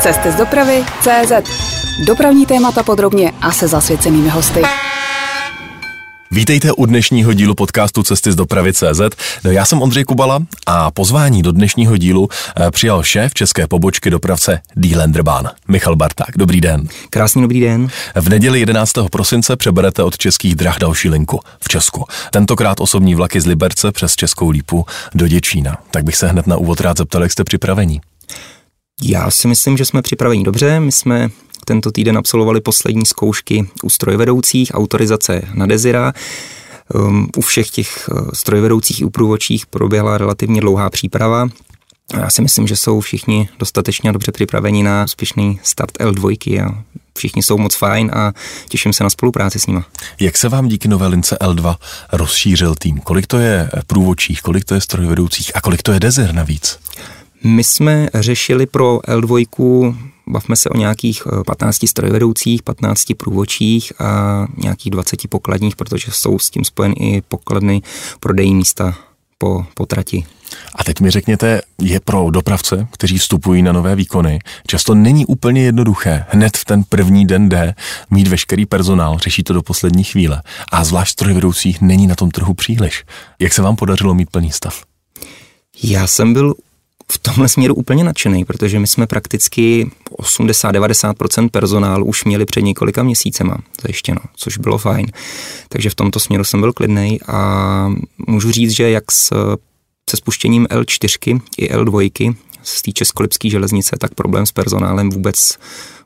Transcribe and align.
Cesty 0.00 0.32
z 0.32 0.34
dopravy 0.34 0.84
CZ. 1.00 1.32
Dopravní 2.06 2.46
témata 2.46 2.82
podrobně 2.82 3.32
a 3.40 3.52
se 3.52 3.68
zasvěcenými 3.68 4.28
hosty. 4.28 4.62
Vítejte 6.30 6.72
u 6.72 6.86
dnešního 6.86 7.32
dílu 7.32 7.54
podcastu 7.54 8.02
Cesty 8.02 8.32
z 8.32 8.36
dopravy 8.36 8.72
CZ. 8.72 9.00
No, 9.44 9.50
já 9.50 9.64
jsem 9.64 9.82
Ondřej 9.82 10.04
Kubala 10.04 10.42
a 10.66 10.90
pozvání 10.90 11.42
do 11.42 11.52
dnešního 11.52 11.96
dílu 11.96 12.28
eh, 12.60 12.70
přijal 12.70 13.02
šéf 13.02 13.34
české 13.34 13.66
pobočky 13.66 14.10
dopravce 14.10 14.60
Dílenderbahn, 14.74 15.48
Michal 15.68 15.96
Barták. 15.96 16.30
Dobrý 16.36 16.60
den. 16.60 16.88
Krásný 17.10 17.42
dobrý 17.42 17.60
den. 17.60 17.88
V 18.14 18.28
neděli 18.28 18.60
11. 18.60 18.92
prosince 19.10 19.56
přeberete 19.56 20.02
od 20.02 20.18
českých 20.18 20.54
drah 20.54 20.78
další 20.78 21.08
linku 21.08 21.40
v 21.60 21.68
Česku. 21.68 22.04
Tentokrát 22.30 22.80
osobní 22.80 23.14
vlaky 23.14 23.40
z 23.40 23.46
Liberce 23.46 23.92
přes 23.92 24.16
Českou 24.16 24.50
lípu 24.50 24.86
do 25.14 25.28
Děčína. 25.28 25.76
Tak 25.90 26.04
bych 26.04 26.16
se 26.16 26.28
hned 26.28 26.46
na 26.46 26.56
úvod 26.56 26.80
rád 26.80 26.98
zeptal, 26.98 27.22
jak 27.22 27.32
jste 27.32 27.44
připraveni. 27.44 28.00
Já 29.02 29.30
si 29.30 29.48
myslím, 29.48 29.76
že 29.76 29.84
jsme 29.84 30.02
připraveni 30.02 30.44
dobře. 30.44 30.80
My 30.80 30.92
jsme 30.92 31.28
tento 31.64 31.92
týden 31.92 32.18
absolvovali 32.18 32.60
poslední 32.60 33.06
zkoušky 33.06 33.68
u 33.82 33.90
strojvedoucích, 33.90 34.70
autorizace 34.74 35.42
na 35.54 35.66
Desira. 35.66 36.12
Um, 36.94 37.28
u 37.36 37.40
všech 37.40 37.70
těch 37.70 38.08
uh, 38.12 38.30
strojvedoucích 38.32 39.00
i 39.00 39.04
u 39.04 39.10
průvočích 39.10 39.66
proběhla 39.66 40.18
relativně 40.18 40.60
dlouhá 40.60 40.90
příprava. 40.90 41.48
Já 42.14 42.30
si 42.30 42.42
myslím, 42.42 42.66
že 42.66 42.76
jsou 42.76 43.00
všichni 43.00 43.48
dostatečně 43.58 44.12
dobře 44.12 44.32
připraveni 44.32 44.82
na 44.82 45.04
úspěšný 45.04 45.60
start 45.62 45.98
L2 45.98 46.64
a 46.66 46.84
všichni 47.16 47.42
jsou 47.42 47.58
moc 47.58 47.76
fajn 47.76 48.10
a 48.14 48.32
těším 48.68 48.92
se 48.92 49.04
na 49.04 49.10
spolupráci 49.10 49.60
s 49.60 49.66
nimi. 49.66 49.80
Jak 50.20 50.36
se 50.36 50.48
vám 50.48 50.68
díky 50.68 50.88
nové 50.88 51.06
lince 51.06 51.36
L2 51.40 51.76
rozšířil 52.12 52.74
tým? 52.74 53.00
Kolik 53.00 53.26
to 53.26 53.38
je 53.38 53.70
průvočích, 53.86 54.42
kolik 54.42 54.64
to 54.64 54.74
je 54.74 54.80
strojvedoucích 54.80 55.56
a 55.56 55.60
kolik 55.60 55.82
to 55.82 55.92
je 55.92 56.00
Desir 56.00 56.34
navíc? 56.34 56.78
My 57.46 57.64
jsme 57.64 58.08
řešili 58.14 58.66
pro 58.66 58.98
L2, 58.98 59.96
bavme 60.26 60.56
se 60.56 60.68
o 60.68 60.76
nějakých 60.76 61.22
15 61.46 61.84
eh, 61.84 61.86
strojvedoucích, 61.86 62.62
15 62.62 63.04
průvočích 63.16 64.00
a 64.00 64.46
nějakých 64.56 64.90
20 64.90 65.28
pokladních, 65.28 65.76
protože 65.76 66.06
jsou 66.10 66.38
s 66.38 66.50
tím 66.50 66.64
spojen 66.64 66.94
i 67.00 67.22
pokladny 67.28 67.82
prodejní 68.20 68.54
místa 68.54 68.98
po, 69.38 69.66
po 69.74 69.86
trati. 69.86 70.24
A 70.74 70.84
teď 70.84 71.00
mi 71.00 71.10
řekněte, 71.10 71.62
je 71.80 72.00
pro 72.00 72.30
dopravce, 72.30 72.88
kteří 72.90 73.18
vstupují 73.18 73.62
na 73.62 73.72
nové 73.72 73.96
výkony, 73.96 74.38
často 74.66 74.94
není 74.94 75.26
úplně 75.26 75.62
jednoduché 75.62 76.24
hned 76.28 76.56
v 76.56 76.64
ten 76.64 76.84
první 76.88 77.26
den 77.26 77.48
D 77.48 77.74
mít 78.10 78.28
veškerý 78.28 78.66
personál, 78.66 79.18
řeší 79.18 79.42
to 79.42 79.52
do 79.52 79.62
poslední 79.62 80.04
chvíle. 80.04 80.42
A 80.72 80.84
zvlášť 80.84 81.12
strojvedoucích 81.12 81.80
není 81.80 82.06
na 82.06 82.14
tom 82.14 82.30
trhu 82.30 82.54
příliš. 82.54 83.04
Jak 83.38 83.52
se 83.52 83.62
vám 83.62 83.76
podařilo 83.76 84.14
mít 84.14 84.30
plný 84.30 84.52
stav? 84.52 84.82
Já 85.82 86.06
jsem 86.06 86.32
byl 86.32 86.54
v 87.12 87.18
tomhle 87.18 87.48
směru 87.48 87.74
úplně 87.74 88.04
nadšený, 88.04 88.44
protože 88.44 88.78
my 88.80 88.86
jsme 88.86 89.06
prakticky 89.06 89.90
80-90% 90.18 91.48
personálu 91.50 92.04
už 92.04 92.24
měli 92.24 92.44
před 92.44 92.60
několika 92.60 93.02
měsícema 93.02 93.58
zajištěno, 93.82 94.20
což 94.36 94.58
bylo 94.58 94.78
fajn. 94.78 95.06
Takže 95.68 95.90
v 95.90 95.94
tomto 95.94 96.20
směru 96.20 96.44
jsem 96.44 96.60
byl 96.60 96.72
klidný 96.72 97.20
a 97.22 97.92
můžu 98.26 98.50
říct, 98.50 98.70
že 98.70 98.90
jak 98.90 99.12
s, 99.12 99.32
se 100.10 100.16
spuštěním 100.16 100.66
L4 100.66 101.40
i 101.56 101.74
L2 101.74 102.34
z 102.62 102.82
té 102.82 102.92
českolipské 102.92 103.50
železnice, 103.50 103.96
tak 104.00 104.14
problém 104.14 104.46
s 104.46 104.52
personálem 104.52 105.10
vůbec, 105.10 105.58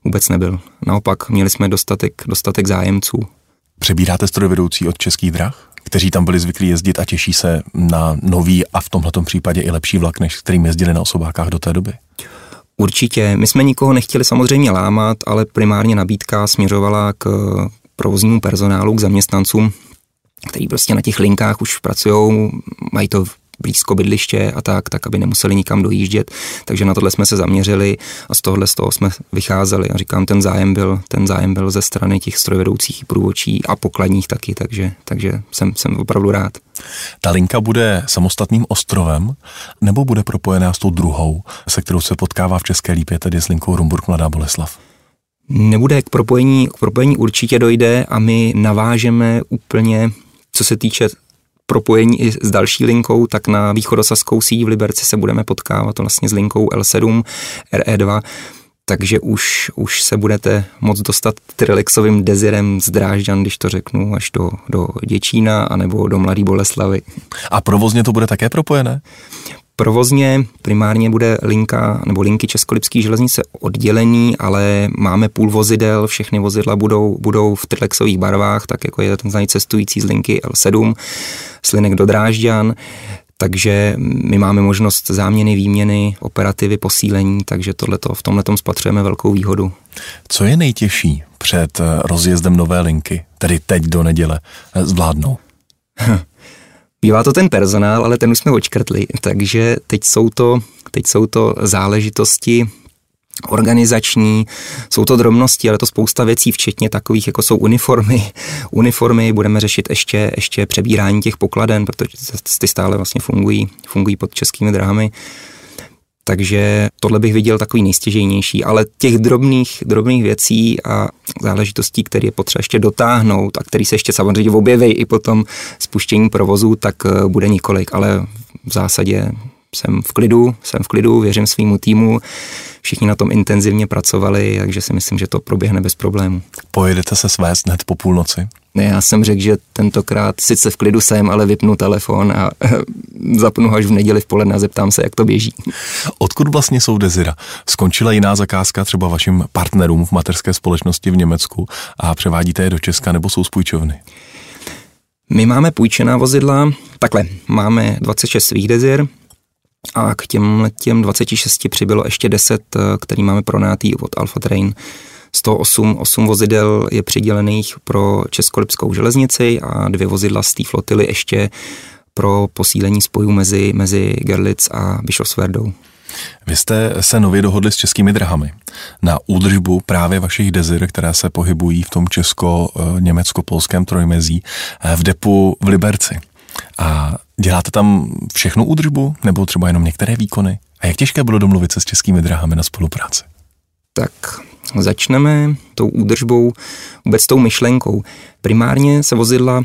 vůbec 0.05 0.29
nebyl. 0.29 0.61
Naopak 0.87 1.31
měli 1.31 1.51
jsme 1.51 1.69
dostatek, 1.69 2.23
dostatek 2.27 2.67
zájemců. 2.67 3.19
Přebíráte 3.79 4.27
strojvedoucí 4.27 4.89
od 4.89 4.99
českých 4.99 5.31
drah? 5.31 5.70
Kteří 5.91 6.11
tam 6.11 6.25
byli 6.25 6.41
zvyklí 6.41 6.69
jezdit 6.69 6.99
a 6.99 7.05
těší 7.05 7.33
se 7.33 7.63
na 7.75 8.17
nový 8.23 8.67
a 8.67 8.81
v 8.81 8.89
tomto 8.89 9.23
případě 9.23 9.61
i 9.61 9.71
lepší 9.71 9.99
vlak, 9.99 10.21
než 10.21 10.37
kterým 10.37 10.67
jezdili 10.67 10.95
na 10.95 11.01
osobákách 11.01 11.49
do 11.49 11.59
té 11.59 11.73
doby? 11.73 11.93
Určitě. 12.77 13.37
My 13.37 13.47
jsme 13.47 13.63
nikoho 13.63 13.93
nechtěli 13.93 14.25
samozřejmě 14.25 14.71
lámat, 14.71 15.17
ale 15.27 15.47
primárně 15.47 15.95
nabídka 15.95 16.47
směřovala 16.47 17.13
k 17.19 17.29
provoznímu 17.97 18.41
personálu, 18.41 18.95
k 18.95 19.01
zaměstnancům, 19.01 19.73
který 20.49 20.69
prostě 20.69 20.95
na 20.95 21.01
těch 21.01 21.19
linkách 21.19 21.61
už 21.61 21.79
pracují, 21.79 22.51
mají 22.93 23.09
to 23.09 23.25
blízko 23.61 23.95
bydliště 23.95 24.53
a 24.53 24.63
tak, 24.63 24.89
tak 24.89 25.07
aby 25.07 25.19
nemuseli 25.19 25.55
nikam 25.55 25.83
dojíždět. 25.83 26.31
Takže 26.65 26.85
na 26.85 26.95
tohle 26.95 27.11
jsme 27.11 27.27
se 27.27 27.37
zaměřili 27.37 27.97
a 28.29 28.35
z 28.35 28.41
tohohle 28.41 28.67
z 28.67 28.75
toho 28.75 28.93
jsme 28.93 29.11
vycházeli. 29.33 29.91
A 29.91 29.97
říkám, 29.97 30.27
ten 30.27 30.43
zájem 30.43 30.75
byl, 30.75 31.01
ten 31.09 31.27
zájem 31.27 31.55
byl 31.55 31.71
ze 31.71 31.83
strany 31.83 32.21
těch 32.21 32.37
strojvedoucích 32.37 33.05
průvočí 33.05 33.65
a 33.65 33.77
pokladních 33.77 34.29
taky, 34.29 34.55
takže, 34.55 34.93
takže 35.05 35.43
jsem, 35.53 35.73
jsem 35.77 35.97
opravdu 35.97 36.31
rád. 36.31 36.59
Ta 37.21 37.31
linka 37.31 37.61
bude 37.61 38.03
samostatným 38.07 38.65
ostrovem 38.69 39.33
nebo 39.81 40.05
bude 40.05 40.23
propojená 40.23 40.73
s 40.73 40.79
tou 40.79 40.91
druhou, 40.91 41.43
se 41.69 41.83
kterou 41.83 42.01
se 42.01 42.17
potkává 42.17 42.59
v 42.59 42.63
České 42.63 42.93
lípě, 42.93 43.19
tedy 43.19 43.41
s 43.41 43.49
linkou 43.49 43.77
Rumburg 43.77 44.09
Mladá 44.09 44.29
Boleslav? 44.29 44.79
Nebude 45.49 46.03
k 46.03 46.11
propojení, 46.11 46.69
k 46.69 46.79
propojení 46.79 47.17
určitě 47.17 47.59
dojde 47.59 48.05
a 48.09 48.19
my 48.19 48.53
navážeme 48.57 49.41
úplně, 49.49 50.11
co 50.53 50.65
se 50.65 50.77
týče 50.77 51.09
propojení 51.71 52.21
i 52.21 52.33
s 52.33 52.51
další 52.51 52.85
linkou, 52.85 53.27
tak 53.27 53.49
na 53.49 53.73
východosaskou 53.73 54.41
síť 54.41 54.65
v 54.65 54.69
Liberci 54.69 55.05
se 55.05 55.17
budeme 55.17 55.45
potkávat 55.45 55.99
vlastně 55.99 56.29
s 56.29 56.33
linkou 56.33 56.67
L7, 56.67 57.23
RE2, 57.73 58.23
takže 58.85 59.21
už, 59.21 59.71
už 59.75 60.03
se 60.03 60.17
budete 60.17 60.65
moc 60.81 61.01
dostat 61.01 61.35
trilexovým 61.57 62.25
dezirem 62.25 62.81
z 62.81 62.91
Drážďan, 62.91 63.43
když 63.43 63.59
to 63.59 63.69
řeknu, 63.69 64.15
až 64.15 64.31
do, 64.31 64.51
do 64.69 64.89
Děčína 65.07 65.65
anebo 65.65 66.09
do 66.09 66.19
Mladý 66.19 66.45
Boleslavy. 66.45 67.03
A 67.51 67.61
provozně 67.61 68.05
to 68.05 68.13
bude 68.13 68.27
také 68.27 68.49
propojené? 68.49 69.01
Provozně 69.81 70.45
primárně 70.63 71.11
bude 71.11 71.39
linka 71.43 72.03
nebo 72.07 72.23
linky 72.23 72.47
Českolipské 72.47 73.03
železnice 73.03 73.43
oddělený, 73.61 74.37
ale 74.39 74.89
máme 74.99 75.29
půl 75.29 75.51
vozidel, 75.51 76.07
všechny 76.07 76.39
vozidla 76.39 76.77
budou, 76.77 77.19
budou 77.21 77.55
v 77.55 77.67
trilexových 77.67 78.19
barvách, 78.19 78.67
tak 78.67 78.85
jako 78.85 79.03
je 79.03 79.17
ten 79.17 79.31
znají 79.31 79.47
cestující 79.47 80.01
z 80.01 80.05
linky 80.05 80.41
L7, 80.45 80.95
slinek 81.65 81.95
do 81.95 82.07
Drážďan, 82.07 82.75
takže 83.37 83.95
my 84.25 84.39
máme 84.39 84.63
možnost 84.63 85.07
záměny, 85.11 85.55
výměny, 85.55 86.17
operativy, 86.21 86.77
posílení, 86.77 87.45
takže 87.45 87.75
tohleto, 87.75 88.15
v 88.15 88.23
tomhle 88.23 88.45
spatřujeme 88.57 89.03
velkou 89.03 89.33
výhodu. 89.33 89.73
Co 90.29 90.45
je 90.45 90.57
nejtěžší 90.57 91.23
před 91.39 91.81
rozjezdem 92.05 92.57
nové 92.57 92.81
linky, 92.81 93.25
tedy 93.39 93.61
teď 93.67 93.83
do 93.83 94.03
neděle, 94.03 94.41
zvládnou? 94.83 95.39
Bývá 97.03 97.25
to 97.25 97.33
ten 97.33 97.49
personál, 97.49 98.05
ale 98.05 98.19
ten 98.19 98.31
už 98.31 98.39
jsme 98.39 98.53
očkrtli, 98.53 99.07
takže 99.21 99.77
teď 99.87 100.05
jsou 100.05 100.31
to, 100.31 100.59
teď 100.91 101.07
jsou 101.07 101.27
to 101.27 101.55
záležitosti 101.61 102.69
organizační, 103.49 104.47
jsou 104.91 105.05
to 105.05 105.17
drobnosti, 105.17 105.69
ale 105.69 105.79
to 105.79 105.87
spousta 105.87 106.25
věcí, 106.25 106.53
včetně 106.53 106.91
takových, 106.91 107.27
jako 107.27 107.43
jsou 107.43 107.57
uniformy. 107.57 108.33
Uniformy 108.71 109.33
budeme 109.33 109.61
řešit 109.61 109.91
ještě, 109.91 110.31
ještě 110.37 110.67
přebírání 110.67 111.21
těch 111.21 111.37
pokladen, 111.37 111.85
protože 111.85 112.17
ty 112.59 112.69
stále 112.69 112.97
vlastně 112.97 113.21
fungují, 113.21 113.69
fungují 113.87 114.17
pod 114.17 114.35
českými 114.35 114.73
dráhami. 114.73 115.11
Takže 116.25 116.89
tohle 117.01 117.19
bych 117.19 117.33
viděl 117.33 117.59
takový 117.59 117.83
nejstěžejnější, 117.83 118.65
ale 118.65 118.87
těch 118.99 119.19
drobných, 119.19 119.83
drobných 119.87 120.23
věcí 120.23 120.83
a 120.83 121.09
záležitostí, 121.43 122.05
které 122.05 122.27
je 122.27 122.33
potřeba 122.33 122.61
ještě 122.61 122.79
dotáhnout 122.79 123.59
a 123.59 123.65
který 123.65 123.85
se 123.85 123.95
ještě 123.95 124.13
samozřejmě 124.13 124.51
objeví 124.51 124.87
i 124.87 125.07
po 125.07 125.19
tom 125.19 125.45
spuštění 125.79 126.31
provozu, 126.31 126.77
tak 126.77 126.95
eh, 127.07 127.29
bude 127.29 127.49
několik, 127.49 127.95
ale 127.95 128.27
v 128.65 128.73
zásadě 128.73 129.33
jsem 129.75 130.03
v 130.03 130.13
klidu, 130.13 130.55
jsem 130.63 130.81
v 130.83 130.89
klidu, 130.89 131.21
věřím 131.21 131.47
svýmu 131.47 131.79
týmu, 131.79 132.21
všichni 132.83 133.07
na 133.07 133.15
tom 133.15 133.33
intenzivně 133.33 133.87
pracovali, 133.87 134.57
takže 134.59 134.81
si 134.81 134.93
myslím, 134.93 135.19
že 135.19 135.27
to 135.27 135.41
proběhne 135.41 135.81
bez 135.81 135.95
problému. 135.95 136.43
Pojedete 136.71 137.17
se 137.17 137.29
svést 137.29 137.67
hned 137.67 137.85
po 137.85 137.95
půlnoci? 137.95 138.49
Ne, 138.75 138.85
já 138.85 139.01
jsem 139.01 139.25
řekl, 139.25 139.41
že 139.41 139.57
tentokrát 139.73 140.41
sice 140.41 140.71
v 140.71 140.77
klidu 140.77 141.01
jsem, 141.01 141.31
ale 141.31 141.47
vypnu 141.47 141.77
telefon 141.77 142.33
a 142.33 142.51
zapnu 143.37 143.75
až 143.75 143.87
v 143.87 143.91
neděli 143.91 144.21
v 144.21 144.27
poledne 144.27 144.55
a 144.55 144.59
zeptám 144.59 144.91
se, 144.91 145.03
jak 145.03 145.15
to 145.15 145.25
běží. 145.25 145.55
Odkud 146.19 146.49
vlastně 146.49 146.81
jsou 146.81 146.99
Desira? 146.99 147.35
Skončila 147.69 148.13
jiná 148.13 148.37
zakázka 148.37 148.85
třeba 148.85 149.09
vašim 149.09 149.45
partnerům 149.53 150.07
v 150.07 150.13
mateřské 150.13 150.55
společnosti 150.55 151.11
v 151.11 151.17
Německu 151.17 151.67
a 151.99 152.15
převádíte 152.15 152.63
je 152.63 152.71
do 152.71 152.79
Česka 152.79 153.13
nebo 153.13 153.31
jsou 153.31 153.45
z 153.45 153.51
půjčovny? 153.51 154.01
My 155.31 155.47
máme 155.47 155.71
půjčená 155.71 156.17
vozidla, 156.17 156.73
takhle, 156.99 157.25
máme 157.49 157.97
26 158.01 158.45
svých 158.45 158.69
Desir, 158.69 159.07
a 159.95 160.15
k 160.15 160.27
těm, 160.27 160.69
těm 160.81 161.03
26 161.03 161.69
přibylo 161.69 162.05
ještě 162.05 162.29
10, 162.29 162.63
eh, 162.77 162.81
který 163.01 163.23
máme 163.23 163.43
pronátý 163.43 163.95
od 163.95 164.19
Alpha 164.19 164.41
Train. 164.41 164.75
108 165.37 165.97
8 165.99 166.27
vozidel 166.27 166.89
je 166.93 167.03
přidělených 167.03 167.75
pro 167.85 168.25
Českolipskou 168.31 168.95
železnici 168.95 169.61
a 169.61 169.89
dvě 169.89 170.07
vozidla 170.07 170.43
z 170.43 170.55
té 170.55 170.65
flotily 170.65 171.07
ještě 171.07 171.51
pro 172.15 172.47
posílení 172.53 173.03
spojů 173.03 173.31
mezi, 173.31 173.73
mezi 173.75 174.17
Gerlitz 174.21 174.69
a 174.71 174.99
Bischofswerdou. 175.03 175.73
Vy 176.47 176.57
jste 176.57 176.95
se 177.01 177.21
nově 177.21 177.43
dohodli 177.43 177.73
s 177.73 177.77
českými 177.77 178.13
drahami 178.13 178.53
na 179.03 179.19
údržbu 179.27 179.81
právě 179.87 180.21
vašich 180.21 180.51
dezir, 180.51 180.87
které 180.87 181.15
se 181.15 181.31
pohybují 181.31 181.83
v 181.83 181.91
tom 181.91 182.09
česko-německo-polském 182.09 183.85
trojmezí 183.85 184.43
eh, 184.81 184.97
v 184.97 185.03
depu 185.03 185.57
v 185.61 185.69
Liberci. 185.69 186.30
A 186.81 187.15
děláte 187.41 187.71
tam 187.71 188.15
všechnu 188.35 188.65
údržbu 188.65 189.15
nebo 189.25 189.47
třeba 189.47 189.67
jenom 189.67 189.85
některé 189.85 190.17
výkony? 190.17 190.59
A 190.81 190.87
jak 190.87 190.97
těžké 190.97 191.25
bylo 191.25 191.39
domluvit 191.39 191.73
se 191.73 191.81
s 191.81 191.85
českými 191.85 192.23
drahami 192.23 192.57
na 192.57 192.63
spolupráci? 192.63 193.25
Tak 193.93 194.13
začneme 194.79 195.55
tou 195.75 195.89
údržbou, 195.89 196.53
vůbec 197.05 197.27
tou 197.27 197.39
myšlenkou. 197.39 198.03
Primárně 198.41 199.03
se 199.03 199.15
vozidla 199.15 199.63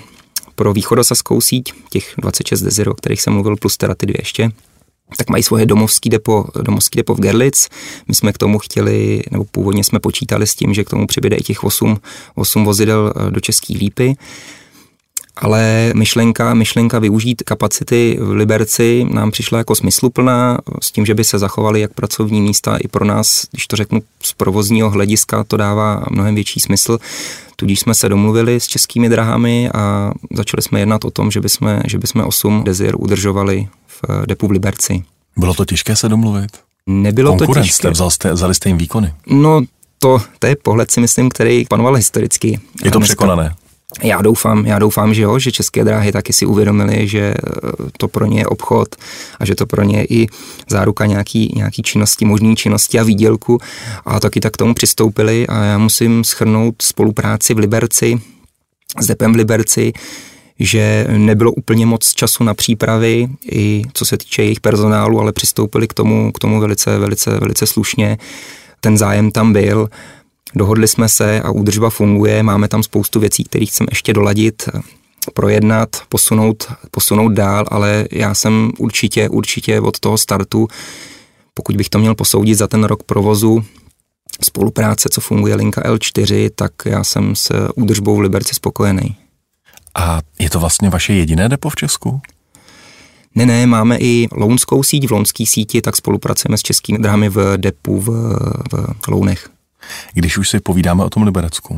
pro 0.55 0.73
východosaskou 0.73 1.41
síť, 1.41 1.73
těch 1.89 2.13
26 2.17 2.61
Desiro, 2.61 2.91
o 2.91 2.95
kterých 2.95 3.21
jsem 3.21 3.33
mluvil, 3.33 3.55
plus 3.55 3.77
teda 3.77 3.95
ty 3.95 4.05
dvě 4.05 4.17
ještě, 4.19 4.51
tak 5.17 5.29
mají 5.29 5.43
svoje 5.43 5.65
domovský 5.65 6.09
depo, 6.09 6.45
domovský 6.61 6.97
depo 6.97 7.15
v 7.15 7.19
Gerlitz. 7.19 7.69
My 8.07 8.15
jsme 8.15 8.33
k 8.33 8.37
tomu 8.37 8.59
chtěli, 8.59 9.23
nebo 9.31 9.43
původně 9.43 9.83
jsme 9.83 9.99
počítali 9.99 10.47
s 10.47 10.55
tím, 10.55 10.73
že 10.73 10.83
k 10.83 10.89
tomu 10.89 11.07
přibude 11.07 11.35
i 11.35 11.43
těch 11.43 11.63
8, 11.63 11.99
8 12.35 12.65
vozidel 12.65 13.13
eh, 13.15 13.31
do 13.31 13.39
České 13.39 13.73
lípy. 13.73 14.15
Ale 15.37 15.91
myšlenka, 15.95 16.53
myšlenka 16.53 16.99
využít 16.99 17.43
kapacity 17.43 18.17
v 18.21 18.31
Liberci 18.31 19.05
nám 19.11 19.31
přišla 19.31 19.57
jako 19.57 19.75
smysluplná, 19.75 20.57
s 20.81 20.91
tím, 20.91 21.05
že 21.05 21.13
by 21.13 21.23
se 21.23 21.39
zachovaly 21.39 21.81
jak 21.81 21.93
pracovní 21.93 22.41
místa 22.41 22.77
i 22.77 22.87
pro 22.87 23.05
nás, 23.05 23.45
když 23.51 23.67
to 23.67 23.75
řeknu 23.75 24.01
z 24.23 24.33
provozního 24.33 24.89
hlediska, 24.89 25.43
to 25.43 25.57
dává 25.57 26.03
mnohem 26.11 26.35
větší 26.35 26.59
smysl. 26.59 26.99
Tudíž 27.55 27.79
jsme 27.79 27.93
se 27.93 28.09
domluvili 28.09 28.59
s 28.59 28.67
českými 28.67 29.09
drahami 29.09 29.69
a 29.69 30.11
začali 30.33 30.61
jsme 30.63 30.79
jednat 30.79 31.05
o 31.05 31.11
tom, 31.11 31.31
že 31.31 31.41
bychom, 31.41 31.79
že 31.87 31.97
bychom 31.97 32.23
8 32.23 32.63
Desir 32.63 32.95
udržovali 32.97 33.67
v 33.87 34.25
depu 34.25 34.47
v 34.47 34.51
Liberci. 34.51 35.03
Bylo 35.37 35.53
to 35.53 35.65
těžké 35.65 35.95
se 35.95 36.09
domluvit? 36.09 36.51
Nebylo 36.87 37.37
to 37.37 37.53
těžké. 37.53 37.89
Vzal 37.89 38.11
jste, 38.11 38.33
vzali 38.33 38.55
jste 38.55 38.69
jim 38.69 38.77
výkony? 38.77 39.13
No, 39.27 39.61
to, 39.99 40.21
to 40.39 40.47
je 40.47 40.55
pohled 40.55 40.91
si 40.91 41.01
myslím, 41.01 41.29
který 41.29 41.65
panoval 41.65 41.95
historicky. 41.95 42.59
Je 42.83 42.91
to 42.91 42.99
překonané? 42.99 43.55
Já 44.03 44.21
doufám, 44.21 44.65
já 44.65 44.79
doufám, 44.79 45.13
že 45.13 45.21
jo, 45.21 45.39
že 45.39 45.51
české 45.51 45.83
dráhy 45.83 46.11
taky 46.11 46.33
si 46.33 46.45
uvědomili, 46.45 47.07
že 47.07 47.19
eh, 47.19 47.71
to 47.97 48.07
pro 48.07 48.25
ně 48.25 48.39
je 48.39 48.45
obchod 48.45 48.95
a 49.39 49.45
že 49.45 49.55
to 49.55 49.65
pro 49.65 49.83
ně 49.83 49.97
je 49.97 50.05
i 50.09 50.27
záruka 50.69 51.05
nějaký, 51.05 51.53
nějaký 51.55 51.81
činnosti, 51.81 52.25
možný 52.25 52.55
činnosti 52.55 52.99
a 52.99 53.03
výdělku 53.03 53.59
a 54.05 54.19
taky 54.19 54.39
tak 54.39 54.53
k 54.53 54.57
tomu 54.57 54.73
přistoupili 54.73 55.47
a 55.47 55.63
já 55.63 55.77
musím 55.77 56.23
schrnout 56.23 56.75
spolupráci 56.81 57.53
v 57.53 57.57
Liberci 57.57 58.21
s 58.99 59.07
Depem 59.07 59.33
v 59.33 59.35
Liberci, 59.35 59.93
že 60.59 61.07
nebylo 61.17 61.51
úplně 61.51 61.85
moc 61.85 62.13
času 62.13 62.43
na 62.43 62.53
přípravy, 62.53 63.27
i 63.51 63.81
co 63.93 64.05
se 64.05 64.17
týče 64.17 64.43
jejich 64.43 64.59
personálu, 64.59 65.19
ale 65.19 65.31
přistoupili 65.31 65.87
k 65.87 65.93
tomu, 65.93 66.31
k 66.31 66.39
tomu 66.39 66.59
velice, 66.59 66.99
velice, 66.99 67.39
velice 67.39 67.67
slušně. 67.67 68.17
Ten 68.79 68.97
zájem 68.97 69.31
tam 69.31 69.53
byl 69.53 69.89
Dohodli 70.55 70.87
jsme 70.87 71.09
se 71.09 71.41
a 71.41 71.51
údržba 71.51 71.89
funguje, 71.89 72.43
máme 72.43 72.67
tam 72.67 72.83
spoustu 72.83 73.19
věcí, 73.19 73.43
které 73.43 73.65
chceme 73.65 73.87
ještě 73.91 74.13
doladit, 74.13 74.69
projednat, 75.33 75.89
posunout, 76.09 76.67
posunout 76.91 77.29
dál, 77.29 77.65
ale 77.67 78.07
já 78.11 78.33
jsem 78.35 78.71
určitě, 78.77 79.29
určitě 79.29 79.81
od 79.81 79.99
toho 79.99 80.17
startu, 80.17 80.67
pokud 81.53 81.77
bych 81.77 81.89
to 81.89 81.99
měl 81.99 82.15
posoudit 82.15 82.55
za 82.55 82.67
ten 82.67 82.83
rok 82.83 83.03
provozu, 83.03 83.63
spolupráce, 84.43 85.09
co 85.09 85.21
funguje 85.21 85.55
linka 85.55 85.81
L4, 85.81 86.49
tak 86.55 86.71
já 86.85 87.03
jsem 87.03 87.35
s 87.35 87.69
údržbou 87.75 88.15
v 88.15 88.19
Liberci 88.19 88.55
spokojený. 88.55 89.15
A 89.95 90.21
je 90.39 90.49
to 90.49 90.59
vlastně 90.59 90.89
vaše 90.89 91.13
jediné 91.13 91.49
depo 91.49 91.69
v 91.69 91.75
Česku? 91.75 92.21
Ne, 93.35 93.45
ne, 93.45 93.67
máme 93.67 93.97
i 93.97 94.27
lounskou 94.31 94.83
síť. 94.83 95.07
V 95.07 95.11
lounské 95.11 95.45
síti 95.45 95.81
tak 95.81 95.95
spolupracujeme 95.95 96.57
s 96.57 96.61
českými 96.61 96.99
drahami 96.99 97.29
v 97.29 97.57
depu 97.57 97.99
v, 97.99 98.07
v 99.01 99.07
Lounech. 99.07 99.49
Když 100.13 100.37
už 100.37 100.49
si 100.49 100.59
povídáme 100.59 101.03
o 101.03 101.09
tom 101.09 101.23
Liberecku, 101.23 101.77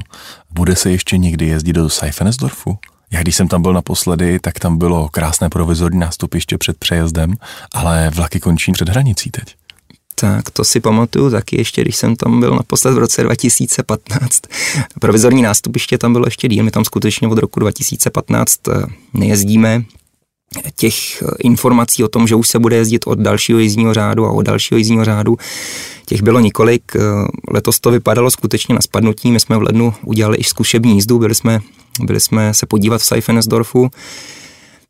bude 0.51 0.75
se 0.75 0.91
ještě 0.91 1.17
někdy 1.17 1.47
jezdit 1.47 1.73
do 1.73 1.89
Seifenesdorfu? 1.89 2.77
Já 3.11 3.21
když 3.21 3.35
jsem 3.35 3.47
tam 3.47 3.61
byl 3.61 3.73
naposledy, 3.73 4.39
tak 4.39 4.59
tam 4.59 4.77
bylo 4.77 5.09
krásné 5.09 5.49
provizorní 5.49 5.99
nástupiště 5.99 6.57
před 6.57 6.77
přejezdem, 6.77 7.33
ale 7.73 8.09
vlaky 8.09 8.39
končí 8.39 8.71
před 8.71 8.89
hranicí 8.89 9.31
teď. 9.31 9.55
Tak 10.15 10.49
to 10.49 10.63
si 10.63 10.79
pamatuju 10.79 11.31
taky 11.31 11.57
ještě, 11.57 11.81
když 11.81 11.95
jsem 11.95 12.15
tam 12.15 12.39
byl 12.39 12.55
naposled 12.55 12.93
v 12.93 12.97
roce 12.97 13.23
2015. 13.23 14.41
Provizorní 14.99 15.41
nástupiště 15.41 15.97
tam 15.97 16.13
bylo 16.13 16.27
ještě 16.27 16.47
díl, 16.47 16.63
my 16.63 16.71
tam 16.71 16.85
skutečně 16.85 17.27
od 17.27 17.37
roku 17.37 17.59
2015 17.59 18.67
eh, 18.67 18.73
nejezdíme. 19.13 19.83
Těch 20.75 21.21
eh, 21.21 21.25
informací 21.39 22.03
o 22.03 22.07
tom, 22.07 22.27
že 22.27 22.35
už 22.35 22.47
se 22.47 22.59
bude 22.59 22.75
jezdit 22.75 23.07
od 23.07 23.19
dalšího 23.19 23.59
jízdního 23.59 23.93
řádu 23.93 24.25
a 24.25 24.31
od 24.31 24.41
dalšího 24.41 24.77
jízdního 24.77 25.05
řádu, 25.05 25.37
Těch 26.09 26.21
bylo 26.21 26.39
několik, 26.39 26.83
eh, 26.95 26.99
letos 27.51 27.79
to 27.79 27.91
vypadalo 27.91 28.31
skutečně 28.31 28.75
na 28.75 28.81
spadnutí, 28.81 29.31
my 29.31 29.39
jsme 29.39 29.57
v 29.57 29.61
lednu 29.61 29.93
udělali 30.03 30.37
i 30.37 30.43
zkušební 30.43 30.93
jízdu, 30.93 31.19
byli 31.19 31.35
jsme, 31.35 31.59
byli 32.01 32.19
jsme 32.19 32.53
se 32.53 32.65
podívat 32.65 33.01
v 33.01 33.05
Seifenesdorfu, 33.05 33.89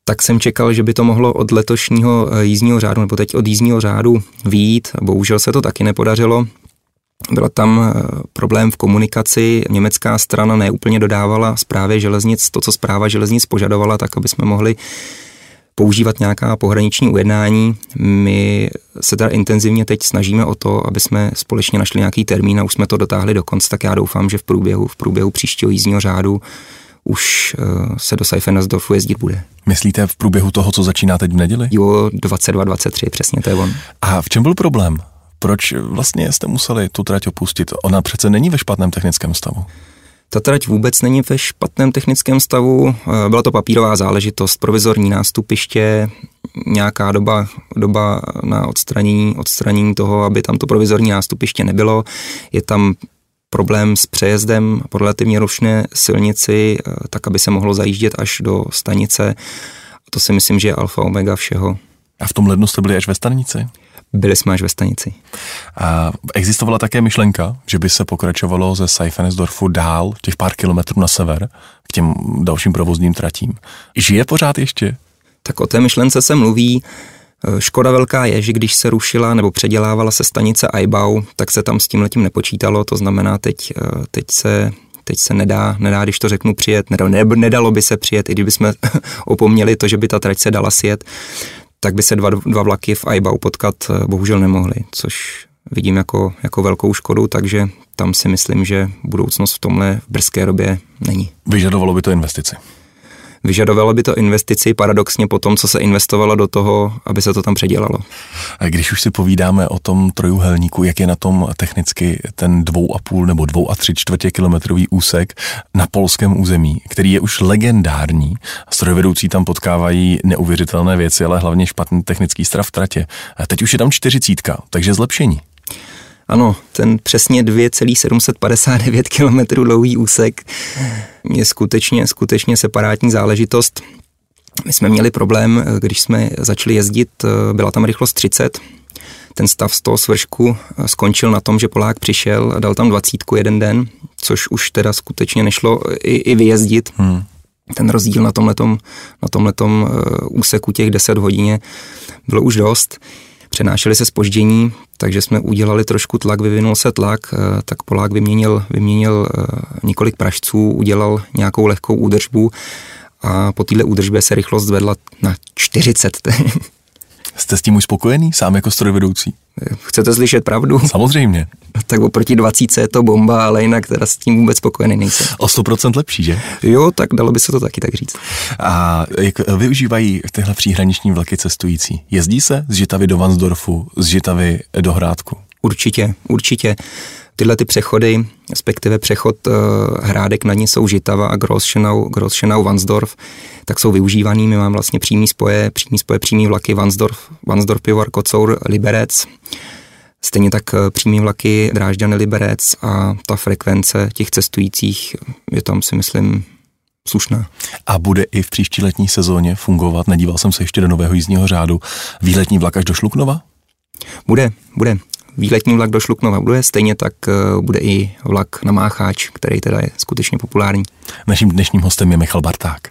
tak 0.06 0.22
jsem 0.22 0.40
čekal, 0.40 0.74
že 0.74 0.84
by 0.84 0.94
to 0.94 1.04
mohlo 1.04 1.34
od 1.34 1.52
letošního 1.52 2.30
eh, 2.32 2.46
jízdního 2.46 2.80
řádu, 2.80 3.02
nebo 3.02 3.16
teď 3.16 3.36
od 3.36 3.48
jízdního 3.48 3.82
řádu 3.82 4.24
výjít, 4.46 4.88
bohužel 5.02 5.40
se 5.40 5.52
to 5.52 5.62
taky 5.62 5.84
nepodařilo. 5.84 6.48
Byl 7.32 7.50
tam 7.50 7.94
problém 8.34 8.72
v 8.72 8.78
komunikaci, 8.78 9.64
německá 9.70 10.18
strana 10.18 10.56
neúplně 10.56 11.00
dodávala 11.00 11.56
zprávě 11.56 12.00
železnic 12.00 12.50
to, 12.50 12.62
co 12.62 12.72
zpráva 12.72 13.08
železnic 13.08 13.46
požadovala, 13.46 13.98
tak 13.98 14.18
aby 14.18 14.28
jsme 14.28 14.46
mohli 14.46 14.76
používat 15.80 16.20
nějaká 16.20 16.56
pohraniční 16.56 17.10
ujednání. 17.10 17.76
My 18.00 18.70
se 19.02 19.18
teda 19.18 19.30
intenzivně 19.30 19.86
teď 19.86 20.04
snažíme 20.04 20.46
o 20.46 20.56
to, 20.56 20.88
aby 20.88 21.00
jsme 21.00 21.32
společně 21.34 21.80
našli 21.80 22.00
nějaký 22.00 22.26
termín 22.26 22.60
a 22.60 22.64
už 22.64 22.74
jsme 22.74 22.88
to 22.88 22.98
dotáhli 22.98 23.34
do 23.34 23.44
konce, 23.44 23.70
tak 23.70 23.84
já 23.84 23.96
doufám, 23.96 24.30
že 24.30 24.38
v 24.38 24.44
průběhu, 24.44 24.88
v 24.88 24.96
průběhu 24.96 25.32
příštího 25.32 25.70
jízdního 25.72 26.00
řádu 26.00 26.42
už 27.04 27.56
uh, 27.60 27.96
se 27.98 28.16
do 28.16 28.26
Seifenesdorfu 28.26 28.94
jezdit 28.94 29.20
bude. 29.20 29.44
Myslíte 29.66 30.08
v 30.08 30.16
průběhu 30.16 30.52
toho, 30.52 30.72
co 30.72 30.84
začíná 30.84 31.18
teď 31.18 31.32
v 31.32 31.36
neděli? 31.36 31.68
Jo, 31.72 32.10
22-23, 32.14 33.10
přesně 33.10 33.42
to 33.42 33.50
je 33.50 33.56
on. 33.56 33.74
A 34.02 34.22
v 34.22 34.30
čem 34.30 34.44
byl 34.44 34.54
problém? 34.56 34.98
Proč 35.40 35.74
vlastně 35.74 36.32
jste 36.32 36.48
museli 36.48 36.90
tu 36.90 37.04
trať 37.04 37.28
opustit? 37.28 37.72
Ona 37.84 38.02
přece 38.02 38.30
není 38.30 38.50
ve 38.50 38.58
špatném 38.58 38.92
technickém 38.92 39.34
stavu. 39.34 39.66
Ta 40.30 40.40
trať 40.40 40.68
vůbec 40.68 41.02
není 41.02 41.22
ve 41.30 41.38
špatném 41.38 41.92
technickém 41.92 42.40
stavu, 42.40 42.96
eh, 42.96 43.30
byla 43.30 43.44
to 43.44 43.52
papírová 43.52 43.96
záležitost, 43.96 44.58
provizorní 44.58 45.10
nástupiště, 45.10 46.10
nějaká 46.66 47.12
doba, 47.12 47.48
doba 47.76 48.22
na 48.44 48.68
odstranění, 48.68 49.36
odstranění 49.38 49.96
toho, 49.96 50.24
aby 50.24 50.42
tam 50.42 50.58
to 50.58 50.68
provizorní 50.68 51.10
nástupiště 51.10 51.64
nebylo. 51.64 52.04
Je 52.52 52.62
tam 52.62 52.94
problém 53.50 53.96
s 53.96 54.06
přejezdem 54.06 54.82
po 54.90 54.98
relativně 54.98 55.40
rušné 55.40 55.88
silnici, 55.94 56.78
eh, 56.80 56.94
tak 57.10 57.28
aby 57.28 57.40
se 57.40 57.52
mohlo 57.52 57.74
zajíždět 57.74 58.20
až 58.20 58.38
do 58.42 58.64
stanice. 58.70 59.36
To 60.10 60.20
si 60.20 60.34
myslím, 60.34 60.60
že 60.60 60.68
je 60.68 60.76
alfa 60.76 61.02
omega 61.02 61.36
všeho. 61.36 61.78
A 62.20 62.28
v 62.28 62.34
tom 62.34 62.48
lednu 62.48 62.68
jste 62.68 62.82
byli 62.82 62.96
až 62.96 63.08
ve 63.08 63.16
stanici? 63.16 63.68
Byli 64.14 64.36
jsme 64.36 64.54
až 64.54 64.62
ve 64.62 64.70
stanici. 64.70 65.14
A 65.78 66.12
existovala 66.34 66.80
také 66.80 67.02
myšlenka, 67.02 67.58
že 67.68 67.80
by 67.80 67.90
se 67.90 68.06
pokračovalo 68.06 68.76
ze 68.76 68.88
Seifenesdorfu 68.88 69.68
dál, 69.68 70.14
těch 70.22 70.36
pár 70.36 70.56
kilometrů 70.56 71.02
na 71.02 71.08
sever, 71.08 71.50
k 71.84 71.92
těm 71.92 72.14
dalším 72.44 72.74
provozním 72.74 73.14
tratím. 73.14 73.54
Žije 73.96 74.26
pořád 74.26 74.58
ještě? 74.58 74.98
Tak 75.44 75.60
o 75.60 75.68
té 75.68 75.80
myšlence 75.80 76.22
se 76.22 76.36
mluví. 76.36 76.84
Škoda 77.60 77.92
velká 77.92 78.26
je, 78.26 78.42
že 78.42 78.54
když 78.54 78.76
se 78.76 78.90
rušila 78.90 79.34
nebo 79.34 79.52
předělávala 79.52 80.12
se 80.12 80.24
stanice 80.24 80.68
Aibau, 80.68 81.22
tak 81.36 81.52
se 81.52 81.64
tam 81.64 81.80
s 81.80 81.88
tím 81.88 82.02
letím 82.02 82.24
nepočítalo, 82.24 82.84
to 82.84 82.98
znamená 82.98 83.38
teď, 83.38 83.74
teď 84.12 84.26
se 84.32 84.72
teď 85.08 85.20
se 85.20 85.34
nedá, 85.34 85.76
nedá, 85.80 86.04
když 86.04 86.20
to 86.20 86.30
řeknu, 86.30 86.56
přijet, 86.56 86.90
nedalo, 86.90 87.12
nedalo 87.36 87.72
by 87.72 87.82
se 87.82 87.98
přijet, 87.98 88.30
i 88.30 88.32
kdyby 88.32 88.52
jsme 88.52 88.74
opomněli 89.26 89.76
to, 89.76 89.88
že 89.88 89.98
by 89.98 90.08
ta 90.08 90.20
trať 90.20 90.40
se 90.40 90.52
dala 90.52 90.72
sjet, 90.72 91.04
tak 91.80 91.94
by 91.94 92.04
se 92.04 92.16
dva, 92.16 92.30
dva 92.30 92.64
vlaky 92.64 92.96
v 92.96 93.08
Aibau 93.08 93.38
potkat 93.38 93.76
eh, 93.90 94.08
bohužel 94.08 94.40
nemohly, 94.40 94.76
což 94.92 95.46
vidím 95.72 95.98
jako, 95.98 96.34
jako 96.44 96.64
velkou 96.64 96.94
škodu, 96.94 97.28
takže 97.28 97.68
tam 97.96 98.14
si 98.14 98.28
myslím, 98.28 98.66
že 98.66 98.90
budoucnost 99.04 99.54
v 99.54 99.60
tomhle 99.60 99.96
v 99.96 100.12
brzké 100.12 100.46
době 100.46 100.80
není. 101.08 101.30
Vyžadovalo 101.46 101.94
by 101.94 102.02
to 102.02 102.12
investici? 102.12 102.56
Vyžadovalo 103.44 103.94
by 103.94 104.04
to 104.04 104.16
investici 104.16 104.74
paradoxně 104.74 105.28
po 105.28 105.40
tom, 105.40 105.58
co 105.58 105.68
se 105.68 105.80
investovalo 105.80 106.36
do 106.36 106.48
toho, 106.48 106.94
aby 107.06 107.22
se 107.22 107.34
to 107.34 107.42
tam 107.42 107.56
předělalo. 107.56 108.00
A 108.60 108.66
když 108.66 108.92
už 108.92 109.02
si 109.02 109.12
povídáme 109.12 109.68
o 109.68 109.80
tom 109.80 110.12
trojuhelníku, 110.12 110.84
jak 110.84 111.00
je 111.00 111.08
na 111.08 111.16
tom 111.16 111.48
technicky 111.58 112.22
ten 112.36 112.64
dvou 112.64 112.96
a 112.96 113.00
půl 113.04 113.26
nebo 113.26 113.46
dvou 113.46 113.72
a 113.72 113.76
tři 113.76 113.94
čtvrtě 113.96 114.32
kilometrový 114.32 114.88
úsek 114.88 115.42
na 115.76 115.88
polském 115.92 116.42
území, 116.42 116.82
který 116.90 117.12
je 117.12 117.20
už 117.20 117.40
legendární. 117.40 118.34
Strojvedoucí 118.72 119.30
tam 119.30 119.46
potkávají 119.46 120.20
neuvěřitelné 120.24 120.98
věci, 120.98 121.26
ale 121.26 121.40
hlavně 121.40 121.66
špatný 121.66 122.04
technický 122.04 122.46
stav 122.46 122.68
v 122.68 122.72
tratě. 122.72 123.08
A 123.38 123.48
teď 123.48 123.62
už 123.62 123.74
je 123.74 123.80
tam 123.80 123.92
čtyřicítka, 123.92 124.62
takže 124.70 124.94
zlepšení. 124.94 125.42
Ano, 126.28 126.56
ten 126.72 127.00
přesně 127.04 127.44
2,759 127.44 129.10
km 129.10 129.40
dlouhý 129.64 129.98
úsek 129.98 130.42
je 131.34 131.46
skutečně, 131.46 132.08
skutečně 132.08 132.58
separátní 132.58 133.12
záležitost. 133.12 133.82
My 134.66 134.74
jsme 134.74 134.90
měli 134.90 135.12
problém, 135.12 135.66
když 135.80 136.02
jsme 136.02 136.30
začali 136.38 136.76
jezdit, 136.76 137.10
byla 137.54 137.72
tam 137.72 137.84
rychlost 137.84 138.14
30, 138.14 138.60
ten 139.38 139.48
stav 139.48 139.76
z 139.76 139.82
toho 139.82 139.98
svršku 139.98 140.58
skončil 140.86 141.32
na 141.32 141.42
tom, 141.42 141.60
že 141.60 141.68
Polák 141.68 142.00
přišel 142.00 142.54
a 142.56 142.60
dal 142.60 142.76
tam 142.76 142.90
dvacítku 142.90 143.36
jeden 143.36 143.60
den, 143.60 143.86
což 144.16 144.48
už 144.48 144.72
teda 144.72 144.94
skutečně 144.94 145.44
nešlo 145.44 145.82
i, 146.04 146.16
i 146.16 146.36
vyjezdit. 146.36 146.90
Hmm. 146.96 147.24
Ten 147.76 147.90
rozdíl 147.90 148.24
na 148.24 148.32
tomhletom, 148.32 148.78
na 149.22 149.30
tomhletom 149.30 149.90
eh, 149.90 150.26
úseku 150.30 150.72
těch 150.72 150.92
10 150.92 151.18
hodině 151.18 151.60
bylo 152.28 152.42
už 152.42 152.56
dost. 152.56 153.00
Přenášely 153.50 153.96
se 153.96 154.06
spoždění, 154.06 154.72
takže 154.98 155.22
jsme 155.22 155.40
udělali 155.40 155.84
trošku 155.84 156.18
tlak, 156.18 156.42
vyvinul 156.42 156.76
se 156.76 156.92
tlak, 156.92 157.20
eh, 157.34 157.38
tak 157.66 157.84
Polák 157.84 158.14
vyměnil, 158.14 158.64
vyměnil 158.70 159.28
eh, 159.28 159.44
několik 159.84 160.16
pražců, 160.16 160.72
udělal 160.72 161.24
nějakou 161.38 161.68
lehkou 161.68 161.96
údržbu 161.96 162.52
a 163.22 163.52
po 163.52 163.64
téhle 163.64 163.84
údržbě 163.84 164.22
se 164.22 164.36
rychlost 164.36 164.66
zvedla 164.66 164.96
na 165.22 165.36
40. 165.56 166.18
Jste 167.38 167.58
s 167.58 167.62
tím 167.62 167.76
už 167.76 167.84
spokojený, 167.84 168.34
sám 168.34 168.56
jako 168.56 168.72
strojvedoucí? 168.72 169.34
Chcete 169.84 170.14
slyšet 170.14 170.44
pravdu? 170.44 170.80
Samozřejmě. 170.80 171.48
tak 171.88 172.02
oproti 172.02 172.36
20 172.36 172.78
je 172.78 172.88
to 172.88 173.04
bomba, 173.04 173.46
ale 173.46 173.62
jinak 173.62 173.88
teda 173.88 174.06
s 174.06 174.18
tím 174.18 174.38
vůbec 174.40 174.58
spokojený 174.58 174.98
nejsem. 174.98 175.28
O 175.38 175.46
100% 175.46 175.98
lepší, 175.98 176.24
že? 176.24 176.42
Jo, 176.64 176.92
tak 176.92 177.10
dalo 177.14 177.32
by 177.32 177.40
se 177.40 177.52
to 177.52 177.60
taky 177.60 177.82
tak 177.82 177.94
říct. 177.94 178.16
A 178.60 179.06
jak 179.20 179.40
využívají 179.58 180.22
tyhle 180.32 180.54
příhraniční 180.54 181.12
vlaky 181.12 181.38
cestující? 181.38 182.02
Jezdí 182.12 182.42
se 182.42 182.66
z 182.70 182.74
Žitavy 182.74 183.08
do 183.08 183.18
Vansdorfu, 183.18 183.88
z 183.98 184.06
Žitavy 184.06 184.60
do 184.82 184.94
Hrádku? 184.94 185.38
Určitě, 185.62 186.14
určitě. 186.28 186.76
Tyhle 187.40 187.56
ty 187.56 187.66
přechody, 187.66 188.26
respektive 188.50 189.00
přechod 189.00 189.48
uh, 189.48 189.54
Hrádek 190.02 190.44
na 190.44 190.54
ně 190.54 190.68
jsou 190.68 190.88
Žitava 190.88 191.28
a 191.28 191.36
Grosschenau, 191.36 192.10
Grosschenau 192.10 192.64
Vansdorf, 192.64 193.16
tak 193.66 193.80
jsou 193.80 193.92
využívaný. 193.92 194.48
My 194.48 194.58
máme 194.58 194.74
vlastně 194.74 195.00
přímý 195.00 195.28
spoje, 195.28 195.72
přímý 195.72 196.00
spoje, 196.00 196.20
přímý 196.20 196.48
vlaky 196.48 196.74
Vansdorf, 196.74 197.32
Vansdorf, 197.48 197.82
Pivar, 197.82 198.10
Kocour, 198.12 198.60
Liberec. 198.70 199.28
Stejně 200.22 200.50
tak 200.50 200.74
eh, 200.74 200.92
přímý 200.92 201.20
vlaky 201.20 201.72
Drážďany 201.74 202.16
Liberec 202.16 202.76
a 202.82 203.16
ta 203.26 203.36
frekvence 203.36 204.10
těch 204.14 204.32
cestujících 204.32 205.16
je 205.52 205.62
tam 205.62 205.82
si 205.82 205.96
myslím 205.96 206.44
slušná. 207.08 207.50
A 207.86 208.00
bude 208.00 208.24
i 208.24 208.42
v 208.42 208.50
příští 208.50 208.82
letní 208.82 209.08
sezóně 209.08 209.56
fungovat, 209.56 210.08
nedíval 210.08 210.38
jsem 210.38 210.52
se 210.52 210.64
ještě 210.64 210.82
do 210.82 210.88
nového 210.88 211.14
jízdního 211.14 211.48
řádu, 211.48 211.80
výletní 212.22 212.58
vlak 212.58 212.78
až 212.78 212.86
do 212.86 212.94
Šluknova? 212.94 213.42
Bude, 214.28 214.50
bude 214.76 214.98
výletní 215.38 215.76
vlak 215.76 215.90
do 215.90 216.00
Šluknova 216.00 216.42
bude, 216.42 216.64
stejně 216.64 216.96
tak 216.96 217.14
eh, 217.28 217.32
bude 217.62 217.80
i 217.80 218.16
vlak 218.26 218.64
na 218.64 218.72
Mácháč, 218.72 219.30
který 219.30 219.62
teda 219.62 219.80
je 219.80 219.90
skutečně 219.98 220.38
populární. 220.38 220.84
Naším 221.28 221.50
dnešním 221.50 221.82
hostem 221.82 222.12
je 222.12 222.18
Michal 222.18 222.42
Barták. 222.42 222.88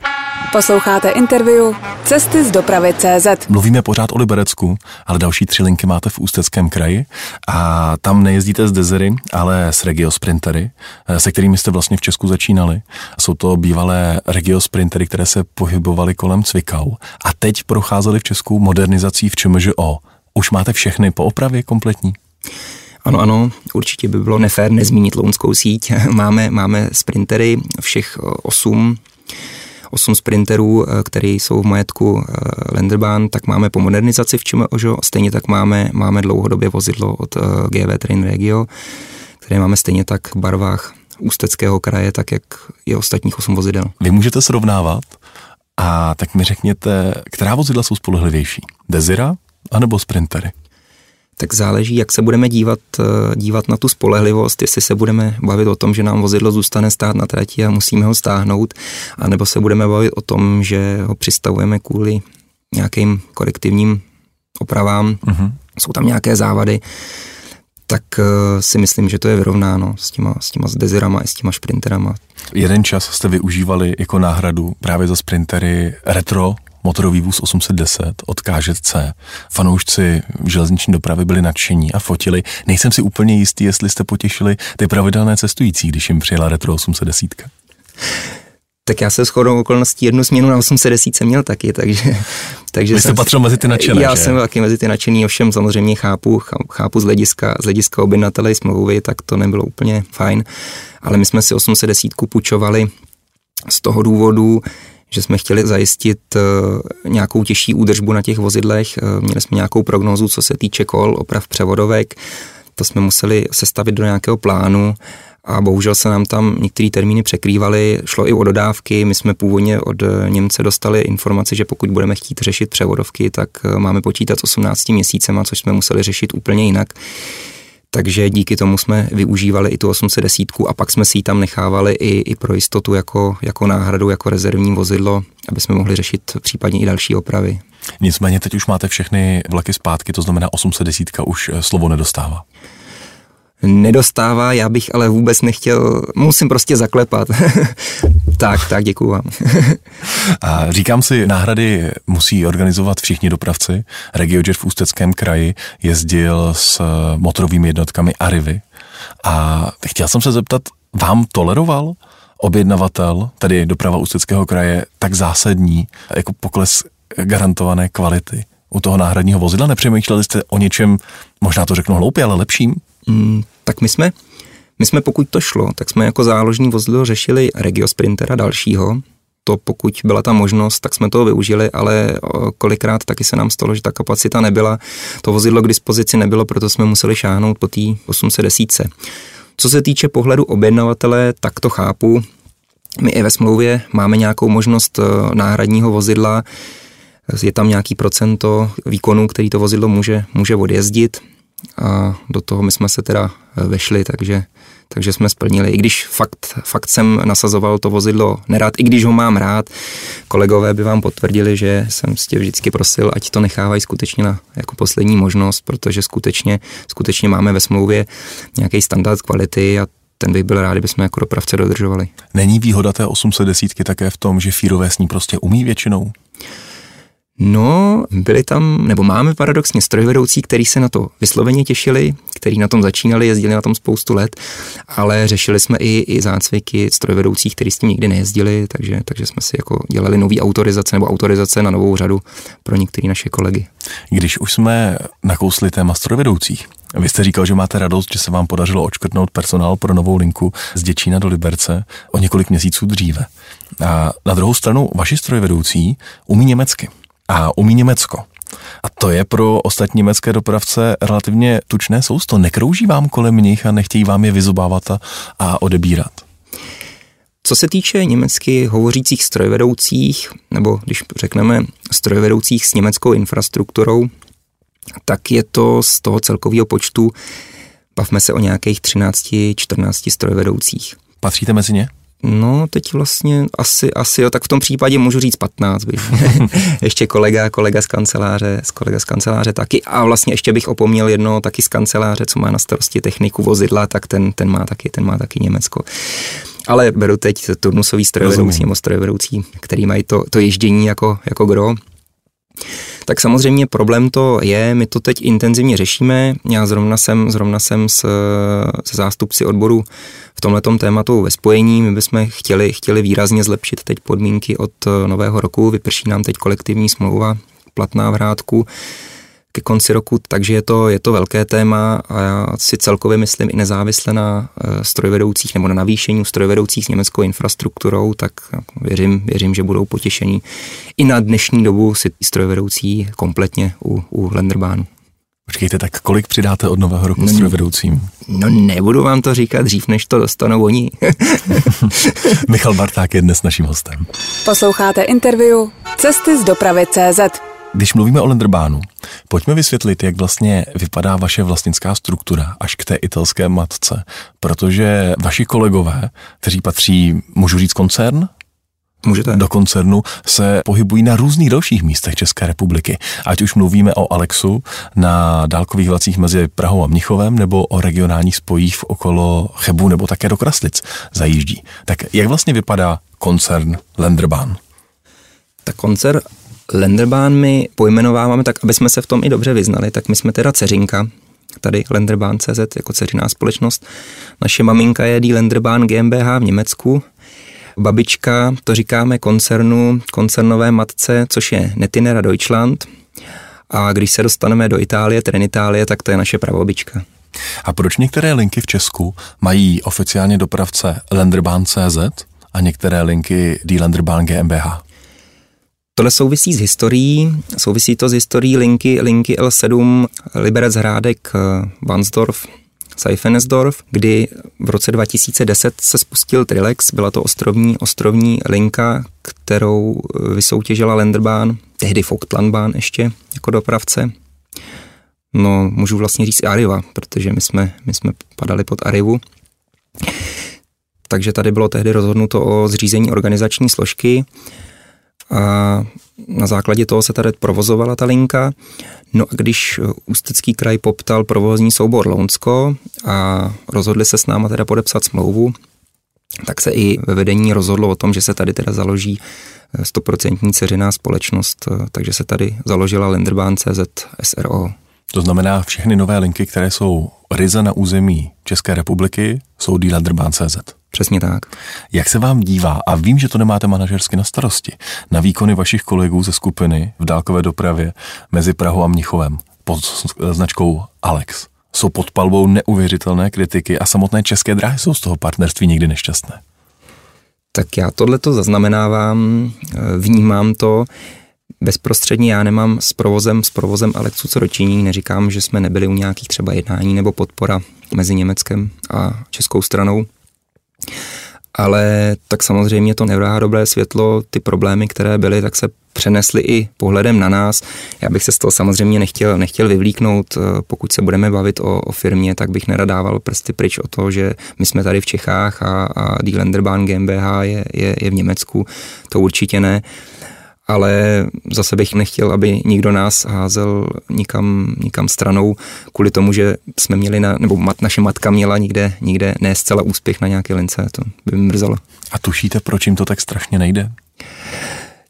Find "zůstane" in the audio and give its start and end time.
56.52-56.90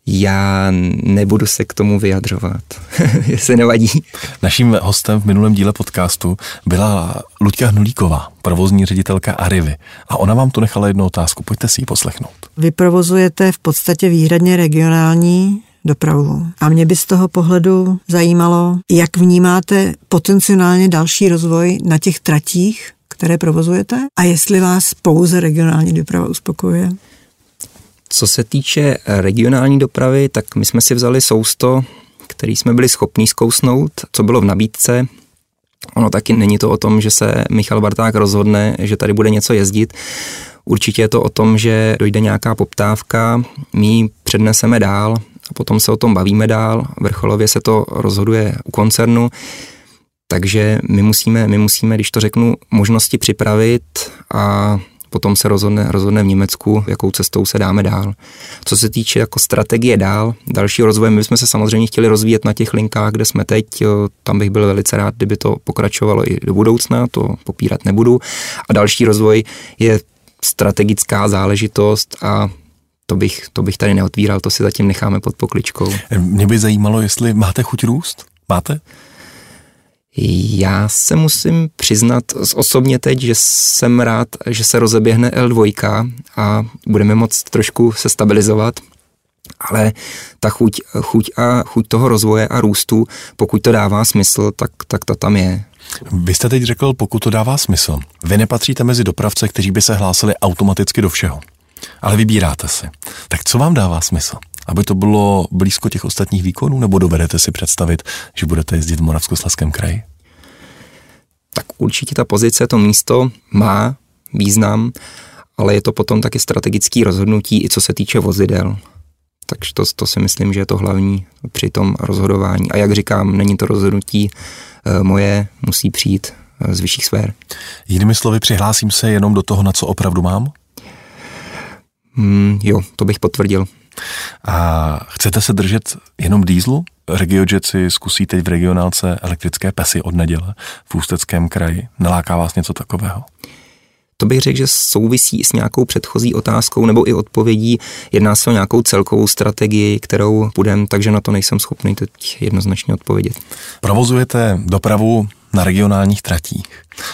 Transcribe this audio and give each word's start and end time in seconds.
Já 0.06 0.66
nebudu 1.02 1.46
se 1.46 1.64
k 1.64 1.74
tomu 1.74 1.98
vyjadřovat, 1.98 2.62
jestli 3.26 3.56
nevadí. 3.56 4.02
Naším 4.42 4.78
hostem 4.82 5.20
v 5.20 5.24
minulém 5.24 5.54
díle 5.54 5.72
podcastu 5.72 6.36
byla 6.66 7.22
Luďka 7.40 7.68
Hnulíková, 7.68 8.28
provozní 8.42 8.86
ředitelka 8.86 9.32
Arivy. 9.32 9.76
A 10.08 10.16
ona 10.16 10.34
vám 10.34 10.50
tu 10.50 10.60
nechala 10.60 10.88
jednu 10.88 11.04
otázku, 11.04 11.42
pojďte 11.42 11.68
si 11.68 11.80
ji 11.82 11.84
poslechnout. 11.86 12.32
Vy 12.56 12.70
provozujete 12.70 13.52
v 13.52 13.58
podstatě 13.58 14.08
výhradně 14.08 14.56
regionální 14.56 15.62
dopravu. 15.84 16.46
A 16.60 16.68
mě 16.68 16.86
by 16.86 16.96
z 16.96 17.06
toho 17.06 17.28
pohledu 17.28 17.98
zajímalo, 18.08 18.78
jak 18.90 19.16
vnímáte 19.16 19.94
potenciálně 20.08 20.88
další 20.88 21.28
rozvoj 21.28 21.78
na 21.84 21.98
těch 21.98 22.20
tratích, 22.20 22.90
které 23.08 23.38
provozujete 23.38 24.06
a 24.18 24.22
jestli 24.22 24.60
vás 24.60 24.94
pouze 24.94 25.40
regionální 25.40 25.92
doprava 25.92 26.26
uspokojuje. 26.26 26.90
Co 28.08 28.26
se 28.26 28.44
týče 28.44 28.96
regionální 29.06 29.78
dopravy, 29.78 30.28
tak 30.28 30.56
my 30.56 30.64
jsme 30.64 30.80
si 30.80 30.94
vzali 30.94 31.20
sousto, 31.20 31.84
který 32.26 32.56
jsme 32.56 32.74
byli 32.74 32.88
schopni 32.88 33.26
zkousnout, 33.26 33.92
co 34.12 34.22
bylo 34.22 34.40
v 34.40 34.44
nabídce. 34.44 35.06
Ono 35.94 36.10
taky 36.10 36.32
není 36.32 36.58
to 36.58 36.70
o 36.70 36.76
tom, 36.76 37.00
že 37.00 37.10
se 37.10 37.44
Michal 37.50 37.80
Barták 37.80 38.14
rozhodne, 38.14 38.76
že 38.78 38.96
tady 38.96 39.12
bude 39.12 39.30
něco 39.30 39.52
jezdit. 39.52 39.92
Určitě 40.64 41.02
je 41.02 41.08
to 41.08 41.22
o 41.22 41.28
tom, 41.28 41.58
že 41.58 41.96
dojde 41.98 42.20
nějaká 42.20 42.54
poptávka, 42.54 43.42
my 43.72 43.86
ji 43.86 44.08
předneseme 44.24 44.80
dál 44.80 45.14
a 45.50 45.54
potom 45.54 45.80
se 45.80 45.92
o 45.92 45.96
tom 45.96 46.14
bavíme 46.14 46.46
dál. 46.46 46.86
Vrcholově 47.00 47.48
se 47.48 47.60
to 47.60 47.84
rozhoduje 47.88 48.56
u 48.64 48.70
koncernu, 48.70 49.30
takže 50.28 50.78
my 50.88 51.02
musíme, 51.02 51.48
my 51.48 51.58
musíme, 51.58 51.94
když 51.94 52.10
to 52.10 52.20
řeknu, 52.20 52.54
možnosti 52.70 53.18
připravit 53.18 53.82
a 54.34 54.78
potom 55.16 55.37
se 55.37 55.48
rozhodne, 55.48 55.87
rozhodne 55.88 56.22
v 56.22 56.26
Německu, 56.26 56.85
jakou 56.87 57.11
cestou 57.11 57.46
se 57.46 57.59
dáme 57.59 57.83
dál. 57.83 58.12
Co 58.64 58.76
se 58.76 58.90
týče 58.90 59.18
jako 59.18 59.40
strategie 59.40 59.96
dál, 59.96 60.35
dalšího 60.46 60.87
rozvoje, 60.87 61.11
my 61.11 61.24
jsme 61.24 61.37
se 61.37 61.46
samozřejmě 61.46 61.87
chtěli 61.87 62.09
rozvíjet 62.09 62.44
na 62.44 62.52
těch 62.52 62.74
linkách, 62.74 63.12
kde 63.12 63.24
jsme 63.24 63.44
teď, 63.44 63.66
tam 64.22 64.38
bych 64.38 64.50
byl 64.50 64.66
velice 64.66 64.96
rád, 64.96 65.14
kdyby 65.14 65.37
to 65.37 65.57
pokračovalo 65.64 66.33
i 66.33 66.40
do 66.40 66.55
budoucna, 66.55 67.07
to 67.07 67.35
popírat 67.44 67.85
nebudu. 67.85 68.20
A 68.68 68.72
další 68.72 69.05
rozvoj 69.05 69.44
je 69.79 70.00
strategická 70.44 71.29
záležitost 71.29 72.16
a 72.22 72.48
to 73.07 73.16
bych, 73.16 73.46
to 73.52 73.62
bych 73.62 73.76
tady 73.76 73.94
neotvíral, 73.94 74.40
to 74.40 74.50
si 74.50 74.62
zatím 74.62 74.87
necháme 74.87 75.20
pod 75.20 75.37
pokličkou. 75.37 75.92
Mě 76.18 76.46
by 76.46 76.59
zajímalo, 76.59 77.00
jestli 77.00 77.35
máte 77.35 77.62
chuť 77.62 77.85
růst? 77.85 78.24
Máte? 78.48 78.81
Já 80.16 80.88
se 80.88 81.16
musím 81.16 81.68
přiznat 81.76 82.24
osobně 82.55 82.98
teď, 82.98 83.20
že 83.20 83.35
jsem 83.35 84.00
rád, 84.00 84.29
že 84.46 84.64
se 84.64 84.79
rozeběhne 84.79 85.31
L2 85.31 86.12
a 86.37 86.64
budeme 86.87 87.14
moct 87.14 87.42
trošku 87.42 87.92
se 87.92 88.09
stabilizovat, 88.09 88.81
ale 89.61 89.92
ta 90.40 90.48
chuť, 90.48 90.81
chuť, 91.00 91.31
a, 91.37 91.62
chuť 91.62 91.88
toho 91.88 92.09
rozvoje 92.09 92.48
a 92.48 92.61
růstu, 92.61 93.07
pokud 93.37 93.62
to 93.62 93.72
dává 93.72 94.05
smysl, 94.05 94.52
tak, 94.57 94.70
tak 94.87 95.05
to 95.05 95.14
tam 95.14 95.37
je. 95.37 95.64
Vy 96.12 96.35
jste 96.35 96.48
teď 96.48 96.62
řekl, 96.62 96.94
pokud 96.94 97.18
to 97.18 97.31
dává 97.31 97.59
smysl. 97.59 97.98
Vy 98.24 98.38
nepatříte 98.38 98.85
mezi 98.85 99.05
dopravce, 99.05 99.48
kteří 99.48 99.70
by 99.70 99.83
se 99.83 99.94
hlásili 99.94 100.37
automaticky 100.37 101.02
do 101.02 101.09
všeho. 101.09 101.40
Ale 102.02 102.16
vybíráte 102.16 102.68
si. 102.68 102.87
Tak 103.29 103.44
co 103.44 103.59
vám 103.59 103.74
dává 103.74 104.00
smysl? 104.00 104.37
Aby 104.66 104.85
to 104.85 104.94
bylo 104.94 105.46
blízko 105.50 105.88
těch 105.88 106.05
ostatních 106.05 106.42
výkonů, 106.42 106.81
nebo 106.81 106.98
dovedete 106.98 107.38
si 107.38 107.52
představit, 107.52 108.02
že 108.35 108.46
budete 108.46 108.76
jezdit 108.76 109.00
v 109.00 109.02
Moravskoslezském 109.02 109.70
kraji? 109.70 110.02
Tak 111.55 111.66
určitě 111.79 112.14
ta 112.14 112.24
pozice, 112.24 112.66
to 112.66 112.79
místo 112.79 113.31
má 113.52 113.96
význam, 114.35 114.92
ale 115.59 115.74
je 115.74 115.83
to 115.83 115.92
potom 115.92 116.20
taky 116.20 116.38
strategický 116.38 117.05
rozhodnutí, 117.05 117.64
i 117.64 117.68
co 117.68 117.81
se 117.81 117.94
týče 117.94 118.18
vozidel. 118.18 118.76
Takže 119.46 119.74
to, 119.74 119.83
to 119.96 120.07
si 120.07 120.20
myslím, 120.20 120.52
že 120.52 120.61
je 120.61 120.66
to 120.66 120.76
hlavní 120.76 121.26
při 121.52 121.70
tom 121.70 121.94
rozhodování. 122.00 122.70
A 122.70 122.76
jak 122.76 122.92
říkám, 122.92 123.37
není 123.37 123.57
to 123.57 123.66
rozhodnutí 123.66 124.31
e, 124.85 125.02
moje, 125.02 125.48
musí 125.66 125.90
přijít 125.90 126.33
e, 126.61 126.74
z 126.74 126.81
vyšších 126.81 127.05
sfér. 127.07 127.35
Jinými 127.88 128.14
slovy, 128.14 128.40
přihlásím 128.40 128.90
se 128.90 129.11
jenom 129.11 129.35
do 129.35 129.42
toho, 129.42 129.62
na 129.62 129.72
co 129.72 129.87
opravdu 129.87 130.22
mám? 130.22 130.52
Mm, 132.16 132.61
jo, 132.62 132.81
to 132.96 133.05
bych 133.05 133.20
potvrdil. 133.20 133.64
A 134.44 135.00
chcete 135.09 135.40
se 135.40 135.52
držet 135.52 135.96
jenom 136.20 136.44
dýzlu? 136.44 136.85
RegioJet 137.09 137.66
si 137.66 137.90
zkusí 137.90 138.26
teď 138.26 138.44
v 138.44 138.48
regionálce 138.48 139.18
elektrické 139.22 139.72
pesy 139.72 140.02
od 140.02 140.14
neděle 140.14 140.54
v 140.85 140.94
Ústeckém 140.94 141.48
kraji. 141.48 141.88
Neláká 141.98 142.37
vás 142.37 142.54
něco 142.54 142.72
takového? 142.72 143.24
To 144.16 144.26
bych 144.26 144.40
řekl, 144.40 144.59
že 144.59 144.66
souvisí 144.66 145.44
s 145.44 145.52
nějakou 145.52 145.85
předchozí 145.85 146.35
otázkou 146.35 146.87
nebo 146.87 147.09
i 147.09 147.12
odpovědí. 147.12 147.78
Jedná 148.12 148.37
se 148.37 148.50
o 148.50 148.52
nějakou 148.52 148.82
celkovou 148.82 149.26
strategii, 149.26 150.00
kterou 150.00 150.50
budem, 150.54 150.87
takže 150.87 151.11
na 151.11 151.20
to 151.20 151.32
nejsem 151.32 151.61
schopný 151.61 151.94
teď 151.94 152.11
jednoznačně 152.40 152.94
odpovědět. 152.94 153.38
Provozujete 153.80 154.59
dopravu 154.64 155.28
na 155.54 155.64
regionálních 155.64 156.22
tratích. 156.22 156.66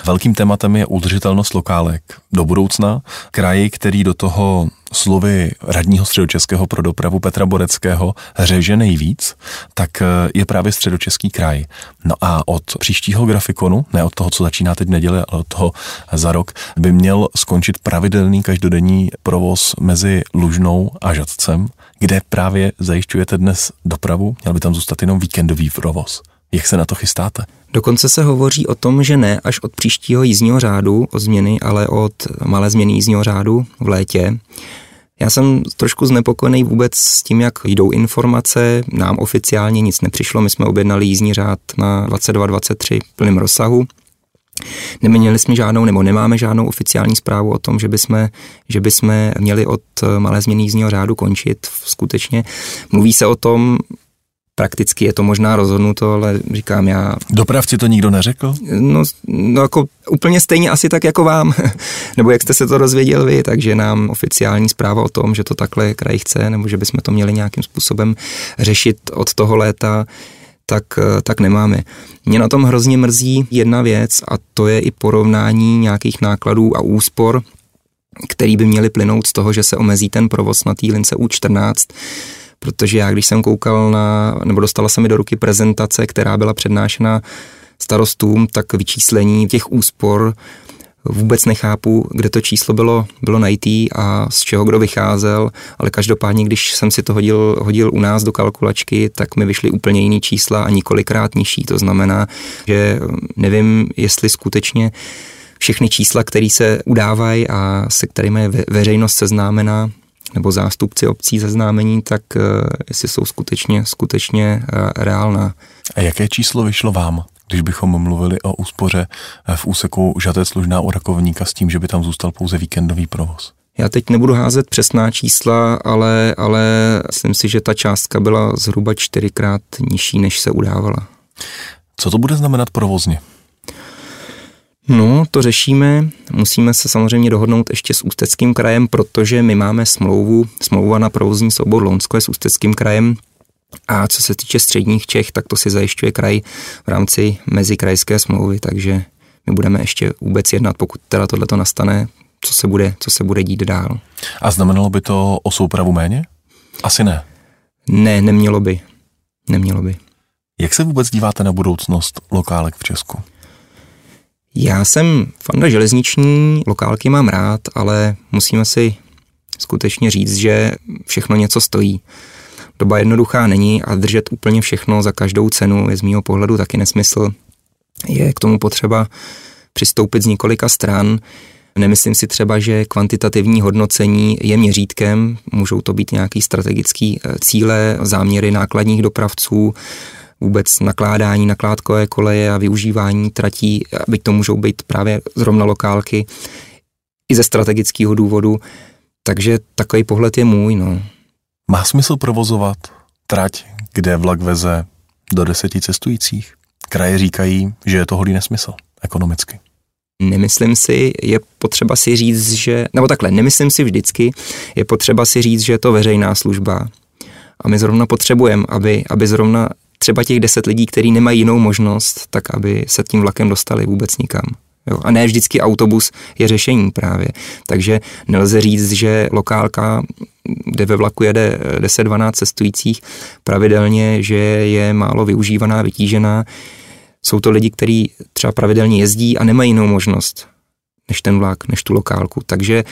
Velkým 0.07 0.35
tématem 0.35 0.77
je 0.77 0.87
udržitelnost 0.87 1.55
lokálek 1.55 2.03
do 2.33 2.45
budoucna. 2.45 3.03
Kraj, 3.31 3.71
který 3.71 4.05
do 4.05 4.15
toho 4.15 4.69
slovy 4.93 5.51
radního 5.63 6.05
středočeského 6.05 6.67
pro 6.67 6.83
dopravu 6.83 7.21
Petra 7.21 7.47
Boreckého 7.47 8.15
řeže 8.39 8.77
nejvíc, 8.77 9.35
tak 9.75 10.03
eh, 10.03 10.07
je 10.35 10.45
právě 10.45 10.73
středočeský 10.73 11.31
kraj. 11.31 11.65
No 12.05 12.15
a 12.21 12.49
od 12.49 12.63
příštího 12.79 13.27
grafikonu, 13.27 13.87
ne 13.93 14.05
od 14.05 14.15
toho, 14.15 14.31
co 14.31 14.45
začíná 14.45 14.75
teď 14.75 14.89
v 14.89 14.91
neděli, 14.91 15.17
ale 15.17 15.27
od 15.27 15.47
toho 15.49 15.73
za 16.13 16.33
rok, 16.33 16.53
by 16.77 16.93
měl 16.93 17.29
skončit 17.37 17.79
pravidelný 17.79 18.43
každodenní 18.43 19.11
provoz 19.23 19.75
mezi 19.81 20.23
Lužnou 20.35 20.91
a 21.01 21.15
Žadcem, 21.15 21.69
kde 21.99 22.21
právě 22.29 22.73
zajišťujete 22.79 23.39
dnes 23.39 23.73
dopravu, 23.85 24.37
měl 24.45 24.55
by 24.55 24.61
tam 24.61 24.75
zůstat 24.75 25.03
jenom 25.03 25.19
víkendový 25.19 25.71
provoz. 25.71 26.23
Jak 26.53 26.67
se 26.67 26.77
na 26.77 26.85
to 26.85 26.95
chystáte? 26.95 27.45
Dokonce 27.73 28.09
se 28.09 28.23
hovoří 28.23 28.67
o 28.67 28.75
tom, 28.75 29.03
že 29.03 29.17
ne 29.17 29.41
až 29.45 29.59
od 29.63 29.77
příštího 29.77 30.23
jízdního 30.23 30.61
řádu 30.61 31.07
o 31.13 31.19
změny, 31.19 31.61
ale 31.61 31.89
od 31.89 32.13
malé 32.45 32.71
změny 32.71 32.93
jízdního 32.93 33.25
řádu 33.25 33.67
v 33.81 33.89
létě. 33.89 34.39
Já 35.23 35.31
jsem 35.31 35.63
trošku 35.77 36.07
znepokojený 36.07 36.65
vůbec 36.65 36.95
s 36.95 37.23
tím, 37.23 37.41
jak 37.41 37.55
jdou 37.65 37.91
informace. 37.91 38.83
Nám 38.93 39.19
oficiálně 39.19 39.81
nic 39.81 40.01
nepřišlo, 40.01 40.41
my 40.41 40.51
jsme 40.51 40.67
objednali 40.67 41.07
jízdní 41.07 41.35
řád 41.35 41.59
na 41.79 42.09
22-23 42.09 42.99
plném 43.17 43.39
rozsahu. 43.39 43.85
Neměli 45.03 45.39
jsme 45.39 45.57
žádnou, 45.57 45.85
nebo 45.85 46.03
nemáme 46.03 46.39
žádnou 46.39 46.67
oficiální 46.67 47.17
zprávu 47.17 47.51
o 47.51 47.59
tom, 47.59 47.79
že 47.79 47.89
bychom, 47.89 48.29
že 48.69 48.81
bychom 48.81 49.33
měli 49.39 49.67
od 49.67 49.83
malé 50.19 50.43
změny 50.43 50.63
jízdního 50.63 50.91
řádu 50.91 51.15
končit. 51.15 51.67
Skutečně 51.85 52.45
mluví 52.93 53.13
se 53.13 53.27
o 53.27 53.37
tom, 53.37 53.79
prakticky 54.63 55.05
je 55.05 55.13
to 55.13 55.23
možná 55.23 55.57
rozhodnuto, 55.57 56.13
ale 56.13 56.39
říkám 56.53 56.89
já... 56.89 57.17
Dopravci 57.31 57.79
to 57.79 57.87
nikdo 57.87 58.11
neřekl? 58.11 58.55
No, 58.71 59.03
no 59.27 59.63
jako 59.63 59.85
úplně 60.11 60.41
stejně 60.41 60.71
asi 60.71 60.89
tak 60.89 61.05
jako 61.05 61.25
vám, 61.25 61.55
nebo 62.17 62.31
jak 62.31 62.43
jste 62.43 62.55
se 62.55 62.67
to 62.67 62.79
dozvěděl 62.79 63.25
vy, 63.25 63.43
takže 63.43 63.75
nám 63.75 64.11
oficiální 64.11 64.69
zpráva 64.69 65.03
o 65.03 65.09
tom, 65.09 65.35
že 65.35 65.45
to 65.45 65.55
takhle 65.55 65.95
kraj 65.95 66.19
chce, 66.19 66.51
nebo 66.51 66.69
že 66.69 66.77
bychom 66.77 67.01
to 67.03 67.11
měli 67.13 67.33
nějakým 67.33 67.63
způsobem 67.63 68.15
řešit 68.59 68.97
od 69.13 69.35
toho 69.35 69.57
léta, 69.57 70.07
tak, 70.67 70.85
tak 71.23 71.41
nemáme. 71.41 71.83
Mě 72.27 72.39
na 72.39 72.49
tom 72.49 72.63
hrozně 72.63 72.97
mrzí 72.97 73.47
jedna 73.51 73.83
věc 73.83 74.21
a 74.31 74.35
to 74.55 74.69
je 74.69 74.81
i 74.81 74.91
porovnání 74.91 75.79
nějakých 75.79 76.21
nákladů 76.21 76.77
a 76.77 76.81
úspor, 76.81 77.43
který 78.29 78.57
by 78.57 78.67
měly 78.67 78.91
plynout 78.91 79.27
z 79.27 79.33
toho, 79.33 79.53
že 79.53 79.63
se 79.63 79.77
omezí 79.77 80.09
ten 80.09 80.29
provoz 80.29 80.65
na 80.65 80.75
té 80.75 80.87
lince 80.87 81.17
U14 81.17 81.75
protože 82.63 82.99
já, 82.99 83.11
když 83.11 83.27
jsem 83.27 83.43
koukal 83.43 83.91
na, 83.91 84.39
nebo 84.45 84.61
dostala 84.61 84.89
se 84.89 85.01
mi 85.01 85.09
do 85.09 85.17
ruky 85.17 85.37
prezentace, 85.37 86.07
která 86.07 86.37
byla 86.37 86.55
přednášena 86.55 87.21
starostům, 87.79 88.47
tak 88.47 88.73
vyčíslení 88.73 89.49
těch 89.49 89.73
úspor 89.73 90.35
vůbec 91.05 91.45
nechápu, 91.45 92.09
kde 92.11 92.31
to 92.31 92.41
číslo 92.41 92.75
bylo, 92.75 93.07
bylo 93.23 93.39
najít 93.39 93.67
a 93.95 94.27
z 94.31 94.41
čeho 94.41 94.65
kdo 94.65 94.79
vycházel, 94.79 95.51
ale 95.79 95.91
každopádně, 95.91 96.45
když 96.45 96.73
jsem 96.73 96.91
si 96.91 97.03
to 97.03 97.15
hodil, 97.15 97.57
hodil 97.61 97.91
u 97.93 98.01
nás 98.01 98.25
do 98.25 98.33
kalkulačky, 98.33 99.11
tak 99.11 99.37
mi 99.37 99.45
vyšly 99.45 99.71
úplně 99.71 100.01
jiný 100.01 100.21
čísla 100.21 100.63
a 100.63 100.71
několikrát 100.71 101.35
nižší. 101.35 101.63
To 101.63 101.79
znamená, 101.79 102.27
že 102.67 103.01
nevím, 103.37 103.89
jestli 103.97 104.29
skutečně 104.29 104.93
všechny 105.59 105.89
čísla, 105.89 106.25
které 106.25 106.49
se 106.51 106.83
udávají 106.85 107.49
a 107.49 107.87
se 107.89 108.07
kterými 108.07 108.41
je 108.41 108.51
veřejnost 108.71 109.15
seznámena, 109.15 109.91
nebo 110.35 110.53
zástupci 110.53 111.07
obcí 111.07 111.39
zeznámení, 111.39 112.03
tak 112.03 112.23
uh, 112.37 112.43
jestli 112.89 113.09
jsou 113.09 113.25
skutečně, 113.25 113.85
skutečně 113.85 114.63
uh, 114.73 114.91
reálná. 114.97 115.55
A 115.95 116.01
jaké 116.01 116.29
číslo 116.29 116.65
vyšlo 116.65 116.93
vám, 116.93 117.25
když 117.49 117.61
bychom 117.61 118.03
mluvili 118.03 118.41
o 118.41 118.55
úspoře 118.55 119.07
eh, 119.47 119.57
v 119.57 119.67
úseku 119.67 120.15
Žatec 120.23 120.55
Lužná 120.55 120.81
u 120.81 120.91
Rakovníka 120.91 121.45
s 121.45 121.55
tím, 121.55 121.71
že 121.71 121.79
by 121.79 121.89
tam 121.89 122.05
zůstal 122.05 122.33
pouze 122.33 122.59
víkendový 122.59 123.07
provoz? 123.07 123.53
Já 123.79 123.89
teď 123.89 124.11
nebudu 124.11 124.35
házet 124.35 124.71
přesná 124.71 125.11
čísla, 125.11 125.75
ale, 125.75 126.35
ale 126.39 126.63
myslím 127.07 127.35
si, 127.35 127.49
že 127.49 127.61
ta 127.61 127.75
částka 127.75 128.21
byla 128.21 128.57
zhruba 128.57 128.95
čtyřikrát 128.95 129.63
nižší, 129.91 130.19
než 130.19 130.41
se 130.41 130.51
udávala. 130.51 131.09
Co 131.97 132.11
to 132.11 132.19
bude 132.19 132.37
znamenat 132.37 132.71
provozně? 132.71 133.21
No, 134.89 135.25
to 135.31 135.43
řešíme. 135.43 136.09
Musíme 136.33 136.75
se 136.75 136.89
samozřejmě 136.89 137.31
dohodnout 137.31 137.71
ještě 137.71 137.95
s 137.95 138.03
Ústeckým 138.03 138.55
krajem, 138.55 138.89
protože 138.89 139.43
my 139.43 139.55
máme 139.55 139.87
smlouvu, 139.87 140.45
smlouva 140.63 140.99
na 140.99 141.11
provozní 141.11 141.51
soubor 141.51 141.83
Lounsko 141.83 142.17
je 142.17 142.21
s 142.21 142.29
Ústeckým 142.29 142.75
krajem. 142.75 143.17
A 143.89 144.09
co 144.09 144.23
se 144.23 144.35
týče 144.35 144.61
středních 144.61 145.07
Čech, 145.07 145.33
tak 145.33 145.49
to 145.49 145.57
si 145.57 145.71
zajišťuje 145.71 146.13
kraj 146.13 146.41
v 146.85 146.89
rámci 146.89 147.37
mezikrajské 147.47 148.19
smlouvy, 148.19 148.61
takže 148.61 149.05
my 149.47 149.55
budeme 149.55 149.81
ještě 149.81 150.13
vůbec 150.21 150.53
jednat, 150.53 150.77
pokud 150.77 151.01
teda 151.09 151.27
tohleto 151.27 151.57
nastane, 151.57 152.09
co 152.41 152.55
se 152.55 152.67
bude, 152.67 152.95
co 152.99 153.11
se 153.11 153.25
bude 153.25 153.45
dít 153.45 153.63
dál. 153.63 154.01
A 154.43 154.51
znamenalo 154.51 154.91
by 154.91 155.01
to 155.01 155.39
o 155.43 155.51
soupravu 155.51 155.93
méně? 155.93 156.25
Asi 156.83 157.05
ne. 157.05 157.25
Ne, 157.89 158.23
nemělo 158.23 158.61
by. 158.61 158.81
Nemělo 159.51 159.83
by. 159.83 159.97
Jak 160.61 160.75
se 160.75 160.85
vůbec 160.85 161.11
díváte 161.11 161.45
na 161.45 161.53
budoucnost 161.53 162.21
lokálek 162.31 162.75
v 162.77 162.83
Česku? 162.83 163.23
Já 164.55 164.85
jsem 164.85 165.27
fanda 165.43 165.69
železniční, 165.69 166.63
lokálky 166.67 167.09
mám 167.09 167.29
rád, 167.29 167.61
ale 167.75 168.17
musíme 168.33 168.65
si 168.65 168.95
skutečně 169.59 170.11
říct, 170.11 170.37
že 170.37 170.73
všechno 171.07 171.37
něco 171.37 171.61
stojí. 171.61 172.01
Doba 172.79 172.99
jednoduchá 172.99 173.47
není 173.47 173.83
a 173.83 173.95
držet 173.95 174.33
úplně 174.33 174.61
všechno 174.61 175.03
za 175.03 175.13
každou 175.13 175.51
cenu 175.51 175.91
je 175.91 175.97
z 175.97 176.03
mýho 176.03 176.23
pohledu 176.23 176.57
taky 176.57 176.77
nesmysl. 176.77 177.33
Je 178.09 178.33
k 178.33 178.41
tomu 178.41 178.59
potřeba 178.59 179.07
přistoupit 179.73 180.23
z 180.23 180.27
několika 180.27 180.69
stran. 180.69 181.19
Nemyslím 181.79 182.15
si 182.15 182.27
třeba, 182.27 182.59
že 182.59 182.85
kvantitativní 182.85 183.61
hodnocení 183.61 184.37
je 184.41 184.57
měřítkem, 184.57 185.39
můžou 185.53 185.81
to 185.81 185.93
být 185.93 186.13
nějaký 186.13 186.43
strategický 186.43 187.21
eh, 187.25 187.35
cíle, 187.41 187.99
záměry 188.03 188.51
nákladních 188.51 189.03
dopravců, 189.03 189.75
vůbec 190.43 190.81
nakládání 190.81 191.47
nakládkové 191.47 192.07
koleje 192.07 192.51
a 192.51 192.59
využívání 192.59 193.31
tratí, 193.31 193.85
byť 194.09 194.23
to 194.23 194.33
můžou 194.33 194.57
být 194.57 194.83
právě 194.83 195.21
zrovna 195.35 195.65
lokálky, 195.65 196.27
i 197.29 197.35
ze 197.35 197.43
strategického 197.43 198.15
důvodu. 198.15 198.57
Takže 199.23 199.59
takový 199.75 200.05
pohled 200.05 200.39
je 200.39 200.45
můj. 200.45 200.75
No. 200.75 201.03
Má 201.71 201.85
smysl 201.85 202.17
provozovat 202.17 202.77
trať, 203.27 203.65
kde 203.95 204.17
vlak 204.17 204.41
veze 204.41 204.85
do 205.33 205.45
deseti 205.45 205.81
cestujících? 205.81 206.55
Kraje 206.89 207.19
říkají, 207.19 207.75
že 207.87 207.97
je 207.97 208.07
to 208.07 208.17
holý 208.17 208.33
nesmysl 208.33 208.73
ekonomicky. 209.03 209.61
Nemyslím 210.23 210.77
si, 210.77 211.13
je 211.23 211.41
potřeba 211.59 211.97
si 211.97 212.17
říct, 212.17 212.53
že, 212.53 212.87
nebo 212.93 213.09
takhle, 213.09 213.31
nemyslím 213.31 213.71
si 213.71 213.85
vždycky, 213.85 214.31
je 214.77 214.85
potřeba 214.85 215.27
si 215.27 215.43
říct, 215.43 215.61
že 215.61 215.73
je 215.73 215.79
to 215.79 215.93
veřejná 215.93 216.35
služba. 216.35 216.89
A 217.61 217.69
my 217.69 217.79
zrovna 217.79 218.07
potřebujeme, 218.07 218.65
aby, 218.69 219.05
aby 219.11 219.27
zrovna 219.27 219.69
třeba 220.03 220.25
těch 220.25 220.41
deset 220.41 220.67
lidí, 220.67 220.87
kteří 220.87 221.11
nemají 221.11 221.39
jinou 221.39 221.59
možnost, 221.59 222.27
tak 222.31 222.55
aby 222.55 222.85
se 222.89 223.03
tím 223.03 223.21
vlakem 223.21 223.49
dostali 223.49 223.87
vůbec 223.87 224.19
nikam. 224.19 224.43
Jo, 224.91 224.99
a 225.05 225.11
ne 225.11 225.27
vždycky 225.27 225.61
autobus 225.61 226.11
je 226.39 226.49
řešení 226.49 226.91
právě. 226.91 227.29
Takže 227.67 228.01
nelze 228.29 228.61
říct, 228.61 228.93
že 228.93 229.29
lokálka, 229.33 230.03
kde 230.67 230.87
ve 230.87 230.97
vlaku 230.97 231.25
jede 231.25 231.59
10-12 231.79 232.33
cestujících, 232.33 233.01
pravidelně, 233.45 234.23
že 234.23 234.35
je 234.35 234.93
málo 234.93 235.25
využívaná, 235.25 235.83
vytížená. 235.83 236.45
Jsou 237.23 237.41
to 237.41 237.51
lidi, 237.51 237.71
kteří 237.71 238.13
třeba 238.33 238.53
pravidelně 238.53 238.99
jezdí 238.99 239.39
a 239.39 239.45
nemají 239.45 239.71
jinou 239.71 239.87
možnost 239.87 240.49
než 241.09 241.23
ten 241.23 241.39
vlak, 241.39 241.69
než 241.69 241.83
tu 241.83 241.93
lokálku. 241.93 242.41
Takže 242.47 242.85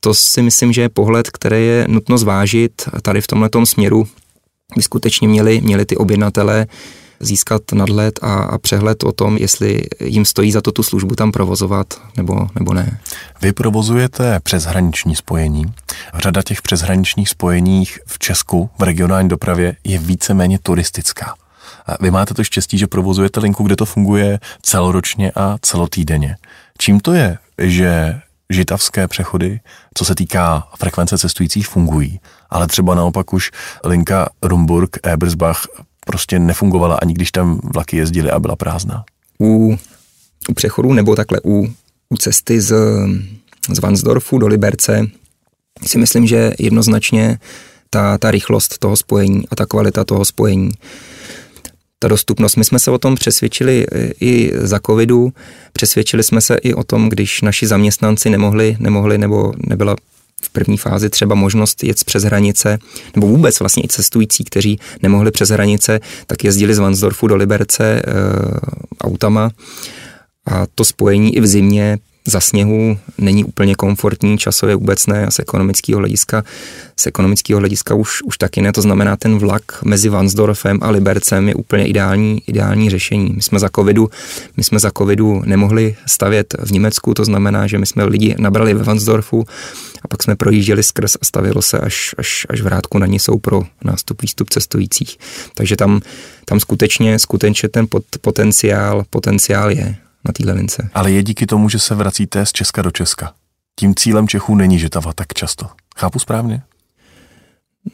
to 0.00 0.14
si 0.14 0.42
myslím, 0.42 0.72
že 0.72 0.80
je 0.80 0.88
pohled, 0.88 1.30
který 1.30 1.66
je 1.66 1.84
nutno 1.88 2.18
zvážit 2.18 2.82
tady 3.02 3.20
v 3.20 3.26
tomto 3.26 3.66
směru, 3.66 4.08
by 4.76 4.82
skutečně 4.82 5.28
měli, 5.28 5.60
měli 5.60 5.84
ty 5.84 5.96
objednatele 5.96 6.66
získat 7.20 7.62
nadhled 7.72 8.18
a, 8.22 8.34
a 8.34 8.58
přehled 8.58 9.04
o 9.04 9.12
tom, 9.12 9.36
jestli 9.36 9.82
jim 10.00 10.24
stojí 10.24 10.52
za 10.52 10.60
to 10.60 10.72
tu 10.72 10.82
službu 10.82 11.14
tam 11.14 11.32
provozovat 11.32 11.86
nebo, 12.16 12.48
nebo 12.54 12.74
ne. 12.74 13.00
Vy 13.42 13.52
provozujete 13.52 14.40
přeshraniční 14.40 15.16
spojení. 15.16 15.72
Řada 16.14 16.42
těch 16.42 16.62
přeshraničních 16.62 17.28
spojeních 17.28 17.98
v 18.06 18.18
Česku 18.18 18.70
v 18.78 18.82
regionální 18.82 19.28
dopravě 19.28 19.76
je 19.84 19.98
víceméně 19.98 20.58
turistická. 20.58 21.34
Vy 22.00 22.10
máte 22.10 22.34
to 22.34 22.44
štěstí, 22.44 22.78
že 22.78 22.86
provozujete 22.86 23.40
linku, 23.40 23.64
kde 23.64 23.76
to 23.76 23.86
funguje 23.86 24.38
celoročně 24.62 25.32
a 25.34 25.56
celotýdenně. 25.62 26.36
Čím 26.78 27.00
to 27.00 27.12
je, 27.12 27.38
že 27.58 28.20
žitavské 28.50 29.08
přechody, 29.08 29.60
co 29.94 30.04
se 30.04 30.14
týká 30.14 30.68
frekvence 30.78 31.18
cestujících, 31.18 31.68
fungují, 31.68 32.20
ale 32.50 32.66
třeba 32.66 32.94
naopak 32.94 33.32
už 33.32 33.50
linka 33.84 34.28
Rumburg, 34.42 35.06
Ebersbach 35.06 35.66
prostě 36.06 36.38
nefungovala, 36.38 36.96
ani 36.96 37.14
když 37.14 37.30
tam 37.30 37.60
vlaky 37.74 37.96
jezdily 37.96 38.30
a 38.30 38.38
byla 38.38 38.56
prázdná. 38.56 39.04
U, 39.40 39.78
u 40.48 40.54
přechodů 40.54 40.92
nebo 40.92 41.16
takhle 41.16 41.40
u, 41.44 41.72
u 42.08 42.16
cesty 42.16 42.60
z, 42.60 42.74
z 43.72 43.78
Vansdorfu 43.78 44.38
do 44.38 44.46
Liberce 44.46 45.06
si 45.86 45.98
myslím, 45.98 46.26
že 46.26 46.52
jednoznačně 46.58 47.38
ta, 47.90 48.18
ta 48.18 48.30
rychlost 48.30 48.78
toho 48.78 48.96
spojení 48.96 49.48
a 49.50 49.56
ta 49.56 49.66
kvalita 49.66 50.04
toho 50.04 50.24
spojení 50.24 50.70
ta 52.02 52.08
dostupnost. 52.08 52.56
My 52.56 52.64
jsme 52.64 52.78
se 52.78 52.90
o 52.90 52.98
tom 52.98 53.14
přesvědčili 53.14 53.86
e, 53.92 54.10
i 54.20 54.52
za 54.54 54.80
covidu, 54.86 55.32
přesvědčili 55.72 56.22
jsme 56.22 56.40
se 56.40 56.56
i 56.56 56.74
o 56.74 56.84
tom, 56.84 57.08
když 57.08 57.42
naši 57.42 57.66
zaměstnanci 57.66 58.30
nemohli, 58.30 58.76
nemohli 58.78 59.18
nebo 59.18 59.52
nebyla 59.58 59.96
v 60.42 60.50
první 60.50 60.76
fázi 60.78 61.10
třeba 61.10 61.34
možnost 61.34 61.84
jet 61.84 62.04
přes 62.04 62.22
hranice, 62.22 62.78
nebo 63.16 63.26
vůbec 63.26 63.60
vlastně 63.60 63.82
i 63.82 63.88
cestující, 63.88 64.44
kteří 64.44 64.78
nemohli 65.02 65.30
přes 65.30 65.48
hranice, 65.48 66.00
tak 66.26 66.44
jezdili 66.44 66.74
z 66.74 66.78
Vansdorfu 66.78 67.26
do 67.26 67.36
Liberce 67.36 67.84
e, 67.84 68.02
autama 69.00 69.50
a 70.46 70.66
to 70.74 70.84
spojení 70.84 71.36
i 71.36 71.40
v 71.40 71.46
zimě 71.46 71.98
za 72.28 72.40
sněhu 72.40 72.98
není 73.18 73.44
úplně 73.44 73.74
komfortní, 73.74 74.38
časově 74.38 74.76
vůbec 74.76 75.06
ne 75.06 75.26
a 75.26 75.30
z 75.30 75.38
ekonomického 75.38 75.98
hlediska, 75.98 76.44
z 76.96 77.06
ekonomického 77.06 77.60
hlediska 77.60 77.94
už, 77.94 78.22
už 78.22 78.38
taky 78.38 78.62
ne, 78.62 78.72
to 78.72 78.82
znamená 78.82 79.16
ten 79.16 79.38
vlak 79.38 79.82
mezi 79.84 80.08
Vansdorfem 80.08 80.78
a 80.82 80.90
Libercem 80.90 81.48
je 81.48 81.54
úplně 81.54 81.86
ideální, 81.86 82.42
ideální 82.46 82.90
řešení. 82.90 83.32
My 83.36 83.42
jsme 83.42 83.58
za 83.58 83.68
covidu, 83.76 84.10
my 84.56 84.64
jsme 84.64 84.78
za 84.78 84.90
covidu 84.98 85.42
nemohli 85.46 85.96
stavět 86.06 86.54
v 86.62 86.72
Německu, 86.72 87.14
to 87.14 87.24
znamená, 87.24 87.66
že 87.66 87.78
my 87.78 87.86
jsme 87.86 88.04
lidi 88.04 88.34
nabrali 88.38 88.74
ve 88.74 88.82
Vansdorfu 88.82 89.44
a 90.02 90.08
pak 90.08 90.22
jsme 90.22 90.36
projížděli 90.36 90.82
skrz 90.82 91.16
a 91.20 91.24
stavilo 91.24 91.62
se 91.62 91.78
až, 91.78 92.14
až, 92.18 92.46
až 92.50 92.60
vrátku 92.60 92.98
na 92.98 93.06
jsou 93.06 93.38
pro 93.38 93.62
nástup, 93.84 94.22
výstup 94.22 94.50
cestujících. 94.50 95.18
Takže 95.54 95.76
tam, 95.76 96.00
tam 96.44 96.60
skutečně, 96.60 97.18
skutečně 97.18 97.68
ten 97.68 97.86
pot, 97.90 98.04
potenciál, 98.20 99.04
potenciál 99.10 99.70
je 99.70 99.96
na 100.24 100.32
téhle 100.32 100.52
lince. 100.52 100.90
Ale 100.94 101.10
je 101.12 101.22
díky 101.22 101.46
tomu, 101.46 101.68
že 101.68 101.78
se 101.78 101.94
vracíte 101.94 102.46
z 102.46 102.52
Česka 102.52 102.82
do 102.82 102.90
Česka. 102.90 103.32
Tím 103.78 103.94
cílem 103.94 104.28
Čechů 104.28 104.54
není 104.54 104.78
Žitava 104.78 105.12
tak 105.12 105.34
často. 105.34 105.66
Chápu 105.96 106.18
správně? 106.18 106.62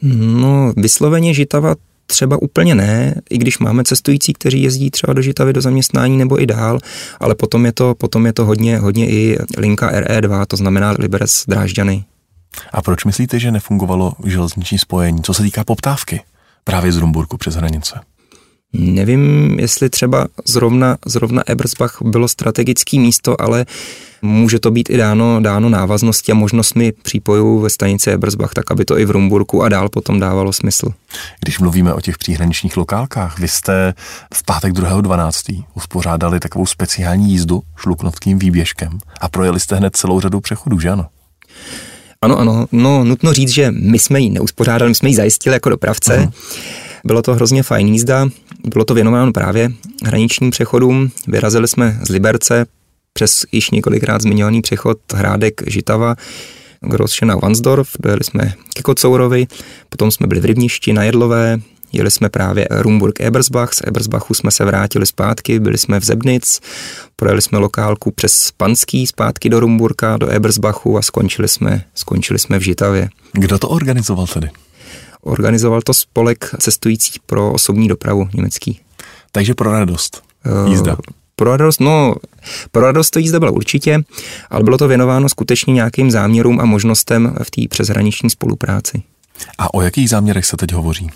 No, 0.01 0.73
vysloveně 0.77 1.33
Žitava 1.33 1.75
třeba 2.07 2.41
úplně 2.41 2.75
ne, 2.75 3.15
i 3.29 3.37
když 3.37 3.59
máme 3.59 3.83
cestující, 3.83 4.33
kteří 4.33 4.61
jezdí 4.61 4.91
třeba 4.91 5.13
do 5.13 5.21
Žitavy 5.21 5.53
do 5.53 5.61
zaměstnání 5.61 6.17
nebo 6.17 6.41
i 6.41 6.45
dál, 6.45 6.79
ale 7.19 7.35
potom 7.35 7.65
je 7.65 7.71
to, 7.71 7.95
potom 7.95 8.25
je 8.25 8.33
to 8.33 8.45
hodně, 8.45 8.77
hodně 8.77 9.09
i 9.09 9.37
linka 9.57 9.91
RE2, 9.91 10.45
to 10.45 10.57
znamená 10.57 10.95
Liberec 10.99 11.43
Drážďany. 11.47 12.05
A 12.73 12.81
proč 12.81 13.05
myslíte, 13.05 13.39
že 13.39 13.51
nefungovalo 13.51 14.13
železniční 14.25 14.77
spojení, 14.77 15.23
co 15.23 15.33
se 15.33 15.43
týká 15.43 15.63
poptávky 15.63 16.21
právě 16.63 16.91
z 16.91 16.97
Rumburku 16.97 17.37
přes 17.37 17.55
hranice? 17.55 17.99
Nevím, 18.73 19.55
jestli 19.59 19.89
třeba 19.89 20.27
zrovna, 20.45 20.97
zrovna 21.05 21.43
Ebersbach 21.47 21.97
bylo 22.01 22.27
strategické 22.27 22.99
místo, 22.99 23.41
ale 23.41 23.65
může 24.21 24.59
to 24.59 24.71
být 24.71 24.89
i 24.89 24.97
dáno, 24.97 25.39
dáno 25.41 25.69
návaznosti 25.69 26.31
a 26.31 26.35
možnostmi 26.35 26.91
přípojů 26.91 27.59
ve 27.59 27.69
stanici 27.69 28.11
Ebersbach, 28.11 28.53
tak 28.53 28.71
aby 28.71 28.85
to 28.85 28.99
i 28.99 29.05
v 29.05 29.11
Rumburku 29.11 29.63
a 29.63 29.69
dál 29.69 29.89
potom 29.89 30.19
dávalo 30.19 30.53
smysl. 30.53 30.93
Když 31.41 31.59
mluvíme 31.59 31.93
o 31.93 32.01
těch 32.01 32.17
příhraničních 32.17 32.77
lokálkách, 32.77 33.39
vy 33.39 33.47
jste 33.47 33.93
v 34.33 34.45
pátek 34.45 34.73
2.12. 34.73 35.63
uspořádali 35.73 36.39
takovou 36.39 36.65
speciální 36.65 37.31
jízdu 37.31 37.61
šluknovským 37.77 38.39
výběžkem 38.39 38.99
a 39.21 39.29
projeli 39.29 39.59
jste 39.59 39.75
hned 39.75 39.95
celou 39.95 40.19
řadu 40.19 40.41
přechodů, 40.41 40.79
že 40.79 40.89
ano? 40.89 41.05
Ano, 42.21 42.39
ano. 42.39 42.65
No, 42.71 43.03
nutno 43.03 43.33
říct, 43.33 43.49
že 43.49 43.71
my 43.71 43.99
jsme 43.99 44.19
ji 44.19 44.29
neuspořádali, 44.29 44.89
my 44.89 44.95
jsme 44.95 45.09
ji 45.09 45.15
zajistili 45.15 45.53
jako 45.53 45.69
dopravce. 45.69 46.17
Uh-huh. 46.17 46.31
Bylo 47.03 47.21
to 47.21 47.35
hrozně 47.35 47.63
fajn 47.63 47.87
jízda, 47.87 48.27
bylo 48.67 48.85
to 48.85 48.93
věnováno 48.93 49.33
právě 49.33 49.71
hraničním 50.05 50.51
přechodům. 50.51 51.11
Vyrazili 51.27 51.67
jsme 51.67 51.99
z 52.01 52.09
Liberce 52.09 52.65
přes 53.13 53.45
již 53.51 53.71
několikrát 53.71 54.21
zmiňovaný 54.21 54.61
přechod 54.61 54.97
Hrádek 55.13 55.61
Žitava, 55.67 56.15
Grossšena 56.81 57.35
Vansdorf, 57.35 57.89
dojeli 57.99 58.23
jsme 58.23 58.53
ke 58.73 58.81
Kocourovi, 58.81 59.47
potom 59.89 60.11
jsme 60.11 60.27
byli 60.27 60.41
v 60.41 60.45
Rybništi 60.45 60.93
na 60.93 61.03
Jedlové, 61.03 61.59
jeli 61.93 62.11
jsme 62.11 62.29
právě 62.29 62.67
Rumburg 62.71 63.21
Ebersbach, 63.21 63.73
z 63.73 63.81
Ebersbachu 63.85 64.33
jsme 64.33 64.51
se 64.51 64.65
vrátili 64.65 65.05
zpátky, 65.05 65.59
byli 65.59 65.77
jsme 65.77 65.99
v 65.99 66.03
Zebnic, 66.03 66.59
projeli 67.15 67.41
jsme 67.41 67.57
lokálku 67.57 68.11
přes 68.11 68.51
Panský 68.57 69.07
zpátky 69.07 69.49
do 69.49 69.59
Rumburka, 69.59 70.17
do 70.17 70.29
Ebersbachu 70.29 70.97
a 70.97 71.01
skončili 71.01 71.47
jsme, 71.47 71.83
skončili 71.95 72.39
jsme 72.39 72.59
v 72.59 72.61
Žitavě. 72.61 73.09
Kdo 73.33 73.59
to 73.59 73.69
organizoval 73.69 74.27
tedy? 74.27 74.49
Organizoval 75.27 75.81
to 75.81 75.93
spolek 75.93 76.55
cestujících 76.59 77.19
pro 77.19 77.53
osobní 77.53 77.87
dopravu 77.87 78.29
německý. 78.33 78.79
Takže 79.31 79.53
pro 79.53 79.71
radost. 79.71 80.23
Eh, 80.45 80.69
Jízda. 80.69 80.97
Pro 81.35 81.57
radost, 81.57 81.79
no, 81.79 82.15
pro 82.71 82.81
radost 82.81 83.09
to 83.09 83.19
jízda 83.19 83.39
byla 83.39 83.51
určitě, 83.51 83.99
ale 84.49 84.63
bylo 84.63 84.77
to 84.77 84.87
věnováno 84.87 85.29
skutečně 85.29 85.73
nějakým 85.73 86.11
záměrům 86.11 86.59
a 86.59 86.65
možnostem 86.65 87.35
v 87.43 87.51
té 87.51 87.61
přeshraniční 87.69 88.29
spolupráci. 88.29 89.03
A 89.57 89.73
o 89.73 89.81
jakých 89.81 90.09
záměrech 90.09 90.45
se 90.45 90.57
teď 90.57 90.73
hovoří? 90.73 91.09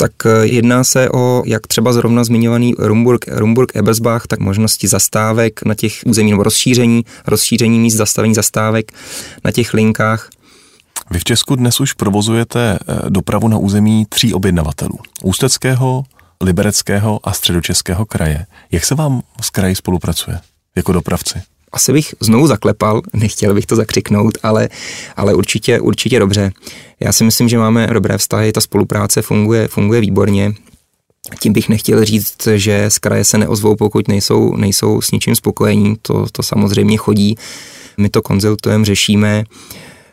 tak 0.00 0.12
eh, 0.26 0.46
jedná 0.46 0.84
se 0.84 1.10
o, 1.10 1.42
jak 1.46 1.66
třeba 1.66 1.92
zrovna 1.92 2.24
zmiňovaný 2.24 2.74
Rumburg, 2.78 3.24
Rumburg 3.28 3.76
Ebersbach, 3.76 4.26
tak 4.26 4.38
možnosti 4.38 4.88
zastávek 4.88 5.64
na 5.64 5.74
těch 5.74 6.00
území 6.06 6.30
nebo 6.30 6.42
rozšíření, 6.42 7.04
rozšíření 7.26 7.78
míst 7.78 7.94
zastavení 7.94 8.34
zastávek 8.34 8.92
na 9.44 9.52
těch 9.52 9.74
linkách. 9.74 10.30
Vy 11.12 11.18
v 11.18 11.24
Česku 11.24 11.56
dnes 11.56 11.80
už 11.80 11.92
provozujete 11.92 12.78
eh, 12.80 13.10
dopravu 13.10 13.48
na 13.48 13.58
území 13.58 14.06
tří 14.08 14.34
objednavatelů. 14.34 14.98
Ústeckého, 15.22 16.04
Libereckého 16.42 17.20
a 17.22 17.32
Středočeského 17.32 18.06
kraje. 18.06 18.46
Jak 18.72 18.84
se 18.84 18.94
vám 18.94 19.22
s 19.40 19.50
kraji 19.50 19.74
spolupracuje 19.74 20.40
jako 20.76 20.92
dopravci? 20.92 21.42
asi 21.72 21.92
bych 21.92 22.14
znovu 22.20 22.46
zaklepal, 22.46 23.02
nechtěl 23.12 23.54
bych 23.54 23.66
to 23.66 23.76
zakřiknout, 23.76 24.38
ale, 24.42 24.68
ale 25.16 25.34
určitě, 25.34 25.80
určitě 25.80 26.18
dobře. 26.18 26.52
Já 27.00 27.12
si 27.12 27.24
myslím, 27.24 27.48
že 27.48 27.58
máme 27.58 27.86
dobré 27.86 28.18
vztahy, 28.18 28.52
ta 28.52 28.60
spolupráce 28.60 29.22
funguje, 29.22 29.68
funguje 29.68 30.00
výborně. 30.00 30.52
Tím 31.40 31.52
bych 31.52 31.68
nechtěl 31.68 32.04
říct, 32.04 32.48
že 32.54 32.90
z 32.90 32.98
kraje 32.98 33.24
se 33.24 33.38
neozvou, 33.38 33.76
pokud 33.76 34.08
nejsou, 34.08 34.56
nejsou 34.56 35.00
s 35.00 35.10
ničím 35.10 35.36
spokojení, 35.36 35.96
to, 36.02 36.26
to 36.32 36.42
samozřejmě 36.42 36.96
chodí. 36.96 37.36
My 37.96 38.08
to 38.08 38.22
konzultujeme, 38.22 38.84
řešíme, 38.84 39.44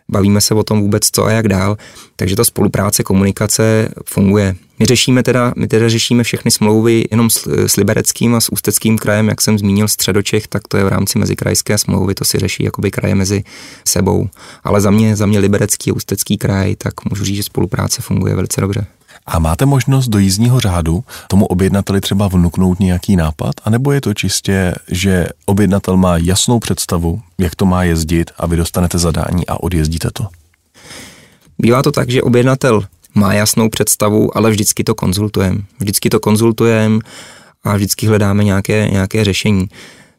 bavíme 0.10 0.41
se 0.41 0.54
o 0.54 0.63
tom 0.63 0.82
vůbec 0.82 1.10
co 1.12 1.26
a 1.26 1.32
jak 1.32 1.48
dál, 1.48 1.78
takže 2.15 2.36
ta 2.36 2.43
spolupráce, 2.43 3.04
komunikace 3.04 3.89
funguje. 4.06 4.56
My 4.80 4.86
řešíme 4.86 5.24
teda, 5.24 5.54
my 5.56 5.67
teda 5.67 5.89
řešíme 5.89 6.24
všechny 6.24 6.52
smlouvy 6.52 7.06
jenom 7.12 7.30
s, 7.30 7.48
s 7.48 7.76
Libereckým 7.76 8.36
a 8.36 8.41
s 8.41 8.52
Ústeckým 8.52 8.98
krajem, 8.98 9.28
jak 9.28 9.41
jsem 9.41 9.60
zmínil 9.60 9.88
Středočech, 9.88 10.48
tak 10.48 10.67
to 10.67 10.78
je 10.78 10.84
v 10.84 10.88
rámci 10.88 11.20
mezikrajské 11.20 11.78
smlouvy, 11.78 12.15
to 12.15 12.26
si 12.26 12.39
řeší 12.39 12.63
jakoby 12.63 12.91
kraje 12.91 13.15
mezi 13.15 13.43
sebou. 13.86 14.30
Ale 14.63 14.82
za 14.82 14.91
mě, 14.91 15.15
za 15.15 15.26
mě 15.26 15.39
Liberecký 15.39 15.91
a 15.91 15.93
Ústecký 15.93 16.38
kraj, 16.38 16.76
tak 16.76 16.93
můžu 17.10 17.24
říct, 17.24 17.36
že 17.36 17.43
spolupráce 17.43 18.02
funguje 18.02 18.36
velice 18.36 18.62
dobře. 18.62 18.86
A 19.27 19.39
máte 19.39 19.65
možnost 19.65 20.07
do 20.07 20.19
jízdního 20.19 20.59
řádu 20.59 21.03
tomu 21.27 21.45
objednateli 21.45 22.01
třeba 22.01 22.27
vnuknout 22.27 22.79
nějaký 22.79 23.15
nápad? 23.15 23.55
A 23.63 23.69
nebo 23.69 23.91
je 23.91 24.01
to 24.01 24.13
čistě, 24.13 24.75
že 24.91 25.27
objednatel 25.45 25.97
má 25.97 26.17
jasnou 26.17 26.59
představu, 26.59 27.21
jak 27.37 27.55
to 27.55 27.65
má 27.65 27.83
jezdit 27.83 28.31
a 28.37 28.47
vy 28.47 28.57
dostanete 28.57 28.97
zadání 28.97 29.47
a 29.47 29.63
odjezdíte 29.63 30.09
to? 30.13 30.27
Bývá 31.59 31.83
to 31.83 31.91
tak, 31.91 32.09
že 32.09 32.21
objednatel 32.21 32.83
má 33.15 33.33
jasnou 33.33 33.69
představu, 33.69 34.37
ale 34.37 34.51
vždycky 34.51 34.83
to 34.83 34.95
konzultujeme. 34.95 35.61
Vždycky 35.79 36.09
to 36.09 36.19
konzultujeme 36.19 36.99
a 37.63 37.75
vždycky 37.75 38.07
hledáme 38.07 38.43
nějaké, 38.43 38.87
nějaké 38.91 39.23
řešení. 39.23 39.69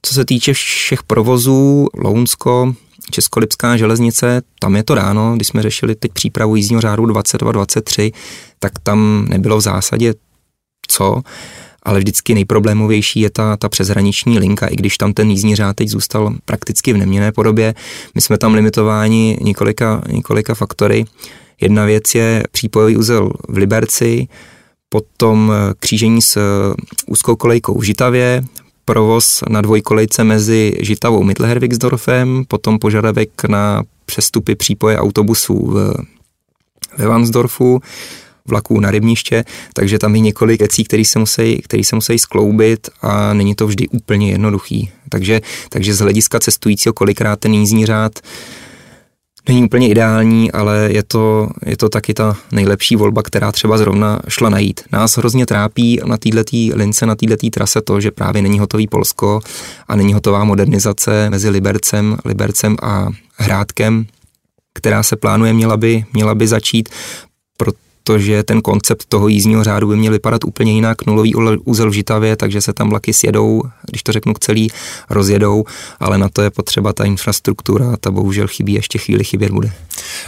Co 0.02 0.14
se 0.14 0.24
týče 0.24 0.52
všech 0.52 1.02
provozů, 1.02 1.86
Lounsko, 1.94 2.74
Českolipská 3.10 3.76
železnice, 3.76 4.42
tam 4.60 4.76
je 4.76 4.82
to 4.82 4.94
ráno, 4.94 5.36
když 5.36 5.48
jsme 5.48 5.62
řešili 5.62 5.94
teď 5.94 6.12
přípravu 6.12 6.56
jízdního 6.56 6.80
řádu 6.80 7.06
22-23, 7.06 8.12
tak 8.58 8.72
tam 8.82 9.26
nebylo 9.28 9.56
v 9.56 9.60
zásadě 9.60 10.14
co, 10.88 11.22
ale 11.82 11.98
vždycky 11.98 12.34
nejproblémovější 12.34 13.20
je 13.20 13.30
ta, 13.30 13.56
ta 13.56 13.68
přeshraniční 13.68 14.38
linka, 14.38 14.66
i 14.66 14.76
když 14.76 14.98
tam 14.98 15.12
ten 15.12 15.30
jízdní 15.30 15.56
řád 15.56 15.76
teď 15.76 15.88
zůstal 15.88 16.34
prakticky 16.44 16.92
v 16.92 16.96
neměné 16.96 17.32
podobě. 17.32 17.74
My 18.14 18.20
jsme 18.20 18.38
tam 18.38 18.54
limitováni 18.54 19.38
několika, 19.40 20.02
několika 20.08 20.54
faktory. 20.54 21.04
Jedna 21.60 21.84
věc 21.84 22.14
je 22.14 22.42
přípojový 22.52 22.96
úzel 22.96 23.30
v 23.48 23.56
Liberci, 23.56 24.28
potom 24.88 25.52
křížení 25.78 26.22
s 26.22 26.40
úzkou 27.06 27.36
kolejkou 27.36 27.78
v 27.78 27.82
Žitavě, 27.82 28.42
provoz 28.84 29.42
na 29.48 29.60
dvojkolejce 29.60 30.24
mezi 30.24 30.78
Žitavou 30.80 31.22
Mittelherwigsdorfem, 31.22 32.44
potom 32.48 32.78
požadavek 32.78 33.44
na 33.44 33.82
přestupy 34.06 34.54
přípoje 34.54 34.98
autobusů 34.98 35.66
v, 35.66 35.94
ve 36.98 37.06
Vansdorfu, 37.06 37.80
vlaků 38.48 38.80
na 38.80 38.90
rybniště, 38.90 39.44
takže 39.72 39.98
tam 39.98 40.14
je 40.14 40.20
několik 40.20 40.60
věcí, 40.60 40.84
které 40.84 41.04
se, 41.04 41.18
musí, 41.18 41.62
které 41.62 41.84
se 41.84 41.96
musí 41.96 42.18
skloubit 42.18 42.88
a 43.02 43.34
není 43.34 43.54
to 43.54 43.66
vždy 43.66 43.88
úplně 43.88 44.30
jednoduchý. 44.30 44.90
Takže, 45.08 45.40
takže 45.68 45.94
z 45.94 45.98
hlediska 45.98 46.40
cestujícího 46.40 46.92
kolikrát 46.92 47.40
ten 47.40 47.54
jízdní 47.54 47.86
řád 47.86 48.12
není 49.48 49.64
úplně 49.64 49.88
ideální, 49.88 50.52
ale 50.52 50.88
je 50.92 51.02
to, 51.02 51.48
je 51.66 51.76
to 51.76 51.88
taky 51.88 52.14
ta 52.14 52.36
nejlepší 52.52 52.96
volba, 52.96 53.22
která 53.22 53.52
třeba 53.52 53.78
zrovna 53.78 54.20
šla 54.28 54.50
najít. 54.50 54.80
Nás 54.92 55.16
hrozně 55.16 55.46
trápí 55.46 56.00
na 56.06 56.16
této 56.16 56.42
lince, 56.74 57.06
na 57.06 57.14
této 57.14 57.50
trase 57.50 57.80
to, 57.80 58.00
že 58.00 58.10
právě 58.10 58.42
není 58.42 58.58
hotový 58.58 58.86
Polsko 58.86 59.40
a 59.88 59.96
není 59.96 60.14
hotová 60.14 60.44
modernizace 60.44 61.30
mezi 61.30 61.50
Libercem, 61.50 62.16
Libercem 62.24 62.76
a 62.82 63.08
Hrádkem, 63.36 64.06
která 64.74 65.02
se 65.02 65.16
plánuje, 65.16 65.52
měla 65.52 65.76
by, 65.76 66.04
měla 66.12 66.34
by 66.34 66.48
začít, 66.48 66.88
protože 68.08 68.42
ten 68.42 68.62
koncept 68.62 69.04
toho 69.08 69.28
jízdního 69.28 69.64
řádu 69.64 69.88
by 69.88 69.96
měl 69.96 70.12
vypadat 70.12 70.44
úplně 70.44 70.72
jinak, 70.72 71.06
nulový 71.06 71.34
úzel 71.64 71.90
v 71.90 71.92
Žitavě, 71.92 72.36
takže 72.36 72.60
se 72.60 72.72
tam 72.72 72.90
vlaky 72.90 73.12
sjedou, 73.12 73.62
když 73.90 74.02
to 74.02 74.12
řeknu 74.12 74.34
celý, 74.40 74.70
rozjedou, 75.10 75.64
ale 76.00 76.18
na 76.18 76.28
to 76.28 76.42
je 76.42 76.50
potřeba 76.50 76.92
ta 76.92 77.04
infrastruktura, 77.04 77.96
ta 78.00 78.10
bohužel 78.10 78.48
chybí, 78.48 78.72
ještě 78.72 78.98
chvíli 78.98 79.24
chybět 79.24 79.52
bude. 79.52 79.72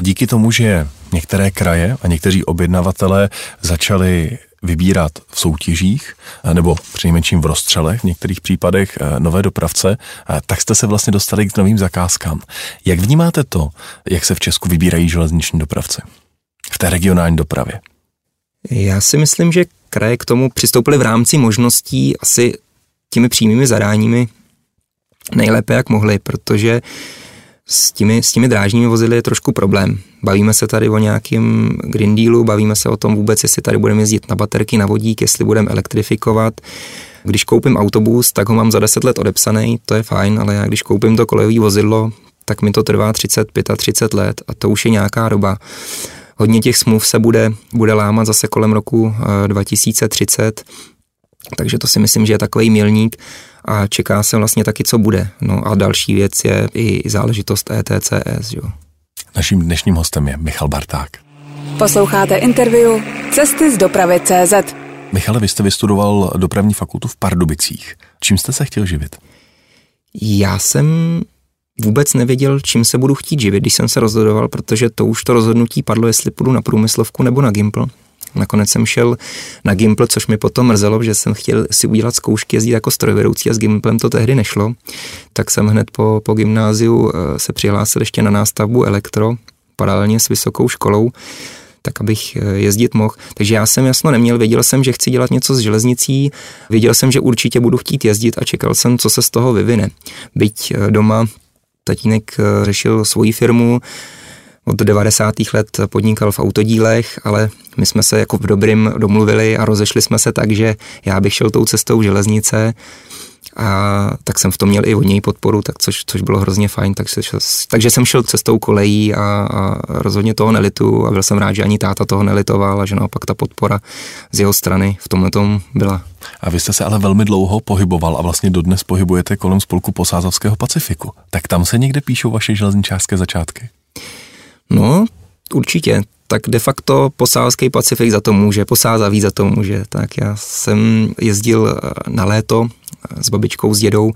Díky 0.00 0.26
tomu, 0.26 0.50
že 0.50 0.88
některé 1.12 1.50
kraje 1.50 1.96
a 2.02 2.08
někteří 2.08 2.44
objednavatelé 2.44 3.30
začali 3.60 4.38
vybírat 4.62 5.12
v 5.28 5.40
soutěžích 5.40 6.14
nebo 6.52 6.76
přinejmenším 6.92 7.40
v 7.40 7.46
rozstřelech 7.46 8.00
v 8.00 8.04
některých 8.04 8.40
případech 8.40 8.98
eh, 9.00 9.20
nové 9.20 9.42
dopravce, 9.42 9.96
eh, 9.96 10.40
tak 10.46 10.60
jste 10.60 10.74
se 10.74 10.86
vlastně 10.86 11.10
dostali 11.10 11.48
k 11.48 11.56
novým 11.56 11.78
zakázkám. 11.78 12.40
Jak 12.84 12.98
vnímáte 12.98 13.44
to, 13.44 13.68
jak 14.10 14.24
se 14.24 14.34
v 14.34 14.40
Česku 14.40 14.68
vybírají 14.68 15.08
železniční 15.08 15.58
dopravci? 15.58 16.02
V 16.70 16.78
té 16.78 16.90
regionální 16.90 17.36
dopravě? 17.36 17.80
Já 18.70 19.00
si 19.00 19.18
myslím, 19.18 19.52
že 19.52 19.64
kraje 19.90 20.16
k 20.16 20.24
tomu 20.24 20.50
přistoupily 20.50 20.98
v 20.98 21.02
rámci 21.02 21.38
možností 21.38 22.16
asi 22.16 22.52
těmi 23.10 23.28
přímými 23.28 23.66
zadáními 23.66 24.28
nejlépe, 25.34 25.74
jak 25.74 25.88
mohli, 25.88 26.18
protože 26.18 26.82
s 27.66 27.92
těmi, 27.92 28.22
s 28.22 28.32
těmi 28.32 28.48
drážními 28.48 28.86
vozidly 28.86 29.16
je 29.16 29.22
trošku 29.22 29.52
problém. 29.52 29.98
Bavíme 30.22 30.54
se 30.54 30.66
tady 30.66 30.88
o 30.88 30.98
nějakém 30.98 31.76
Green 31.84 32.16
Dealu, 32.16 32.44
bavíme 32.44 32.76
se 32.76 32.88
o 32.88 32.96
tom 32.96 33.16
vůbec, 33.16 33.42
jestli 33.42 33.62
tady 33.62 33.78
budeme 33.78 34.02
jezdit 34.02 34.28
na 34.28 34.36
baterky, 34.36 34.78
na 34.78 34.86
vodík, 34.86 35.20
jestli 35.20 35.44
budeme 35.44 35.70
elektrifikovat. 35.70 36.60
Když 37.24 37.44
koupím 37.44 37.76
autobus, 37.76 38.32
tak 38.32 38.48
ho 38.48 38.54
mám 38.54 38.70
za 38.70 38.78
10 38.78 39.04
let 39.04 39.18
odepsaný, 39.18 39.80
to 39.84 39.94
je 39.94 40.02
fajn, 40.02 40.38
ale 40.40 40.54
já 40.54 40.66
když 40.66 40.82
koupím 40.82 41.16
to 41.16 41.26
kolejové 41.26 41.60
vozidlo, 41.60 42.12
tak 42.44 42.62
mi 42.62 42.70
to 42.70 42.82
trvá 42.82 43.12
30, 43.12 43.48
35 43.76 44.14
let 44.14 44.42
a 44.48 44.54
to 44.54 44.70
už 44.70 44.84
je 44.84 44.90
nějaká 44.90 45.28
doba 45.28 45.58
hodně 46.40 46.60
těch 46.60 46.76
smluv 46.76 47.06
se 47.06 47.18
bude, 47.18 47.50
bude 47.72 47.92
lámat 47.92 48.26
zase 48.26 48.48
kolem 48.48 48.72
roku 48.72 49.14
2030, 49.46 50.60
eh, 50.60 51.56
takže 51.56 51.78
to 51.78 51.88
si 51.88 51.98
myslím, 51.98 52.26
že 52.26 52.32
je 52.32 52.38
takový 52.38 52.70
milník 52.70 53.16
a 53.64 53.86
čeká 53.86 54.22
se 54.22 54.36
vlastně 54.36 54.64
taky, 54.64 54.84
co 54.84 54.98
bude. 54.98 55.28
No 55.40 55.66
a 55.66 55.74
další 55.74 56.14
věc 56.14 56.44
je 56.44 56.68
i 56.74 57.10
záležitost 57.10 57.70
ETCS. 57.70 58.52
Jo. 58.52 58.62
Naším 59.36 59.60
dnešním 59.60 59.94
hostem 59.94 60.28
je 60.28 60.36
Michal 60.36 60.68
Barták. 60.68 61.10
Posloucháte 61.78 62.36
interview 62.36 63.02
Cesty 63.32 63.74
z 63.74 63.78
dopravy 63.78 64.20
CZ. 64.24 64.74
Michale, 65.12 65.40
vy 65.40 65.48
jste 65.48 65.62
vystudoval 65.62 66.32
dopravní 66.36 66.74
fakultu 66.74 67.08
v 67.08 67.16
Pardubicích. 67.16 67.94
Čím 68.20 68.38
jste 68.38 68.52
se 68.52 68.64
chtěl 68.64 68.86
živit? 68.86 69.16
Já 70.22 70.58
jsem 70.58 70.86
vůbec 71.84 72.14
nevěděl, 72.14 72.60
čím 72.60 72.84
se 72.84 72.98
budu 72.98 73.14
chtít 73.14 73.40
živit, 73.40 73.60
když 73.60 73.74
jsem 73.74 73.88
se 73.88 74.00
rozhodoval, 74.00 74.48
protože 74.48 74.90
to 74.90 75.06
už 75.06 75.24
to 75.24 75.32
rozhodnutí 75.32 75.82
padlo, 75.82 76.06
jestli 76.06 76.30
půjdu 76.30 76.52
na 76.52 76.62
průmyslovku 76.62 77.22
nebo 77.22 77.42
na 77.42 77.50
Gimpl. 77.50 77.86
Nakonec 78.34 78.70
jsem 78.70 78.86
šel 78.86 79.16
na 79.64 79.74
Gimpl, 79.74 80.06
což 80.06 80.26
mi 80.26 80.36
potom 80.36 80.66
mrzelo, 80.66 81.02
že 81.02 81.14
jsem 81.14 81.34
chtěl 81.34 81.66
si 81.70 81.86
udělat 81.86 82.14
zkoušky 82.14 82.56
jezdit 82.56 82.70
jako 82.70 82.90
strojvedoucí 82.90 83.50
a 83.50 83.54
s 83.54 83.58
Gimplem 83.58 83.98
to 83.98 84.10
tehdy 84.10 84.34
nešlo. 84.34 84.72
Tak 85.32 85.50
jsem 85.50 85.66
hned 85.66 85.90
po, 85.90 86.20
po 86.24 86.34
gymnáziu 86.34 87.12
eh, 87.14 87.38
se 87.38 87.52
přihlásil 87.52 88.02
ještě 88.02 88.22
na 88.22 88.30
nástavbu 88.30 88.84
elektro, 88.84 89.34
paralelně 89.76 90.20
s 90.20 90.28
vysokou 90.28 90.68
školou, 90.68 91.10
tak 91.82 92.00
abych 92.00 92.36
eh, 92.36 92.40
jezdit 92.44 92.94
mohl. 92.94 93.14
Takže 93.34 93.54
já 93.54 93.66
jsem 93.66 93.86
jasno 93.86 94.10
neměl, 94.10 94.38
věděl 94.38 94.62
jsem, 94.62 94.84
že 94.84 94.92
chci 94.92 95.10
dělat 95.10 95.30
něco 95.30 95.54
s 95.54 95.58
železnicí, 95.58 96.30
věděl 96.70 96.94
jsem, 96.94 97.12
že 97.12 97.20
určitě 97.20 97.60
budu 97.60 97.78
chtít 97.78 98.04
jezdit 98.04 98.38
a 98.38 98.44
čekal 98.44 98.74
jsem, 98.74 98.98
co 98.98 99.10
se 99.10 99.22
z 99.22 99.30
toho 99.30 99.52
vyvine. 99.52 99.88
Byť 100.34 100.72
eh, 100.74 100.90
doma 100.90 101.26
tatínek 101.90 102.36
eh, 102.38 102.64
řešil 102.64 103.04
svoji 103.04 103.32
firmu, 103.32 103.80
od 104.64 104.76
90. 104.76 105.34
let 105.52 105.80
podnikal 105.86 106.32
v 106.32 106.38
autodílech, 106.38 107.20
ale 107.24 107.50
my 107.76 107.86
jsme 107.86 108.02
se 108.02 108.18
jako 108.18 108.38
v 108.38 108.46
dobrým 108.46 108.92
domluvili 108.98 109.56
a 109.56 109.64
rozešli 109.64 110.02
jsme 110.02 110.18
se 110.18 110.32
tak, 110.32 110.50
že 110.50 110.76
já 111.04 111.20
bych 111.20 111.34
šel 111.34 111.50
tou 111.50 111.64
cestou 111.64 112.02
železnice 112.02 112.74
a 113.56 114.10
tak 114.24 114.38
jsem 114.38 114.50
v 114.50 114.58
tom 114.58 114.68
měl 114.68 114.86
i 114.86 114.94
od 114.94 115.02
něj 115.02 115.20
podporu, 115.20 115.62
tak 115.62 115.78
což, 115.78 116.04
což 116.06 116.22
bylo 116.22 116.38
hrozně 116.38 116.68
fajn, 116.68 116.94
takže, 116.94 117.20
takže 117.68 117.90
jsem 117.90 118.04
šel 118.04 118.22
cestou 118.22 118.58
kolejí 118.58 119.14
a, 119.14 119.48
a 119.50 119.74
rozhodně 119.88 120.34
toho 120.34 120.52
nelitu 120.52 121.06
a 121.06 121.10
byl 121.10 121.22
jsem 121.22 121.38
rád, 121.38 121.52
že 121.52 121.62
ani 121.62 121.78
táta 121.78 122.04
toho 122.04 122.22
nelitoval 122.22 122.80
a 122.80 122.86
že 122.86 122.94
naopak 122.94 123.26
ta 123.26 123.34
podpora 123.34 123.80
z 124.32 124.40
jeho 124.40 124.52
strany 124.52 124.96
v 125.00 125.08
tomhle 125.08 125.30
tom 125.30 125.60
byla. 125.74 126.02
A 126.40 126.50
vy 126.50 126.60
jste 126.60 126.72
se 126.72 126.84
ale 126.84 126.98
velmi 126.98 127.24
dlouho 127.24 127.60
pohyboval 127.60 128.16
a 128.16 128.22
vlastně 128.22 128.50
dodnes 128.50 128.84
pohybujete 128.84 129.36
kolem 129.36 129.60
spolku 129.60 129.92
Posázavského 129.92 130.56
Pacifiku. 130.56 131.12
Tak 131.30 131.48
tam 131.48 131.64
se 131.64 131.78
někde 131.78 132.00
píšou 132.00 132.30
vaše 132.30 132.54
železničářské 132.54 133.16
začátky? 133.16 133.68
No, 134.70 135.04
určitě. 135.54 136.02
Tak 136.26 136.42
de 136.48 136.58
facto 136.58 137.10
posázský 137.16 137.70
Pacifik 137.70 138.10
za 138.10 138.20
to 138.20 138.32
může, 138.32 138.64
posázaví 138.64 139.20
za 139.20 139.30
to 139.30 139.44
může. 139.44 139.84
Tak 139.88 140.16
já 140.16 140.36
jsem 140.36 141.12
jezdil 141.20 141.68
eh, 141.68 141.90
na 142.08 142.24
léto 142.24 142.66
eh, 142.68 143.22
s 143.22 143.28
babičkou, 143.28 143.74
s 143.74 143.78
dědou 143.78 144.12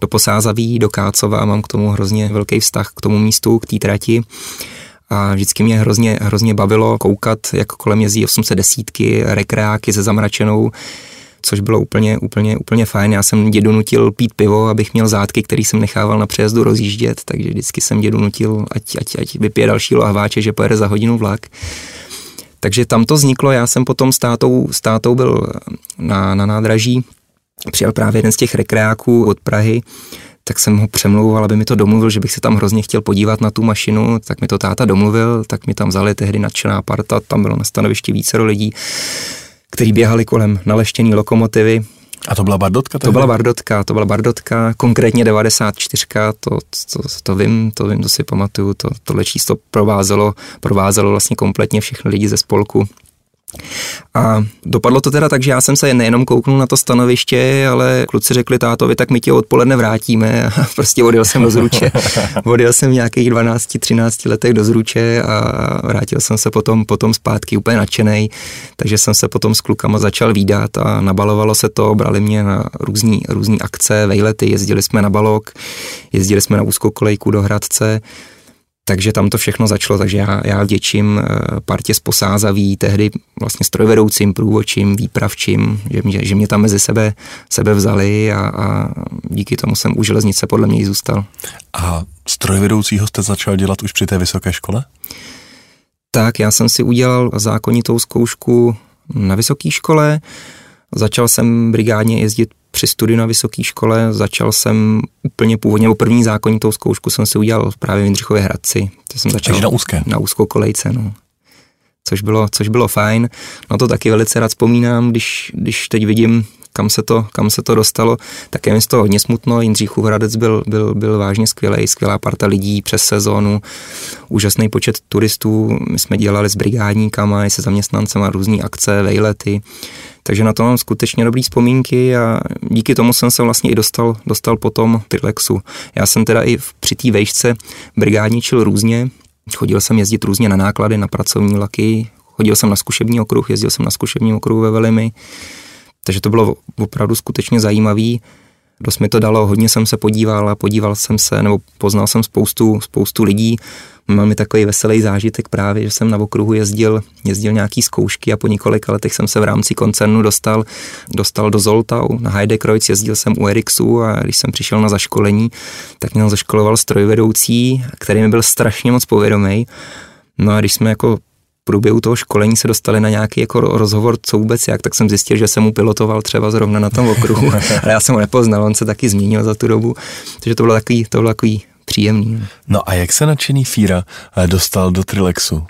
do 0.00 0.08
Posázaví, 0.08 0.78
do 0.78 0.88
Kácova 0.88 1.38
a 1.38 1.44
mám 1.44 1.62
k 1.62 1.68
tomu 1.68 1.90
hrozně 1.90 2.28
velký 2.28 2.60
vztah 2.60 2.92
k 2.96 3.00
tomu 3.00 3.18
místu, 3.18 3.58
k 3.58 3.66
té 3.66 3.78
trati. 3.78 4.22
A 5.10 5.34
vždycky 5.34 5.62
mě 5.62 5.78
hrozně, 5.78 6.18
hrozně 6.22 6.54
bavilo 6.54 6.98
koukat, 6.98 7.38
jak 7.52 7.66
kolem 7.66 8.00
jezdí 8.00 8.24
810, 8.24 8.90
rekreáky 9.24 9.92
se 9.92 10.02
zamračenou 10.02 10.70
což 11.44 11.60
bylo 11.60 11.80
úplně, 11.80 12.18
úplně, 12.18 12.56
úplně 12.56 12.86
fajn. 12.86 13.12
Já 13.12 13.22
jsem 13.22 13.50
dědu 13.50 13.72
nutil 13.72 14.12
pít 14.12 14.34
pivo, 14.34 14.68
abych 14.68 14.94
měl 14.94 15.08
zátky, 15.08 15.42
který 15.42 15.64
jsem 15.64 15.80
nechával 15.80 16.18
na 16.18 16.26
přejezdu 16.26 16.64
rozjíždět, 16.64 17.20
takže 17.24 17.48
vždycky 17.48 17.80
jsem 17.80 18.00
dědu 18.00 18.20
nutil, 18.20 18.66
ať, 18.70 18.96
ať, 19.00 19.16
ať 19.18 19.38
vypije 19.38 19.66
další 19.66 19.96
lahváče, 19.96 20.42
že 20.42 20.52
pojede 20.52 20.76
za 20.76 20.86
hodinu 20.86 21.18
vlak. 21.18 21.46
Takže 22.60 22.86
tam 22.86 23.04
to 23.04 23.14
vzniklo, 23.14 23.52
já 23.52 23.66
jsem 23.66 23.84
potom 23.84 24.12
s 24.12 24.18
tátou, 24.18 24.68
s 24.70 24.80
tátou 24.80 25.14
byl 25.14 25.46
na, 25.98 26.34
na 26.34 26.46
nádraží, 26.46 27.04
přijel 27.72 27.92
právě 27.92 28.18
jeden 28.18 28.32
z 28.32 28.36
těch 28.36 28.54
rekreáků 28.54 29.24
od 29.24 29.40
Prahy, 29.40 29.80
tak 30.44 30.58
jsem 30.58 30.78
ho 30.78 30.88
přemlouval, 30.88 31.44
aby 31.44 31.56
mi 31.56 31.64
to 31.64 31.74
domluvil, 31.74 32.10
že 32.10 32.20
bych 32.20 32.32
se 32.32 32.40
tam 32.40 32.56
hrozně 32.56 32.82
chtěl 32.82 33.00
podívat 33.00 33.40
na 33.40 33.50
tu 33.50 33.62
mašinu, 33.62 34.18
tak 34.24 34.40
mi 34.40 34.46
to 34.46 34.58
táta 34.58 34.84
domluvil, 34.84 35.44
tak 35.44 35.66
mi 35.66 35.74
tam 35.74 35.88
vzali 35.88 36.14
tehdy 36.14 36.38
nadšená 36.38 36.82
parta, 36.82 37.20
tam 37.20 37.42
bylo 37.42 37.56
na 37.56 37.64
stanovišti 37.64 38.12
více 38.12 38.38
lidí 38.38 38.72
který 39.74 39.92
běhali 39.92 40.24
kolem 40.24 40.60
naleštěný 40.66 41.14
lokomotivy. 41.14 41.84
A 42.28 42.34
to 42.34 42.44
byla 42.44 42.58
Bardotka? 42.58 42.98
To 42.98 43.12
byla 43.12 43.26
Bardotka, 43.26 43.84
to 43.84 43.94
byla 43.94 44.06
Bardotka, 44.06 44.74
konkrétně 44.76 45.24
94, 45.24 46.06
to, 46.40 46.50
to, 46.92 47.02
to 47.22 47.34
vím, 47.34 47.70
to 47.74 47.86
vím, 47.86 48.02
to 48.02 48.08
si 48.08 48.24
pamatuju, 48.24 48.74
to, 48.74 48.88
tohle 49.02 49.24
číslo 49.24 49.56
provázelo, 49.70 50.34
provázelo 50.60 51.10
vlastně 51.10 51.36
kompletně 51.36 51.80
všechny 51.80 52.10
lidi 52.10 52.28
ze 52.28 52.36
spolku. 52.36 52.88
A 54.14 54.44
dopadlo 54.66 55.00
to 55.00 55.10
teda 55.10 55.28
tak, 55.28 55.42
že 55.42 55.50
já 55.50 55.60
jsem 55.60 55.76
se 55.76 55.94
nejenom 55.94 56.24
kouknul 56.24 56.58
na 56.58 56.66
to 56.66 56.76
stanoviště, 56.76 57.66
ale 57.70 58.06
kluci 58.08 58.34
řekli 58.34 58.58
tátovi, 58.58 58.96
tak 58.96 59.10
my 59.10 59.20
tě 59.20 59.32
odpoledne 59.32 59.76
vrátíme. 59.76 60.50
A 60.62 60.66
prostě 60.74 61.04
odjel 61.04 61.24
jsem 61.24 61.42
do 61.42 61.50
Zruče. 61.50 61.92
odjel 62.44 62.72
jsem 62.72 62.90
v 62.90 62.94
nějakých 62.94 63.30
12-13 63.30 64.30
letech 64.30 64.54
do 64.54 64.64
Zruče 64.64 65.22
a 65.22 65.86
vrátil 65.86 66.20
jsem 66.20 66.38
se 66.38 66.50
potom, 66.50 66.84
potom 66.84 67.14
zpátky 67.14 67.56
úplně 67.56 67.76
nadšený, 67.76 68.30
takže 68.76 68.98
jsem 68.98 69.14
se 69.14 69.28
potom 69.28 69.54
s 69.54 69.60
klukama 69.60 69.98
začal 69.98 70.32
výdat 70.32 70.78
a 70.78 71.00
nabalovalo 71.00 71.54
se 71.54 71.68
to, 71.68 71.94
brali 71.94 72.20
mě 72.20 72.42
na 72.42 72.64
různý, 72.80 73.22
různý 73.28 73.60
akce, 73.60 74.06
vejlety, 74.06 74.50
jezdili 74.50 74.82
jsme 74.82 75.02
na 75.02 75.10
balok, 75.10 75.50
jezdili 76.12 76.40
jsme 76.40 76.56
na 76.56 76.62
úzkou 76.62 76.90
kolejku 76.90 77.30
do 77.30 77.42
Hradce, 77.42 78.00
takže 78.84 79.12
tam 79.12 79.30
to 79.30 79.38
všechno 79.38 79.66
začalo, 79.66 79.98
takže 79.98 80.18
já, 80.18 80.42
já 80.44 80.62
vděčím 80.62 81.18
eh, 81.18 81.60
partě 81.60 81.94
z 81.94 82.00
Posázaví, 82.00 82.76
tehdy 82.76 83.10
vlastně 83.40 83.64
strojvedoucím, 83.64 84.34
průvočím, 84.34 84.96
výpravčím, 84.96 85.82
že 85.90 86.00
mě, 86.04 86.24
že 86.24 86.34
mě 86.34 86.48
tam 86.48 86.60
mezi 86.60 86.80
sebe, 86.80 87.14
sebe 87.50 87.74
vzali 87.74 88.32
a, 88.32 88.40
a 88.40 88.88
díky 89.30 89.56
tomu 89.56 89.76
jsem 89.76 89.98
u 89.98 90.02
železnice 90.02 90.46
podle 90.46 90.66
mě 90.66 90.86
zůstal. 90.86 91.24
A 91.72 92.02
strojvedoucího 92.28 93.06
jste 93.06 93.22
začal 93.22 93.56
dělat 93.56 93.82
už 93.82 93.92
při 93.92 94.06
té 94.06 94.18
vysoké 94.18 94.52
škole? 94.52 94.84
Tak, 96.10 96.38
já 96.38 96.50
jsem 96.50 96.68
si 96.68 96.82
udělal 96.82 97.30
zákonitou 97.34 97.98
zkoušku 97.98 98.76
na 99.14 99.34
vysoké 99.34 99.70
škole, 99.70 100.20
začal 100.94 101.28
jsem 101.28 101.72
brigádně 101.72 102.20
jezdit 102.20 102.50
při 102.74 102.86
studiu 102.86 103.18
na 103.18 103.26
vysoké 103.26 103.64
škole 103.64 104.12
začal 104.12 104.52
jsem 104.52 105.00
úplně 105.22 105.58
původně, 105.58 105.84
nebo 105.84 105.94
první 105.94 106.24
zákonitou 106.24 106.72
zkoušku 106.72 107.10
jsem 107.10 107.26
si 107.26 107.38
udělal 107.38 107.70
právě 107.78 108.02
v 108.02 108.04
Jindřichově 108.04 108.42
Hradci. 108.42 108.90
To 109.12 109.18
jsem 109.18 109.30
začal 109.30 109.60
na 109.60 109.68
úzké. 109.68 110.02
Na 110.06 110.18
úzkou 110.18 110.46
kolejce, 110.46 110.92
no. 110.92 111.14
Což 112.04 112.22
bylo, 112.22 112.48
což 112.50 112.68
bylo 112.68 112.88
fajn. 112.88 113.28
No 113.70 113.78
to 113.78 113.88
taky 113.88 114.10
velice 114.10 114.40
rád 114.40 114.48
vzpomínám, 114.48 115.10
když, 115.10 115.50
když 115.54 115.88
teď 115.88 116.06
vidím, 116.06 116.46
kam 116.76 116.90
se 116.90 117.02
to, 117.02 117.26
kam 117.32 117.50
se 117.50 117.62
to 117.62 117.74
dostalo, 117.74 118.16
tak 118.50 118.66
je 118.66 118.74
mi 118.74 118.80
z 118.80 118.86
toho 118.86 119.02
hodně 119.02 119.20
smutno. 119.20 119.60
Jindřichův 119.60 120.04
Hradec 120.04 120.36
byl, 120.36 120.62
byl, 120.66 120.94
byl 120.94 121.18
vážně 121.18 121.46
skvělý, 121.46 121.88
skvělá 121.88 122.18
parta 122.18 122.46
lidí 122.46 122.82
přes 122.82 123.02
sezónu, 123.02 123.60
úžasný 124.28 124.68
počet 124.68 124.98
turistů. 125.08 125.78
My 125.90 125.98
jsme 125.98 126.16
dělali 126.16 126.48
s 126.48 126.56
brigádníkama, 126.56 127.50
se 127.50 127.62
zaměstnancema 127.62 128.30
různé 128.30 128.58
akce, 128.58 129.02
vejlety. 129.02 129.62
Takže 130.22 130.44
na 130.44 130.52
to 130.52 130.62
mám 130.62 130.78
skutečně 130.78 131.24
dobrý 131.24 131.42
vzpomínky 131.42 132.16
a 132.16 132.40
díky 132.70 132.94
tomu 132.94 133.12
jsem 133.12 133.30
se 133.30 133.42
vlastně 133.42 133.70
i 133.70 133.74
dostal, 133.74 134.16
dostal 134.26 134.56
potom 134.56 135.02
Trilexu. 135.08 135.60
Já 135.94 136.06
jsem 136.06 136.24
teda 136.24 136.42
i 136.42 136.58
při 136.80 136.94
té 136.94 137.10
vejšce 137.10 137.54
brigádničil 137.96 138.64
různě, 138.64 139.08
chodil 139.56 139.80
jsem 139.80 139.98
jezdit 139.98 140.24
různě 140.24 140.48
na 140.48 140.56
náklady, 140.56 140.98
na 140.98 141.08
pracovní 141.08 141.56
laky, 141.56 142.10
chodil 142.36 142.56
jsem 142.56 142.70
na 142.70 142.76
zkušební 142.76 143.20
okruh, 143.20 143.50
jezdil 143.50 143.70
jsem 143.70 143.84
na 143.84 143.90
zkušební 143.90 144.34
okruhu 144.34 144.60
ve 144.60 144.70
Velimi, 144.70 145.12
takže 146.04 146.20
to 146.20 146.30
bylo 146.30 146.56
opravdu 146.78 147.14
skutečně 147.14 147.60
zajímavý. 147.60 148.20
Dost 148.80 148.98
mi 148.98 149.08
to 149.08 149.20
dalo, 149.20 149.46
hodně 149.46 149.68
jsem 149.68 149.86
se 149.86 149.96
podíval 149.96 150.48
a 150.48 150.54
podíval 150.54 150.94
jsem 150.94 151.18
se, 151.18 151.42
nebo 151.42 151.58
poznal 151.78 152.06
jsem 152.06 152.22
spoustu, 152.22 152.80
spoustu 152.80 153.22
lidí. 153.22 153.56
Mám 154.08 154.28
mi 154.28 154.34
takový 154.34 154.64
veselý 154.64 155.00
zážitek 155.00 155.48
právě, 155.48 155.82
že 155.82 155.90
jsem 155.90 156.10
na 156.10 156.18
okruhu 156.18 156.52
jezdil, 156.52 157.02
jezdil 157.24 157.52
nějaký 157.52 157.82
zkoušky 157.82 158.32
a 158.32 158.36
po 158.36 158.46
několika 158.46 158.92
letech 158.92 159.14
jsem 159.14 159.28
se 159.28 159.40
v 159.40 159.44
rámci 159.44 159.74
koncernu 159.74 160.22
dostal, 160.22 160.64
dostal 161.08 161.50
do 161.50 161.58
Zoltau 161.58 162.18
na 162.18 162.30
Heidekreuz, 162.30 162.88
jezdil 162.88 163.16
jsem 163.16 163.34
u 163.38 163.46
Erixu 163.46 164.02
a 164.02 164.20
když 164.20 164.36
jsem 164.36 164.52
přišel 164.52 164.80
na 164.80 164.88
zaškolení, 164.88 165.50
tak 165.98 166.14
mě 166.14 166.30
zaškoloval 166.30 166.76
strojvedoucí, 166.76 167.84
který 167.98 168.20
mi 168.20 168.28
byl 168.28 168.42
strašně 168.42 168.92
moc 168.92 169.04
povědomý. 169.04 169.66
No 170.38 170.52
a 170.52 170.60
když 170.60 170.72
jsme 170.72 170.90
jako 170.90 171.18
průběhu 171.64 172.00
toho 172.00 172.16
školení 172.16 172.56
se 172.56 172.68
dostali 172.68 173.00
na 173.00 173.08
nějaký 173.08 173.40
jako 173.40 173.60
rozhovor, 173.60 174.16
co 174.22 174.38
vůbec 174.38 174.68
jak, 174.68 174.82
tak 174.82 174.94
jsem 174.94 175.08
zjistil, 175.08 175.36
že 175.36 175.48
jsem 175.48 175.62
mu 175.62 175.72
pilotoval 175.72 176.22
třeba 176.22 176.50
zrovna 176.50 176.80
na 176.80 176.90
tom 176.90 177.08
okruhu, 177.08 177.52
ale 177.82 177.92
já 177.92 178.00
jsem 178.00 178.14
ho 178.14 178.20
nepoznal, 178.20 178.64
on 178.64 178.74
se 178.74 178.84
taky 178.84 179.08
změnil 179.08 179.44
za 179.44 179.54
tu 179.54 179.68
dobu, 179.68 179.94
takže 180.40 180.54
to 180.54 180.62
bylo 180.62 180.74
takový, 180.74 181.04
to 181.04 181.18
bylo 181.18 181.30
takový 181.30 181.62
příjemný. 181.84 182.46
No 182.68 182.88
a 182.88 182.94
jak 182.94 183.12
se 183.12 183.26
nadšený 183.26 183.64
Fíra 183.64 184.02
eh, 184.36 184.46
dostal 184.46 184.90
do 184.90 185.04
Trilexu? 185.04 185.66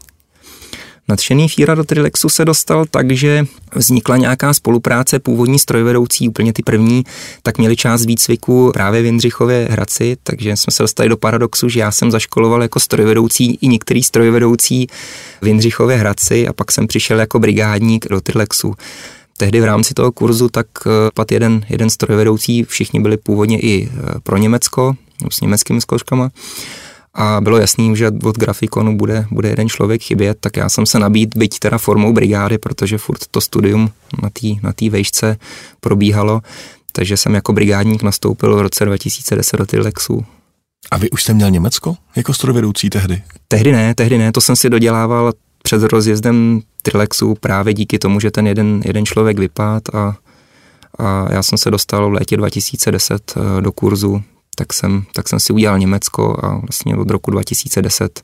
Nadšený 1.09 1.49
Fíra 1.49 1.75
do 1.75 1.85
Trilexu 1.85 2.29
se 2.29 2.45
dostal 2.45 2.85
tak, 2.91 3.11
že 3.11 3.47
vznikla 3.75 4.17
nějaká 4.17 4.55
spolupráce, 4.55 5.19
původní 5.19 5.59
strojvedoucí, 5.59 6.29
úplně 6.29 6.53
ty 6.53 6.63
první, 6.63 7.05
tak 7.43 7.59
měli 7.59 7.77
část 7.77 8.05
výcviku 8.05 8.71
právě 8.75 9.03
v 9.03 9.05
Jindřichově 9.05 9.69
Hradci, 9.71 10.17
takže 10.23 10.57
jsme 10.57 10.71
se 10.71 10.83
dostali 10.83 11.09
do 11.09 11.17
paradoxu, 11.17 11.69
že 11.69 11.81
já 11.81 11.91
jsem 11.91 12.11
zaškoloval 12.11 12.63
jako 12.63 12.81
strojvedoucí 12.81 13.59
i 13.61 13.69
některý 13.69 14.03
strojvedoucí 14.03 14.87
v 15.43 15.47
Jindřichově 15.47 15.97
Hradci 15.97 16.49
a 16.49 16.53
pak 16.53 16.73
jsem 16.73 16.87
přišel 16.87 17.21
jako 17.21 17.39
brigádník 17.39 18.07
do 18.09 18.21
Trilexu. 18.21 18.75
Tehdy 19.37 19.61
v 19.61 19.65
rámci 19.65 19.95
toho 19.95 20.13
kurzu 20.13 20.49
tak 20.49 20.67
eh, 20.87 20.91
pad 21.15 21.33
jeden, 21.33 21.65
jeden 21.69 21.91
strojvedoucí, 21.91 22.65
všichni 22.65 23.01
byli 23.01 23.17
původně 23.17 23.61
i 23.61 23.89
eh, 23.89 24.21
pro 24.23 24.37
Německo, 24.37 24.95
s 25.31 25.41
německými 25.41 25.81
zkouškama 25.81 26.31
a 27.15 27.41
bylo 27.41 27.59
jasný, 27.59 27.97
že 27.97 28.11
od 28.23 28.39
grafikonu 28.39 28.97
bude, 28.97 29.27
bude 29.31 29.49
jeden 29.49 29.69
člověk 29.69 30.03
chybět, 30.03 30.39
tak 30.41 30.57
já 30.57 30.69
jsem 30.69 30.87
se 30.87 30.99
nabít, 30.99 31.37
byť 31.37 31.59
teda 31.59 31.79
formou 31.79 32.13
brigády, 32.13 32.59
protože 32.59 32.99
furt 32.99 33.21
to 33.31 33.41
studium 33.41 33.91
na 34.23 34.31
té 34.31 34.49
na 34.63 34.73
tý 34.73 34.91
vejšce 34.91 35.37
probíhalo, 35.81 36.41
takže 36.93 37.17
jsem 37.17 37.35
jako 37.35 37.53
brigádník 37.53 38.03
nastoupil 38.03 38.57
v 38.57 38.61
roce 38.61 38.85
2010 38.85 39.57
do 39.57 39.67
Trilexu. 39.67 40.25
A 40.91 40.97
vy 40.99 41.11
už 41.11 41.23
jste 41.23 41.35
měl 41.35 41.51
Německo 41.51 41.97
jako 42.17 42.35
strojvedoucí 42.35 42.91
tehdy? 42.91 43.23
Tehdy 43.49 43.73
ne, 43.73 43.95
tehdy 43.95 44.19
ne, 44.19 44.33
to 44.33 44.41
jsem 44.41 44.57
si 44.57 44.71
dodělával 44.71 45.33
před 45.63 45.83
rozjezdem 45.83 46.61
Trilexu 46.83 47.35
právě 47.35 47.75
díky 47.75 47.99
tomu, 47.99 48.21
že 48.21 48.31
ten 48.31 48.47
jeden, 48.47 48.83
jeden 48.85 49.07
člověk 49.07 49.39
vypad 49.39 49.83
a, 49.95 50.17
a 50.99 51.33
já 51.33 51.43
jsem 51.43 51.59
se 51.59 51.71
dostal 51.71 52.11
v 52.11 52.13
létě 52.13 52.37
2010 52.37 53.35
eh, 53.37 53.63
do 53.63 53.73
kurzu 53.73 54.23
tak 54.55 54.73
jsem, 54.73 55.05
tak 55.13 55.29
jsem 55.29 55.41
si 55.41 55.53
udělal 55.53 55.79
Německo 55.79 56.41
a 56.45 56.59
vlastně 56.59 56.97
od 56.97 57.11
roku 57.11 57.31
2010 57.31 58.23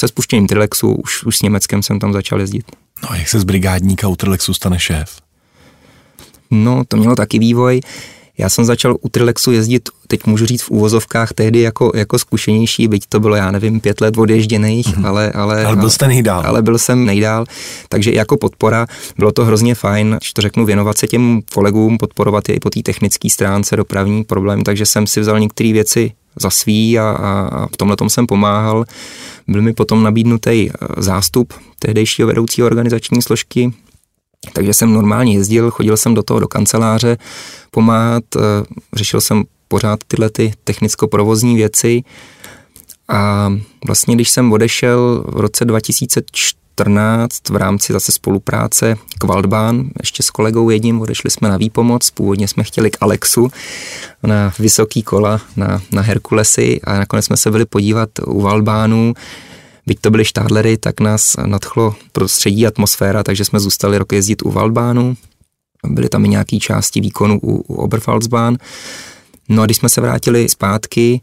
se 0.00 0.08
spuštěním 0.08 0.46
Trilexu 0.46 0.94
už, 0.94 1.24
už 1.24 1.38
s 1.38 1.42
Německem 1.42 1.82
jsem 1.82 1.98
tam 1.98 2.12
začal 2.12 2.40
jezdit. 2.40 2.76
No 3.02 3.10
a 3.10 3.16
jak 3.16 3.28
se 3.28 3.40
z 3.40 3.44
brigádníka 3.44 4.08
u 4.08 4.16
Trilexu 4.16 4.54
stane 4.54 4.78
šéf? 4.78 5.20
No, 6.50 6.84
to 6.88 6.96
mělo 6.96 7.16
taky 7.16 7.38
vývoj. 7.38 7.80
Já 8.38 8.48
jsem 8.48 8.64
začal 8.64 8.96
u 9.00 9.08
Trilexu 9.08 9.52
jezdit, 9.52 9.88
teď 10.06 10.26
můžu 10.26 10.46
říct 10.46 10.62
v 10.62 10.70
úvozovkách, 10.70 11.32
tehdy 11.32 11.60
jako, 11.60 11.92
jako 11.94 12.18
zkušenější, 12.18 12.88
byť 12.88 13.06
to 13.08 13.20
bylo, 13.20 13.36
já 13.36 13.50
nevím, 13.50 13.80
pět 13.80 14.00
let 14.00 14.18
odježděných, 14.18 14.86
mm-hmm. 14.86 15.06
ale, 15.06 15.32
ale... 15.32 15.64
Ale 15.64 15.76
byl 15.76 15.90
jste 15.90 16.08
nejdál. 16.08 16.42
Ale 16.46 16.62
byl 16.62 16.78
jsem 16.78 17.04
nejdál, 17.04 17.44
takže 17.88 18.12
jako 18.12 18.36
podpora 18.36 18.86
bylo 19.18 19.32
to 19.32 19.44
hrozně 19.44 19.74
fajn, 19.74 20.18
že 20.24 20.34
to 20.34 20.42
řeknu, 20.42 20.64
věnovat 20.64 20.98
se 20.98 21.06
těm 21.06 21.40
kolegům, 21.54 21.98
podporovat 21.98 22.48
je 22.48 22.54
i 22.54 22.60
po 22.60 22.70
té 22.70 22.82
technické 22.82 23.30
stránce, 23.30 23.76
dopravní 23.76 24.24
problém, 24.24 24.64
takže 24.64 24.86
jsem 24.86 25.06
si 25.06 25.20
vzal 25.20 25.40
některé 25.40 25.72
věci 25.72 26.12
za 26.40 26.50
svý 26.50 26.98
a, 26.98 27.10
a 27.10 27.66
v 27.66 27.76
tomhle 27.76 27.96
tom 27.96 28.10
jsem 28.10 28.26
pomáhal. 28.26 28.84
Byl 29.48 29.62
mi 29.62 29.72
potom 29.72 30.02
nabídnutý 30.02 30.50
eh, 30.70 30.72
zástup 30.96 31.54
tehdejšího 31.78 32.28
vedoucího 32.28 32.66
organizační 32.66 33.22
složky, 33.22 33.72
takže 34.52 34.74
jsem 34.74 34.92
normálně 34.92 35.34
jezdil, 35.34 35.70
chodil 35.70 35.96
jsem 35.96 36.14
do 36.14 36.22
toho 36.22 36.40
do 36.40 36.48
kanceláře 36.48 37.18
pomáhat, 37.70 38.24
eh, 38.36 38.40
řešil 38.94 39.20
jsem 39.20 39.44
pořád 39.68 40.00
tyhle 40.06 40.30
ty 40.30 40.52
technicko-provozní 40.64 41.56
věci. 41.56 42.02
A 43.08 43.52
vlastně 43.86 44.14
když 44.14 44.30
jsem 44.30 44.52
odešel 44.52 45.24
v 45.28 45.40
roce 45.40 45.64
2014 45.64 47.48
v 47.48 47.56
rámci 47.56 47.92
zase 47.92 48.12
spolupráce 48.12 48.96
k 49.18 49.24
Waldbahn, 49.24 49.90
ještě 50.00 50.22
s 50.22 50.30
kolegou 50.30 50.70
jedním, 50.70 51.00
odešli 51.00 51.30
jsme 51.30 51.48
na 51.48 51.56
výpomoc, 51.56 52.10
původně 52.10 52.48
jsme 52.48 52.64
chtěli 52.64 52.90
k 52.90 52.96
Alexu 53.00 53.50
na 54.22 54.52
vysoký 54.58 55.02
kola, 55.02 55.40
na, 55.56 55.82
na 55.92 56.02
Herkulesy 56.02 56.80
a 56.84 56.98
nakonec 56.98 57.24
jsme 57.24 57.36
se 57.36 57.50
byli 57.50 57.64
podívat 57.64 58.10
u 58.26 58.40
Waldbahnu, 58.40 59.14
Byť 59.86 60.00
to 60.00 60.10
byly 60.10 60.24
štádlery, 60.24 60.76
tak 60.76 61.00
nás 61.00 61.36
nadchlo 61.46 61.94
prostředí 62.12 62.66
atmosféra, 62.66 63.22
takže 63.22 63.44
jsme 63.44 63.60
zůstali 63.60 63.98
rok 63.98 64.12
jezdit 64.12 64.42
u 64.42 64.50
Waldbahnu. 64.50 65.16
Byly 65.86 66.08
tam 66.08 66.24
i 66.24 66.28
nějaké 66.28 66.56
části 66.56 67.00
výkonu 67.00 67.38
u, 67.42 67.56
u 67.56 67.74
Oberpfalzbahn. 67.74 68.56
No 69.48 69.62
a 69.62 69.64
když 69.64 69.76
jsme 69.76 69.88
se 69.88 70.00
vrátili 70.00 70.48
zpátky, 70.48 71.20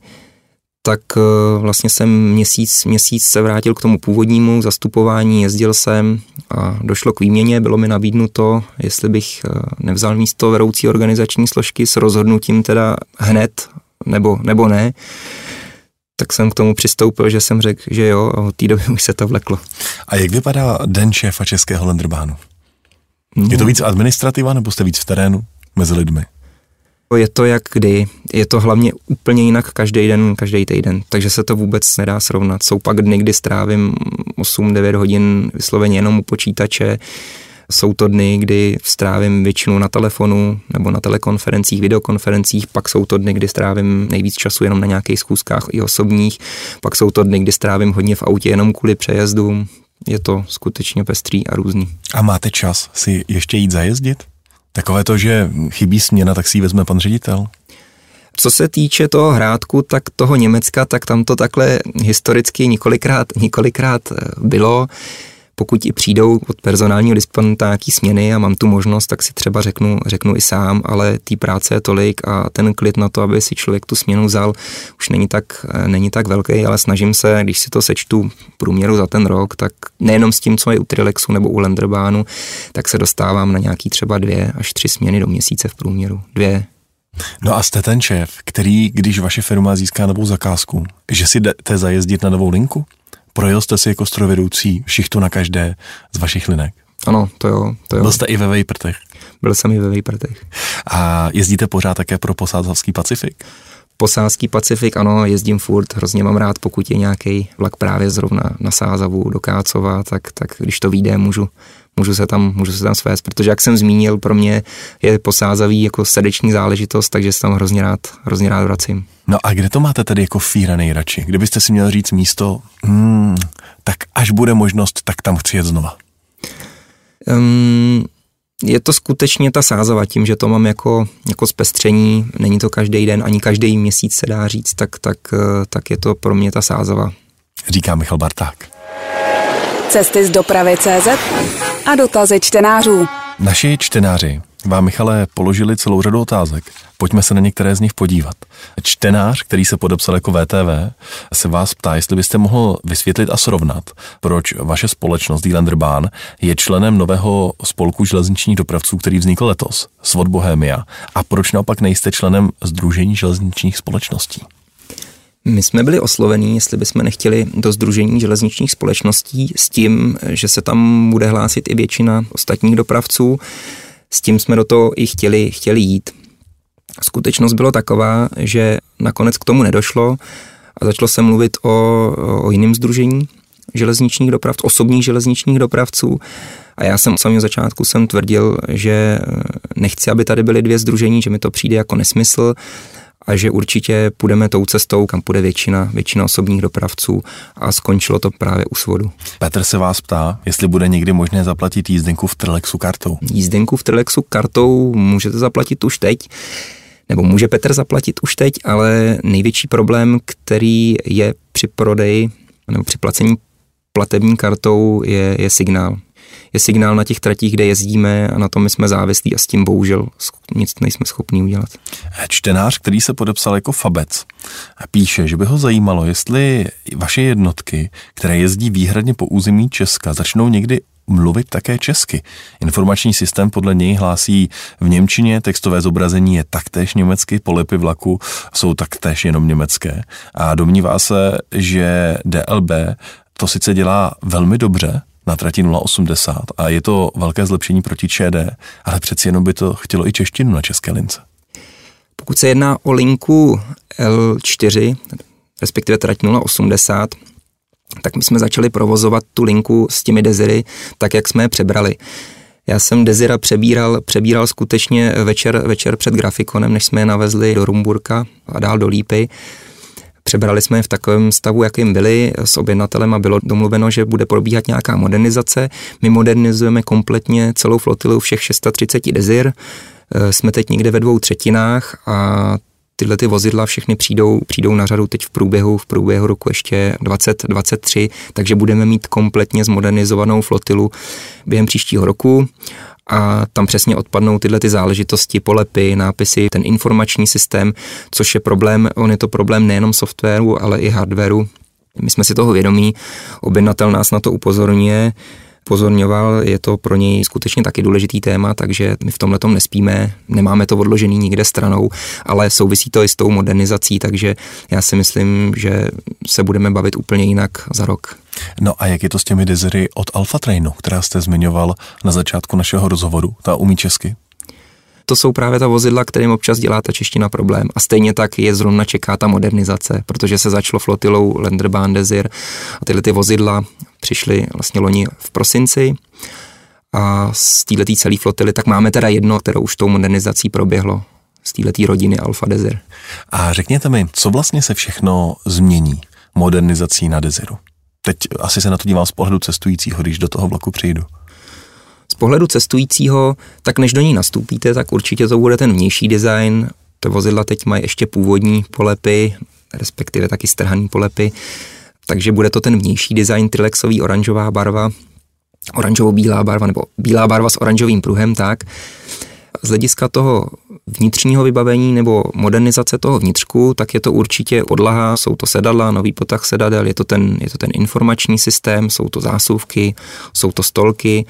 tak 0.82 1.02
eh, 1.18 1.22
vlastně 1.60 1.90
jsem 1.90 2.32
měsíc, 2.32 2.86
měsíc 2.86 3.24
se 3.26 3.42
vrátil 3.42 3.74
k 3.74 3.82
tomu 3.82 4.00
původnímu 4.00 4.62
zastupování, 4.62 5.42
jezdil 5.42 5.74
jsem 5.74 6.20
a 6.50 6.80
došlo 6.82 7.14
k 7.14 7.20
výměně, 7.20 7.62
bylo 7.62 7.78
mi 7.78 7.88
nabídnuto, 7.88 8.64
jestli 8.84 9.10
bych 9.10 9.42
eh, 9.46 9.50
nevzal 9.80 10.16
místo 10.16 10.52
vedoucí 10.52 10.88
organizační 10.88 11.48
složky 11.48 11.88
s 11.88 11.96
rozhodnutím 11.96 12.64
teda 12.64 12.96
hned 13.20 13.70
nebo, 14.06 14.40
nebo 14.44 14.68
ne 14.68 14.94
tak 16.16 16.34
jsem 16.34 16.50
k 16.50 16.54
tomu 16.54 16.74
přistoupil, 16.76 17.30
že 17.30 17.42
jsem 17.42 17.62
řekl, 17.62 17.82
že 17.92 18.08
jo 18.08 18.32
a 18.36 18.42
od 18.42 18.56
té 18.56 18.68
doby 18.68 18.84
už 18.94 19.04
se 19.04 19.14
to 19.14 19.28
vleklo. 19.28 19.60
A 20.08 20.16
jak 20.16 20.32
vypadá 20.32 20.80
den 20.86 21.14
šéfa 21.14 21.46
Českého 21.46 21.86
Lenderbánu? 21.86 22.36
No. 23.36 23.48
Je 23.52 23.58
to 23.58 23.66
víc 23.66 23.82
administrativa 23.82 24.54
nebo 24.54 24.72
jste 24.72 24.84
víc 24.84 25.00
v 25.00 25.06
terénu 25.06 25.44
mezi 25.76 25.94
lidmi? 25.94 26.26
Je 27.16 27.28
to 27.30 27.46
jak 27.46 27.64
kdy, 27.74 28.08
je 28.34 28.46
to 28.46 28.60
hlavně 28.60 28.92
úplně 29.08 29.44
jinak 29.44 29.72
každý 29.72 30.08
den, 30.08 30.36
každý 30.36 30.66
týden, 30.66 31.02
takže 31.10 31.30
se 31.30 31.44
to 31.44 31.56
vůbec 31.56 31.98
nedá 31.98 32.20
srovnat. 32.20 32.64
Jsou 32.64 32.80
pak 32.80 33.02
dny, 33.02 33.18
kdy 33.18 33.34
strávím 33.34 33.96
8-9 34.38 34.96
hodin 34.96 35.52
vysloveně 35.54 35.98
jenom 35.98 36.20
u 36.20 36.24
počítače, 36.24 37.00
jsou 37.72 37.94
to 37.94 38.08
dny, 38.08 38.38
kdy 38.38 38.78
strávím 38.84 39.44
většinu 39.44 39.80
na 39.80 39.90
telefonu 39.90 40.60
nebo 40.74 40.92
na 40.92 41.00
telekonferencích, 41.00 41.82
videokonferencích, 41.82 42.68
pak 42.68 42.90
jsou 42.90 43.06
to 43.06 43.18
dny, 43.18 43.34
kdy 43.34 43.48
strávím 43.48 44.08
nejvíc 44.12 44.36
času 44.36 44.64
jenom 44.64 44.80
na 44.80 44.88
nějakých 44.88 45.20
schůzkách 45.20 45.66
i 45.72 45.82
osobních, 45.82 46.38
pak 46.82 46.96
jsou 46.96 47.12
to 47.12 47.24
dny, 47.24 47.40
kdy 47.40 47.52
strávím 47.52 47.94
hodně 47.94 48.16
v 48.16 48.24
autě 48.24 48.50
jenom 48.50 48.74
kvůli 48.74 48.96
přejezdům. 48.96 49.68
Je 50.08 50.20
to 50.20 50.46
skutečně 50.48 51.04
pestrý 51.04 51.48
a 51.48 51.56
různý. 51.56 51.90
A 52.14 52.22
máte 52.22 52.52
čas 52.52 52.90
si 52.94 53.26
ještě 53.28 53.58
jít 53.58 53.72
zajezdit? 53.72 54.24
Takové 54.72 55.04
to, 55.04 55.18
že 55.18 55.50
chybí 55.70 56.00
směna, 56.00 56.34
tak 56.34 56.48
si 56.48 56.58
ji 56.58 56.62
vezme 56.62 56.86
pan 56.86 57.00
ředitel? 57.00 57.48
Co 58.38 58.52
se 58.52 58.68
týče 58.68 59.08
toho 59.08 59.32
hrádku, 59.32 59.82
tak 59.82 60.04
toho 60.16 60.36
Německa, 60.36 60.86
tak 60.86 61.06
tam 61.06 61.24
to 61.24 61.36
takhle 61.36 61.80
historicky 62.04 62.68
několikrát, 62.68 63.28
několikrát 63.36 64.02
eh, 64.12 64.16
bylo 64.38 64.88
pokud 65.56 65.86
i 65.86 65.92
přijdou 65.92 66.40
od 66.48 66.62
personálního 66.62 67.16
disponenta 67.16 67.66
nějaký 67.66 67.92
směny 67.92 68.34
a 68.34 68.40
mám 68.40 68.56
tu 68.56 68.68
možnost, 68.68 69.08
tak 69.08 69.24
si 69.24 69.34
třeba 69.34 69.62
řeknu, 69.62 70.00
řeknu 70.06 70.36
i 70.36 70.42
sám, 70.42 70.82
ale 70.86 71.20
té 71.20 71.38
práce 71.38 71.74
je 71.74 71.82
tolik 71.82 72.28
a 72.28 72.50
ten 72.50 72.74
klid 72.74 72.98
na 72.98 73.10
to, 73.10 73.22
aby 73.22 73.42
si 73.42 73.56
člověk 73.56 73.86
tu 73.86 73.96
směnu 73.96 74.26
vzal, 74.26 74.54
už 75.00 75.10
není 75.10 75.28
tak, 75.28 75.66
není 75.88 76.10
tak 76.10 76.28
velký, 76.28 76.66
ale 76.66 76.78
snažím 76.78 77.14
se, 77.14 77.40
když 77.44 77.60
si 77.60 77.70
to 77.70 77.82
sečtu 77.82 78.32
průměru 78.58 78.96
za 78.96 79.08
ten 79.08 79.26
rok, 79.26 79.56
tak 79.56 79.72
nejenom 80.00 80.32
s 80.32 80.40
tím, 80.40 80.58
co 80.58 80.72
je 80.72 80.80
u 80.80 80.84
Trilexu 80.84 81.32
nebo 81.32 81.50
u 81.50 81.60
Lenderbánu, 81.60 82.26
tak 82.72 82.88
se 82.88 82.98
dostávám 82.98 83.52
na 83.52 83.60
nějaký 83.60 83.90
třeba 83.90 84.18
dvě 84.18 84.52
až 84.56 84.74
tři 84.74 84.90
směny 84.90 85.20
do 85.20 85.28
měsíce 85.28 85.68
v 85.68 85.76
průměru. 85.76 86.22
Dvě, 86.36 86.66
No 87.44 87.56
a 87.56 87.64
jste 87.64 87.82
ten 87.82 88.02
šéf, 88.02 88.32
který, 88.46 88.90
když 88.90 89.20
vaše 89.20 89.42
firma 89.42 89.76
získá 89.76 90.06
novou 90.06 90.26
zakázku, 90.26 90.84
že 91.12 91.28
si 91.28 91.40
jdete 91.40 91.78
zajezdit 91.78 92.24
na 92.24 92.30
novou 92.30 92.50
linku? 92.50 92.86
Projel 93.34 93.62
jste 93.62 93.78
si 93.78 93.90
jako 93.90 94.06
strojvedoucí 94.06 94.84
šichtu 94.88 95.20
na 95.20 95.30
každé 95.30 95.76
z 96.16 96.20
vašich 96.20 96.50
linek? 96.50 96.74
Ano, 97.08 97.30
to 97.38 97.48
jo, 97.48 97.76
to 97.88 97.96
jo. 97.96 98.02
Byl 98.02 98.12
jste 98.12 98.26
i 98.26 98.38
ve 98.38 98.48
Vejprtech? 98.48 98.98
Byl 99.42 99.56
jsem 99.56 99.72
i 99.72 99.80
ve 99.80 99.90
Vejprtech. 99.90 100.46
A 100.92 101.30
jezdíte 101.34 101.68
pořád 101.68 101.94
také 101.94 102.18
pro 102.18 102.34
posádský 102.34 102.92
Pacifik? 102.92 103.44
Posádský 103.98 104.48
Pacifik, 104.48 104.98
ano, 104.98 105.26
jezdím 105.26 105.60
furt, 105.60 105.96
hrozně 105.96 106.24
mám 106.24 106.38
rád, 106.38 106.60
pokud 106.60 106.92
je 106.92 106.98
nějaký 106.98 107.50
vlak 107.58 107.76
právě 107.76 108.10
zrovna 108.10 108.44
na 108.60 108.72
Sázavu 108.72 109.30
do 109.30 109.40
Kácova, 109.40 110.04
tak, 110.04 110.22
tak 110.32 110.48
když 110.60 110.80
to 110.80 110.90
vyjde, 110.90 111.18
můžu, 111.18 111.50
můžu 111.98 112.16
se 112.16 112.28
tam, 112.28 112.54
můžu 112.56 112.72
se 112.72 112.84
tam 112.84 112.96
svést, 112.96 113.24
protože 113.24 113.50
jak 113.50 113.62
jsem 113.62 113.78
zmínil, 113.78 114.18
pro 114.18 114.36
mě 114.36 114.64
je 115.02 115.20
posázavý 115.20 115.84
jako 115.84 116.06
srdeční 116.06 116.52
záležitost, 116.52 117.10
takže 117.10 117.34
se 117.34 117.40
tam 117.40 117.54
hrozně 117.54 117.82
rád, 117.82 118.00
hrozně 118.24 118.50
rád 118.50 118.64
vracím. 118.64 119.06
No 119.28 119.38
a 119.44 119.54
kde 119.54 119.70
to 119.70 119.80
máte 119.80 120.04
tedy 120.04 120.22
jako 120.22 120.40
fíra 120.40 120.76
nejradši? 120.76 121.24
Kdybyste 121.28 121.60
si 121.60 121.72
měl 121.72 121.92
říct 121.92 122.12
místo, 122.12 122.60
hmm, 122.84 123.36
tak 123.84 123.96
až 124.16 124.32
bude 124.32 124.54
možnost, 124.54 125.02
tak 125.04 125.22
tam 125.22 125.36
chci 125.36 125.58
jet 125.58 125.66
znova. 125.66 125.98
Um, 127.28 128.06
je 128.64 128.80
to 128.80 128.94
skutečně 128.94 129.52
ta 129.52 129.62
sázava, 129.62 130.06
tím, 130.06 130.26
že 130.26 130.36
to 130.36 130.48
mám 130.48 130.66
jako, 130.66 131.08
jako 131.30 131.48
zpestření, 131.48 132.26
není 132.40 132.60
to 132.60 132.70
každý 132.70 133.06
den, 133.06 133.24
ani 133.26 133.40
každý 133.40 133.78
měsíc 133.78 134.16
se 134.16 134.26
dá 134.26 134.48
říct, 134.48 134.74
tak, 134.74 135.00
tak, 135.00 135.18
eh, 135.34 135.38
tak 135.70 135.90
je 135.90 135.98
to 135.98 136.16
pro 136.16 136.36
mě 136.36 136.52
ta 136.52 136.62
sázava. 136.62 137.12
Říká 137.70 137.96
Michal 137.96 138.18
Barták. 138.18 138.70
Cesty 139.90 140.26
z 140.26 140.30
dopravy 140.30 140.78
CZ 140.78 141.08
a 141.86 141.96
dotazy 141.96 142.40
čtenářů. 142.40 143.08
Naši 143.40 143.78
čtenáři 143.80 144.42
vám, 144.66 144.86
Michale, 144.86 145.28
položili 145.34 145.78
celou 145.78 146.02
řadu 146.02 146.22
otázek. 146.22 146.64
Pojďme 146.98 147.24
se 147.24 147.34
na 147.34 147.40
některé 147.40 147.76
z 147.76 147.80
nich 147.80 147.94
podívat. 147.94 148.36
Čtenář, 148.84 149.44
který 149.44 149.66
se 149.66 149.78
podepsal 149.78 150.16
jako 150.16 150.32
VTV, 150.32 150.94
se 151.34 151.48
vás 151.48 151.74
ptá, 151.74 151.96
jestli 151.96 152.16
byste 152.16 152.38
mohl 152.38 152.78
vysvětlit 152.84 153.30
a 153.30 153.38
srovnat, 153.38 153.84
proč 154.20 154.54
vaše 154.54 154.88
společnost 154.88 155.48
Bahn 155.76 156.10
je 156.42 156.56
členem 156.56 156.98
nového 156.98 157.54
spolku 157.64 158.06
železničních 158.06 158.56
dopravců, 158.56 158.98
který 158.98 159.18
vznikl 159.18 159.46
letos, 159.46 159.88
Svod 160.04 160.28
Bohemia, 160.28 160.84
a 161.16 161.24
proč 161.24 161.52
naopak 161.52 161.82
nejste 161.82 162.12
členem 162.12 162.50
Združení 162.64 163.16
železničních 163.16 163.78
společností. 163.78 164.42
My 165.46 165.64
jsme 165.64 165.84
byli 165.84 166.00
oslovení, 166.00 166.56
jestli 166.56 166.78
bychom 166.78 167.02
nechtěli 167.02 167.46
do 167.54 167.72
Združení 167.72 168.20
železničních 168.20 168.72
společností 168.72 169.54
s 169.56 169.70
tím, 169.70 170.18
že 170.30 170.48
se 170.48 170.62
tam 170.62 171.10
bude 171.10 171.28
hlásit 171.28 171.70
i 171.70 171.76
většina 171.76 172.26
ostatních 172.32 172.76
dopravců. 172.76 173.38
S 174.12 174.22
tím 174.22 174.40
jsme 174.40 174.56
do 174.56 174.64
toho 174.64 175.02
i 175.02 175.08
chtěli, 175.08 175.52
chtěli 175.52 175.80
jít. 175.80 176.10
Skutečnost 177.02 177.54
bylo 177.54 177.72
taková, 177.72 178.30
že 178.38 178.78
nakonec 179.00 179.38
k 179.38 179.44
tomu 179.44 179.64
nedošlo 179.64 180.18
a 180.82 180.86
začalo 180.86 181.08
se 181.08 181.22
mluvit 181.22 181.58
o, 181.62 182.16
o 182.44 182.52
jiném 182.52 182.76
združení 182.76 183.28
železničních 183.74 184.32
dopravců, 184.32 184.62
osobních 184.64 185.04
železničních 185.06 185.60
dopravců. 185.60 186.20
A 186.78 186.84
já 186.84 186.98
jsem 186.98 187.14
od 187.14 187.20
samého 187.20 187.42
začátku 187.42 187.86
jsem 187.86 188.08
tvrdil, 188.08 188.58
že 188.68 189.20
nechci, 189.76 190.12
aby 190.12 190.26
tady 190.26 190.44
byly 190.44 190.62
dvě 190.62 190.80
združení, 190.80 191.22
že 191.22 191.30
mi 191.30 191.40
to 191.40 191.52
přijde 191.52 191.76
jako 191.76 191.96
nesmysl 191.96 192.54
a 193.28 193.36
že 193.36 193.52
určitě 193.52 194.12
půjdeme 194.18 194.50
tou 194.50 194.66
cestou, 194.66 195.06
kam 195.06 195.22
půjde 195.22 195.42
většina, 195.42 195.90
většina 195.94 196.26
osobních 196.26 196.62
dopravců 196.62 197.22
a 197.56 197.72
skončilo 197.72 198.20
to 198.20 198.32
právě 198.32 198.66
u 198.66 198.76
svodu. 198.76 199.12
Petr 199.40 199.64
se 199.64 199.78
vás 199.78 200.02
ptá, 200.02 200.40
jestli 200.46 200.68
bude 200.68 200.88
někdy 200.88 201.14
možné 201.14 201.44
zaplatit 201.44 201.90
jízdenku 201.90 202.28
v 202.28 202.36
Trilexu 202.36 202.78
kartou. 202.78 203.18
Jízdenku 203.22 203.78
v 203.78 203.84
Trilexu 203.84 204.22
kartou 204.22 204.94
můžete 204.96 205.38
zaplatit 205.38 205.84
už 205.84 205.98
teď, 205.98 206.20
nebo 207.10 207.24
může 207.24 207.48
Petr 207.48 207.74
zaplatit 207.74 208.20
už 208.24 208.36
teď, 208.36 208.54
ale 208.64 209.18
největší 209.24 209.68
problém, 209.68 210.20
který 210.26 210.96
je 211.06 211.34
při 211.52 211.68
prodeji 211.68 212.30
nebo 212.72 212.84
při 212.84 212.98
placení 212.98 213.36
platební 213.94 214.38
kartou 214.38 215.02
je, 215.06 215.36
je 215.40 215.50
signál. 215.50 215.98
Je 216.54 216.60
signál 216.60 216.96
na 216.96 217.04
těch 217.04 217.20
tratích, 217.20 217.54
kde 217.54 217.66
jezdíme 217.66 218.28
a 218.28 218.38
na 218.38 218.50
tom 218.50 218.64
my 218.64 218.70
jsme 218.70 218.88
závislí 218.88 219.36
a 219.36 219.38
s 219.38 219.48
tím 219.48 219.64
bohužel 219.64 220.08
nic 220.56 220.80
nejsme 220.82 221.06
schopni 221.06 221.44
udělat. 221.44 221.70
Čtenář, 222.30 222.78
který 222.78 223.02
se 223.02 223.14
podepsal 223.14 223.56
jako 223.56 223.72
Fabec, 223.72 224.26
píše, 224.92 225.28
že 225.28 225.38
by 225.38 225.46
ho 225.46 225.58
zajímalo, 225.58 226.06
jestli 226.06 226.66
vaše 226.96 227.22
jednotky, 227.22 227.90
které 228.14 228.38
jezdí 228.38 228.70
výhradně 228.70 229.14
po 229.14 229.26
území 229.26 229.70
Česka, 229.70 230.14
začnou 230.14 230.48
někdy 230.50 230.82
mluvit 231.08 231.50
také 231.50 231.78
česky. 231.78 232.24
Informační 232.62 233.14
systém 233.14 233.50
podle 233.50 233.76
něj 233.76 233.96
hlásí 233.96 234.50
v 234.82 234.90
Němčině, 234.90 235.42
textové 235.42 235.82
zobrazení 235.82 236.36
je 236.36 236.44
taktéž 236.50 236.94
německy, 236.94 237.40
polepy 237.40 237.78
vlaku 237.78 238.20
jsou 238.54 238.74
taktéž 238.74 239.26
jenom 239.26 239.48
německé. 239.48 240.04
A 240.36 240.56
domnívá 240.56 241.00
se, 241.00 241.38
že 241.52 242.18
DLB 242.26 242.72
to 243.34 243.48
sice 243.48 243.74
dělá 243.74 244.16
velmi 244.24 244.58
dobře, 244.58 245.02
na 245.28 245.36
trati 245.36 245.64
080 245.64 246.42
a 246.58 246.70
je 246.70 246.82
to 246.82 247.12
velké 247.16 247.46
zlepšení 247.46 247.82
proti 247.82 248.08
ČD, 248.08 248.36
ale 248.86 249.00
přeci 249.00 249.28
jenom 249.28 249.44
by 249.44 249.54
to 249.54 249.74
chtělo 249.74 250.08
i 250.08 250.12
češtinu 250.12 250.52
na 250.52 250.62
české 250.62 250.92
lince. 250.92 251.22
Pokud 252.16 252.40
se 252.40 252.48
jedná 252.48 252.78
o 252.84 252.92
linku 252.92 253.60
L4, 254.00 254.96
respektive 255.62 255.98
trať 255.98 256.18
080, 256.44 257.16
tak 258.02 258.16
my 258.16 258.24
jsme 258.24 258.40
začali 258.40 258.70
provozovat 258.70 259.24
tu 259.34 259.44
linku 259.44 259.88
s 259.90 260.04
těmi 260.04 260.22
deziry 260.22 260.64
tak, 260.98 261.14
jak 261.14 261.28
jsme 261.28 261.44
je 261.44 261.50
přebrali. 261.50 261.96
Já 262.68 262.80
jsem 262.80 263.06
Dezira 263.06 263.38
přebíral, 263.38 264.02
přebíral 264.02 264.48
skutečně 264.48 265.10
večer, 265.24 265.68
večer 265.68 265.98
před 265.98 266.14
grafikonem, 266.14 266.74
než 266.74 266.86
jsme 266.86 267.02
je 267.02 267.06
navezli 267.06 267.56
do 267.56 267.66
Rumburka 267.66 268.26
a 268.48 268.60
dál 268.60 268.78
do 268.78 268.88
Lípy. 268.88 269.30
Přebrali 270.24 270.62
jsme 270.62 270.78
je 270.78 270.84
v 270.84 270.88
takovém 270.88 271.32
stavu, 271.32 271.64
jakým 271.64 271.94
byli 271.94 272.34
s 272.46 272.58
objednatelem 272.58 273.14
a 273.14 273.20
bylo 273.20 273.40
domluveno, 273.44 273.92
že 273.92 274.06
bude 274.06 274.26
probíhat 274.26 274.68
nějaká 274.68 274.96
modernizace. 274.96 275.70
My 276.02 276.10
modernizujeme 276.10 276.82
kompletně 276.82 277.54
celou 277.56 277.78
flotilu 277.78 278.20
všech 278.20 278.44
630 278.44 279.12
Desir. 279.12 279.54
Eh, 280.16 280.34
jsme 280.34 280.52
teď 280.52 280.70
někde 280.70 280.92
ve 280.92 281.00
dvou 281.00 281.20
třetinách 281.20 282.08
a 282.08 282.58
tyhle 282.96 283.18
ty 283.18 283.28
vozidla 283.28 283.66
všechny 283.66 283.96
přijdou, 283.96 284.40
přijdou 284.48 284.76
na 284.76 284.86
řadu 284.86 285.08
teď 285.08 285.26
v 285.26 285.30
průběhu, 285.30 285.78
v 285.78 285.86
průběhu 285.86 286.28
roku 286.28 286.50
ještě 286.50 286.98
2023, 287.02 288.10
takže 288.34 288.56
budeme 288.56 288.86
mít 288.86 289.08
kompletně 289.08 289.66
zmodernizovanou 289.66 290.42
flotilu 290.42 290.92
během 291.46 291.66
příštího 291.66 292.06
roku 292.06 292.48
a 293.10 293.46
tam 293.54 293.66
přesně 293.66 293.96
odpadnou 293.96 294.40
tyhle 294.40 294.60
ty 294.60 294.70
záležitosti, 294.70 295.40
polepy, 295.40 295.96
nápisy, 295.96 296.50
ten 296.50 296.62
informační 296.66 297.28
systém, 297.28 297.74
což 298.12 298.36
je 298.36 298.42
problém, 298.42 298.90
on 298.96 299.12
je 299.12 299.18
to 299.18 299.28
problém 299.28 299.68
nejenom 299.68 299.94
softwaru, 299.94 300.64
ale 300.64 300.80
i 300.80 300.90
hardwaru. 300.90 301.48
My 302.02 302.10
jsme 302.10 302.24
si 302.24 302.34
toho 302.34 302.54
vědomí, 302.54 302.94
objednatel 303.42 303.92
nás 303.92 304.12
na 304.12 304.20
to 304.20 304.32
upozorňuje, 304.32 305.14
pozorňoval, 305.64 306.42
je 306.44 306.60
to 306.60 306.78
pro 306.78 306.96
něj 306.96 307.24
skutečně 307.24 307.64
taky 307.64 307.82
důležitý 307.82 308.22
téma, 308.22 308.54
takže 308.54 308.96
my 309.04 309.12
v 309.12 309.18
tomhle 309.18 309.40
tom 309.40 309.54
nespíme, 309.54 310.14
nemáme 310.28 310.66
to 310.66 310.78
odložený 310.78 311.18
nikde 311.18 311.46
stranou, 311.46 311.90
ale 312.26 312.50
souvisí 312.50 312.90
to 312.90 313.04
i 313.04 313.08
s 313.08 313.16
tou 313.16 313.32
modernizací, 313.32 314.00
takže 314.00 314.36
já 314.72 314.82
si 314.82 314.96
myslím, 314.96 315.54
že 315.58 315.88
se 316.28 316.44
budeme 316.44 316.72
bavit 316.72 316.96
úplně 316.96 317.24
jinak 317.24 317.52
za 317.74 317.86
rok. 317.86 318.23
No 318.62 318.74
a 318.78 318.88
jak 318.88 319.04
je 319.04 319.10
to 319.10 319.20
s 319.20 319.24
těmi 319.24 319.46
dezery 319.46 319.90
od 319.96 320.12
Alfa 320.14 320.40
Trainu, 320.40 320.72
která 320.72 321.02
jste 321.02 321.22
zmiňoval 321.22 321.76
na 322.04 322.12
začátku 322.12 322.58
našeho 322.58 322.88
rozhovoru? 322.88 323.36
Ta 323.42 323.56
umí 323.56 323.76
česky? 323.76 324.16
to 325.06 325.16
jsou 325.16 325.32
právě 325.32 325.60
ta 325.60 325.68
vozidla, 325.68 326.06
kterým 326.06 326.32
občas 326.32 326.60
dělá 326.60 326.82
ta 326.82 326.92
čeština 326.92 327.30
problém. 327.30 327.68
A 327.76 327.80
stejně 327.80 328.14
tak 328.14 328.40
je 328.40 328.56
zrovna 328.56 328.86
čeká 328.86 329.18
ta 329.18 329.28
modernizace, 329.28 330.04
protože 330.06 330.38
se 330.38 330.50
začalo 330.50 330.80
flotilou 330.80 331.38
Landerbahn 331.38 331.94
Desir 331.94 332.30
a 332.82 332.86
tyhle 332.86 333.02
ty 333.02 333.12
vozidla 333.12 333.64
přišly 334.02 334.48
vlastně 334.54 334.82
loni 334.82 335.06
v 335.18 335.32
prosinci 335.32 335.94
a 336.94 337.30
z 337.34 337.66
této 337.66 337.96
celé 337.96 338.18
flotily, 338.18 338.54
tak 338.54 338.68
máme 338.68 338.92
teda 338.92 339.08
jedno, 339.08 339.40
které 339.40 339.60
už 339.60 339.76
tou 339.76 339.88
modernizací 339.88 340.50
proběhlo 340.50 341.04
z 341.44 341.54
této 341.54 341.86
rodiny 341.86 342.20
Alfa 342.20 342.46
Desir. 342.46 342.80
A 343.30 343.54
řekněte 343.54 343.90
mi, 343.90 344.06
co 344.14 344.30
vlastně 344.30 344.62
se 344.62 344.74
všechno 344.74 345.36
změní 345.46 346.02
modernizací 346.36 347.10
na 347.10 347.20
Desiru? 347.20 347.58
Teď 348.06 348.18
asi 348.40 348.62
se 348.62 348.70
na 348.70 348.78
to 348.78 348.88
dívám 348.88 349.06
z 349.06 349.12
pohledu 349.12 349.40
cestujícího, 349.40 350.02
když 350.02 350.20
do 350.20 350.28
toho 350.28 350.48
vlaku 350.48 350.72
přijdu. 350.72 351.02
Z 352.12 352.16
pohledu 352.16 352.48
cestujícího, 352.48 353.36
tak 353.62 353.80
než 353.80 353.94
do 353.94 354.02
ní 354.02 354.14
nastoupíte, 354.14 354.74
tak 354.74 354.92
určitě 354.92 355.28
to 355.28 355.38
bude 355.38 355.58
ten 355.58 355.74
vnější 355.74 356.08
design. 356.08 356.70
Ty 357.00 357.10
vozidla 357.10 357.44
teď 357.44 357.66
mají 357.66 357.84
ještě 357.84 358.08
původní 358.08 358.66
polepy, 358.72 359.36
respektive 359.74 360.30
taky 360.30 360.48
strhaný 360.48 360.88
polepy, 360.88 361.32
takže 362.06 362.32
bude 362.32 362.50
to 362.50 362.62
ten 362.62 362.80
vnější 362.80 363.14
design, 363.14 363.50
trilexový 363.50 364.02
oranžová 364.02 364.52
barva, 364.52 364.90
oranžovo-bílá 365.74 366.44
barva, 366.44 366.68
nebo 366.68 366.82
bílá 366.98 367.28
barva 367.28 367.50
s 367.50 367.62
oranžovým 367.62 368.02
pruhem, 368.02 368.36
tak. 368.36 368.64
Z 369.64 369.70
hlediska 369.70 370.08
toho 370.08 370.50
vnitřního 370.88 371.44
vybavení 371.44 371.94
nebo 371.94 372.24
modernizace 372.34 372.98
toho 372.98 373.20
vnitřku, 373.20 373.74
tak 373.74 373.94
je 373.94 374.00
to 374.00 374.12
určitě 374.12 374.64
podlaha, 374.64 375.18
jsou 375.18 375.36
to 375.36 375.46
sedadla, 375.46 375.92
nový 375.92 376.12
potah 376.12 376.46
sedadel, 376.46 376.88
je 376.88 376.94
to 376.94 377.04
ten, 377.04 377.38
je 377.42 377.50
to 377.50 377.58
ten 377.58 377.70
informační 377.74 378.40
systém, 378.40 378.90
jsou 378.90 379.10
to 379.10 379.22
zásuvky, 379.22 379.96
jsou 380.34 380.52
to 380.52 380.64
stolky, 380.64 381.26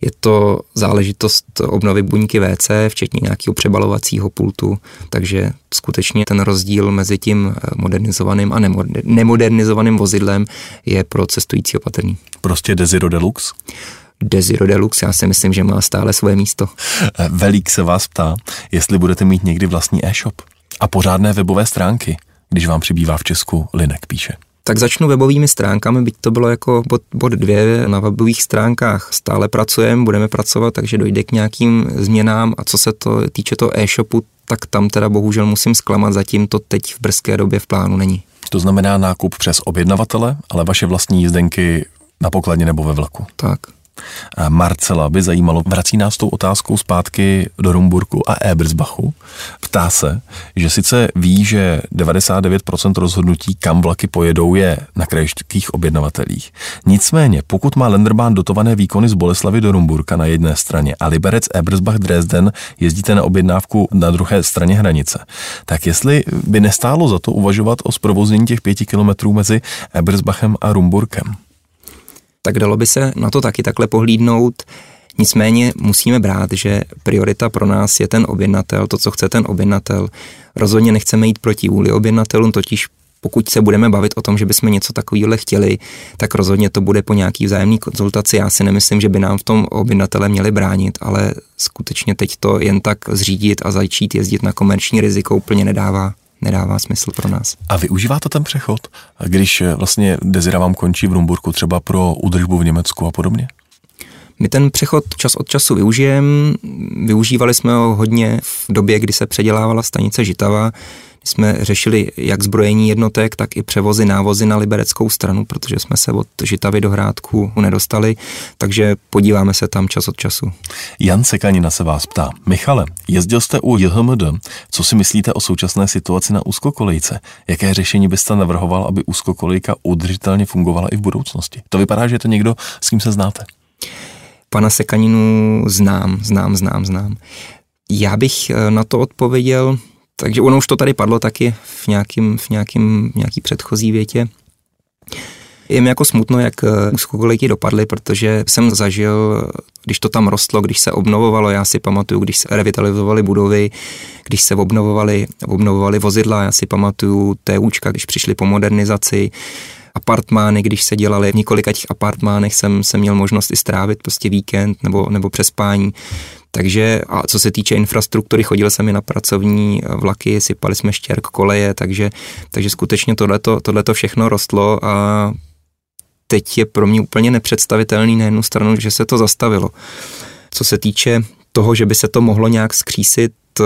je 0.00 0.10
to 0.20 0.60
záležitost 0.74 1.44
obnovy 1.60 2.02
buňky 2.02 2.40
WC, 2.40 2.70
včetně 2.88 3.20
nějakého 3.22 3.54
přebalovacího 3.54 4.30
pultu, 4.30 4.78
takže 5.10 5.50
skutečně 5.74 6.24
ten 6.24 6.40
rozdíl 6.40 6.90
mezi 6.90 7.18
tím 7.18 7.54
modernizovaným 7.76 8.52
a 8.52 8.58
nemodernizovaným 9.04 9.96
vozidlem 9.96 10.44
je 10.86 11.04
pro 11.04 11.26
cestující 11.26 11.76
opatrný. 11.76 12.16
Prostě 12.40 12.74
Desiro 12.74 13.08
Deluxe? 13.08 13.54
Desiro 14.22 14.66
Deluxe, 14.66 15.06
já 15.06 15.12
si 15.12 15.26
myslím, 15.26 15.52
že 15.52 15.64
má 15.64 15.80
stále 15.80 16.12
svoje 16.12 16.36
místo. 16.36 16.68
Velík 17.28 17.70
se 17.70 17.82
vás 17.82 18.08
ptá, 18.08 18.34
jestli 18.72 18.98
budete 18.98 19.24
mít 19.24 19.44
někdy 19.44 19.66
vlastní 19.66 20.06
e-shop 20.06 20.34
a 20.80 20.88
pořádné 20.88 21.32
webové 21.32 21.66
stránky, 21.66 22.16
když 22.50 22.66
vám 22.66 22.80
přibývá 22.80 23.16
v 23.16 23.24
Česku 23.24 23.68
Linek, 23.74 24.06
píše. 24.06 24.32
Tak 24.64 24.78
začnu 24.78 25.08
webovými 25.08 25.48
stránkami, 25.48 26.02
byť 26.02 26.14
to 26.20 26.30
bylo 26.30 26.48
jako 26.48 26.82
bod, 26.88 27.02
bod 27.14 27.32
dvě, 27.32 27.88
na 27.88 28.00
webových 28.00 28.42
stránkách 28.42 29.08
stále 29.12 29.48
pracujeme, 29.48 30.04
budeme 30.04 30.28
pracovat, 30.28 30.74
takže 30.74 30.98
dojde 30.98 31.22
k 31.22 31.32
nějakým 31.32 31.86
změnám 31.94 32.54
a 32.58 32.64
co 32.64 32.78
se 32.78 32.92
to 32.92 33.30
týče 33.30 33.56
toho 33.56 33.80
e-shopu, 33.80 34.22
tak 34.44 34.66
tam 34.66 34.88
teda 34.88 35.08
bohužel 35.08 35.46
musím 35.46 35.74
zklamat, 35.74 36.12
zatím 36.12 36.46
to 36.46 36.58
teď 36.58 36.94
v 36.94 37.00
brzké 37.00 37.36
době 37.36 37.58
v 37.58 37.66
plánu 37.66 37.96
není. 37.96 38.22
To 38.50 38.58
znamená 38.58 38.98
nákup 38.98 39.34
přes 39.38 39.60
objednavatele, 39.64 40.36
ale 40.50 40.64
vaše 40.64 40.86
vlastní 40.86 41.22
jízdenky 41.22 41.86
na 42.20 42.30
pokladně 42.30 42.66
nebo 42.66 42.84
ve 42.84 42.92
vlaku. 42.92 43.26
Tak. 43.36 43.58
Marcela 44.48 45.08
by 45.08 45.22
zajímalo, 45.22 45.62
vrací 45.66 45.96
nás 45.96 46.16
tou 46.16 46.28
otázkou 46.28 46.76
zpátky 46.76 47.50
do 47.58 47.72
Rumburku 47.72 48.30
a 48.30 48.36
Ebersbachu. 48.40 49.14
Ptá 49.60 49.90
se, 49.90 50.20
že 50.56 50.70
sice 50.70 51.08
ví, 51.14 51.44
že 51.44 51.82
99% 51.94 52.92
rozhodnutí, 52.96 53.54
kam 53.54 53.80
vlaky 53.80 54.06
pojedou, 54.06 54.54
je 54.54 54.78
na 54.96 55.06
krajských 55.06 55.74
objednavatelích. 55.74 56.52
Nicméně, 56.86 57.42
pokud 57.46 57.76
má 57.76 57.88
Lenderbahn 57.88 58.34
dotované 58.34 58.76
výkony 58.76 59.08
z 59.08 59.14
Boleslavy 59.14 59.60
do 59.60 59.72
Rumburka 59.72 60.16
na 60.16 60.26
jedné 60.26 60.56
straně 60.56 60.94
a 61.00 61.06
Liberec 61.06 61.44
Ebersbach 61.54 61.96
Dresden 61.96 62.52
jezdíte 62.80 63.14
na 63.14 63.22
objednávku 63.22 63.88
na 63.92 64.10
druhé 64.10 64.42
straně 64.42 64.74
hranice, 64.74 65.24
tak 65.64 65.86
jestli 65.86 66.24
by 66.46 66.60
nestálo 66.60 67.08
za 67.08 67.18
to 67.18 67.32
uvažovat 67.32 67.78
o 67.84 67.92
zprovoznění 67.92 68.46
těch 68.46 68.60
pěti 68.60 68.86
kilometrů 68.86 69.32
mezi 69.32 69.60
Ebersbachem 69.94 70.56
a 70.60 70.72
Rumburkem? 70.72 71.49
Tak 72.42 72.58
dalo 72.58 72.76
by 72.76 72.86
se 72.86 73.12
na 73.16 73.30
to 73.30 73.40
taky 73.40 73.62
takhle 73.62 73.86
pohlídnout. 73.86 74.62
Nicméně 75.18 75.72
musíme 75.76 76.20
brát, 76.20 76.50
že 76.52 76.80
priorita 77.02 77.48
pro 77.48 77.66
nás 77.66 78.00
je 78.00 78.08
ten 78.08 78.26
objednatel, 78.28 78.86
to, 78.86 78.98
co 78.98 79.10
chce 79.10 79.28
ten 79.28 79.44
objednatel. 79.46 80.08
Rozhodně 80.56 80.92
nechceme 80.92 81.26
jít 81.26 81.38
proti 81.38 81.68
vůli 81.68 81.92
objednatelům, 81.92 82.52
totiž 82.52 82.86
pokud 83.20 83.48
se 83.48 83.60
budeme 83.60 83.88
bavit 83.88 84.14
o 84.16 84.22
tom, 84.22 84.38
že 84.38 84.46
bychom 84.46 84.72
něco 84.72 84.92
takového 84.92 85.36
chtěli, 85.36 85.78
tak 86.16 86.34
rozhodně 86.34 86.70
to 86.70 86.80
bude 86.80 87.02
po 87.02 87.14
nějaký 87.14 87.46
vzájemný 87.46 87.78
konzultaci. 87.78 88.36
Já 88.36 88.50
si 88.50 88.64
nemyslím, 88.64 89.00
že 89.00 89.08
by 89.08 89.18
nám 89.18 89.38
v 89.38 89.42
tom 89.42 89.66
objednatele 89.70 90.28
měli 90.28 90.50
bránit, 90.50 90.98
ale 91.00 91.34
skutečně 91.56 92.14
teď 92.14 92.36
to 92.40 92.60
jen 92.60 92.80
tak 92.80 92.98
zřídit 93.08 93.60
a 93.64 93.70
začít 93.70 94.14
jezdit 94.14 94.42
na 94.42 94.52
komerční 94.52 95.00
riziko 95.00 95.36
úplně 95.36 95.64
nedává 95.64 96.14
nedává 96.42 96.78
smysl 96.78 97.10
pro 97.16 97.28
nás. 97.28 97.56
A 97.68 97.76
využíváte 97.76 98.28
ten 98.28 98.44
přechod, 98.44 98.88
když 99.26 99.60
eh, 99.60 99.74
vlastně 99.74 100.18
Dezira 100.22 100.58
vám 100.58 100.74
končí 100.74 101.06
v 101.06 101.12
Rumburku 101.12 101.52
třeba 101.52 101.80
pro 101.80 102.14
údržbu 102.14 102.58
v 102.58 102.64
Německu 102.64 103.06
a 103.06 103.10
podobně? 103.10 103.48
My 104.38 104.48
ten 104.48 104.70
přechod 104.70 105.04
čas 105.16 105.34
od 105.36 105.48
času 105.48 105.74
využijeme. 105.74 106.54
Využívali 107.04 107.54
jsme 107.54 107.72
ho 107.72 107.94
hodně 107.94 108.40
v 108.42 108.72
době, 108.72 108.98
kdy 108.98 109.12
se 109.12 109.26
předělávala 109.26 109.82
stanice 109.82 110.24
Žitava 110.24 110.72
jsme 111.24 111.56
řešili 111.60 112.10
jak 112.16 112.42
zbrojení 112.42 112.88
jednotek, 112.88 113.36
tak 113.36 113.56
i 113.56 113.62
převozy 113.62 114.04
návozy 114.04 114.46
na 114.46 114.56
libereckou 114.56 115.10
stranu, 115.10 115.44
protože 115.44 115.78
jsme 115.78 115.96
se 115.96 116.12
od 116.12 116.26
Žitavy 116.44 116.80
do 116.80 116.90
Hrádku 116.90 117.52
nedostali, 117.60 118.16
takže 118.58 118.96
podíváme 119.10 119.54
se 119.54 119.68
tam 119.68 119.88
čas 119.88 120.08
od 120.08 120.16
času. 120.16 120.52
Jan 121.00 121.24
Sekanina 121.24 121.70
se 121.70 121.84
vás 121.84 122.06
ptá. 122.06 122.30
Michale, 122.46 122.84
jezdil 123.08 123.40
jste 123.40 123.60
u 123.60 123.78
JHMD. 123.78 124.22
Co 124.70 124.84
si 124.84 124.96
myslíte 124.96 125.32
o 125.32 125.40
současné 125.40 125.88
situaci 125.88 126.32
na 126.32 126.46
úzkokolejce? 126.46 127.20
Jaké 127.48 127.74
řešení 127.74 128.08
byste 128.08 128.36
navrhoval, 128.36 128.84
aby 128.84 129.04
úzkokolejka 129.06 129.74
udržitelně 129.82 130.46
fungovala 130.46 130.88
i 130.88 130.96
v 130.96 131.00
budoucnosti? 131.00 131.62
To 131.68 131.78
vypadá, 131.78 132.08
že 132.08 132.14
je 132.14 132.18
to 132.18 132.28
někdo, 132.28 132.56
s 132.80 132.90
kým 132.90 133.00
se 133.00 133.12
znáte. 133.12 133.44
Pana 134.50 134.70
Sekaninu 134.70 135.64
znám, 135.68 136.18
znám, 136.22 136.56
znám, 136.56 136.86
znám. 136.86 137.16
Já 137.90 138.16
bych 138.16 138.50
eh, 138.50 138.70
na 138.70 138.84
to 138.84 138.98
odpověděl, 138.98 139.78
takže 140.20 140.40
ono 140.40 140.58
už 140.58 140.66
to 140.66 140.76
tady 140.76 140.94
padlo 140.94 141.18
taky 141.18 141.54
v 141.62 141.88
nějakým, 141.88 142.38
v 142.38 142.50
nějakým, 142.50 143.12
nějaký 143.14 143.40
předchozí 143.40 143.92
větě. 143.92 144.28
Je 145.68 145.80
mi 145.80 145.88
jako 145.88 146.04
smutno, 146.04 146.40
jak 146.40 146.54
úzkokolejky 146.92 147.48
dopadly, 147.48 147.86
protože 147.86 148.44
jsem 148.48 148.70
zažil, 148.70 149.44
když 149.84 150.00
to 150.00 150.08
tam 150.08 150.28
rostlo, 150.28 150.60
když 150.60 150.78
se 150.78 150.92
obnovovalo, 150.92 151.50
já 151.50 151.64
si 151.64 151.78
pamatuju, 151.78 152.20
když 152.20 152.38
se 152.38 152.48
revitalizovaly 152.50 153.22
budovy, 153.22 153.70
když 154.26 154.42
se 154.42 154.54
obnovovaly, 154.54 155.26
obnovovaly 155.46 155.98
vozidla, 155.98 156.42
já 156.42 156.52
si 156.52 156.66
pamatuju 156.66 157.34
TUčka, 157.44 157.90
když 157.90 158.04
přišli 158.04 158.34
po 158.34 158.46
modernizaci, 158.46 159.30
apartmány, 159.94 160.62
když 160.62 160.82
se 160.82 160.96
dělali 160.96 161.32
v 161.32 161.34
několika 161.34 161.72
těch 161.72 161.86
apartmánech, 161.90 162.54
jsem, 162.54 162.84
jsem 162.84 163.00
měl 163.00 163.14
možnost 163.14 163.50
i 163.50 163.56
strávit 163.56 164.02
prostě 164.02 164.28
víkend 164.28 164.82
nebo, 164.82 165.06
nebo 165.10 165.30
přespání. 165.30 165.92
Takže 166.50 167.00
a 167.08 167.26
co 167.26 167.38
se 167.38 167.50
týče 167.50 167.74
infrastruktury, 167.74 168.42
chodil 168.42 168.70
jsem 168.70 168.88
i 168.88 168.92
na 168.92 169.00
pracovní 169.00 169.80
vlaky, 169.88 170.40
sypali 170.40 170.74
jsme 170.74 170.92
štěrk, 170.92 171.26
koleje, 171.26 171.74
takže, 171.74 172.10
takže 172.50 172.70
skutečně 172.70 173.14
tohleto, 173.14 173.60
tohleto 173.60 173.94
všechno 173.94 174.28
rostlo 174.28 174.84
a 174.84 175.32
teď 176.26 176.58
je 176.58 176.66
pro 176.66 176.86
mě 176.86 177.00
úplně 177.00 177.30
nepředstavitelný 177.30 178.16
na 178.16 178.24
jednu 178.24 178.42
stranu, 178.42 178.76
že 178.80 178.90
se 178.90 179.06
to 179.06 179.18
zastavilo. 179.18 179.70
Co 180.50 180.64
se 180.64 180.78
týče 180.78 181.20
toho, 181.52 181.74
že 181.74 181.86
by 181.86 181.94
se 181.94 182.08
to 182.08 182.20
mohlo 182.20 182.48
nějak 182.48 182.74
skřísit, 182.74 183.32
eh, 183.60 183.64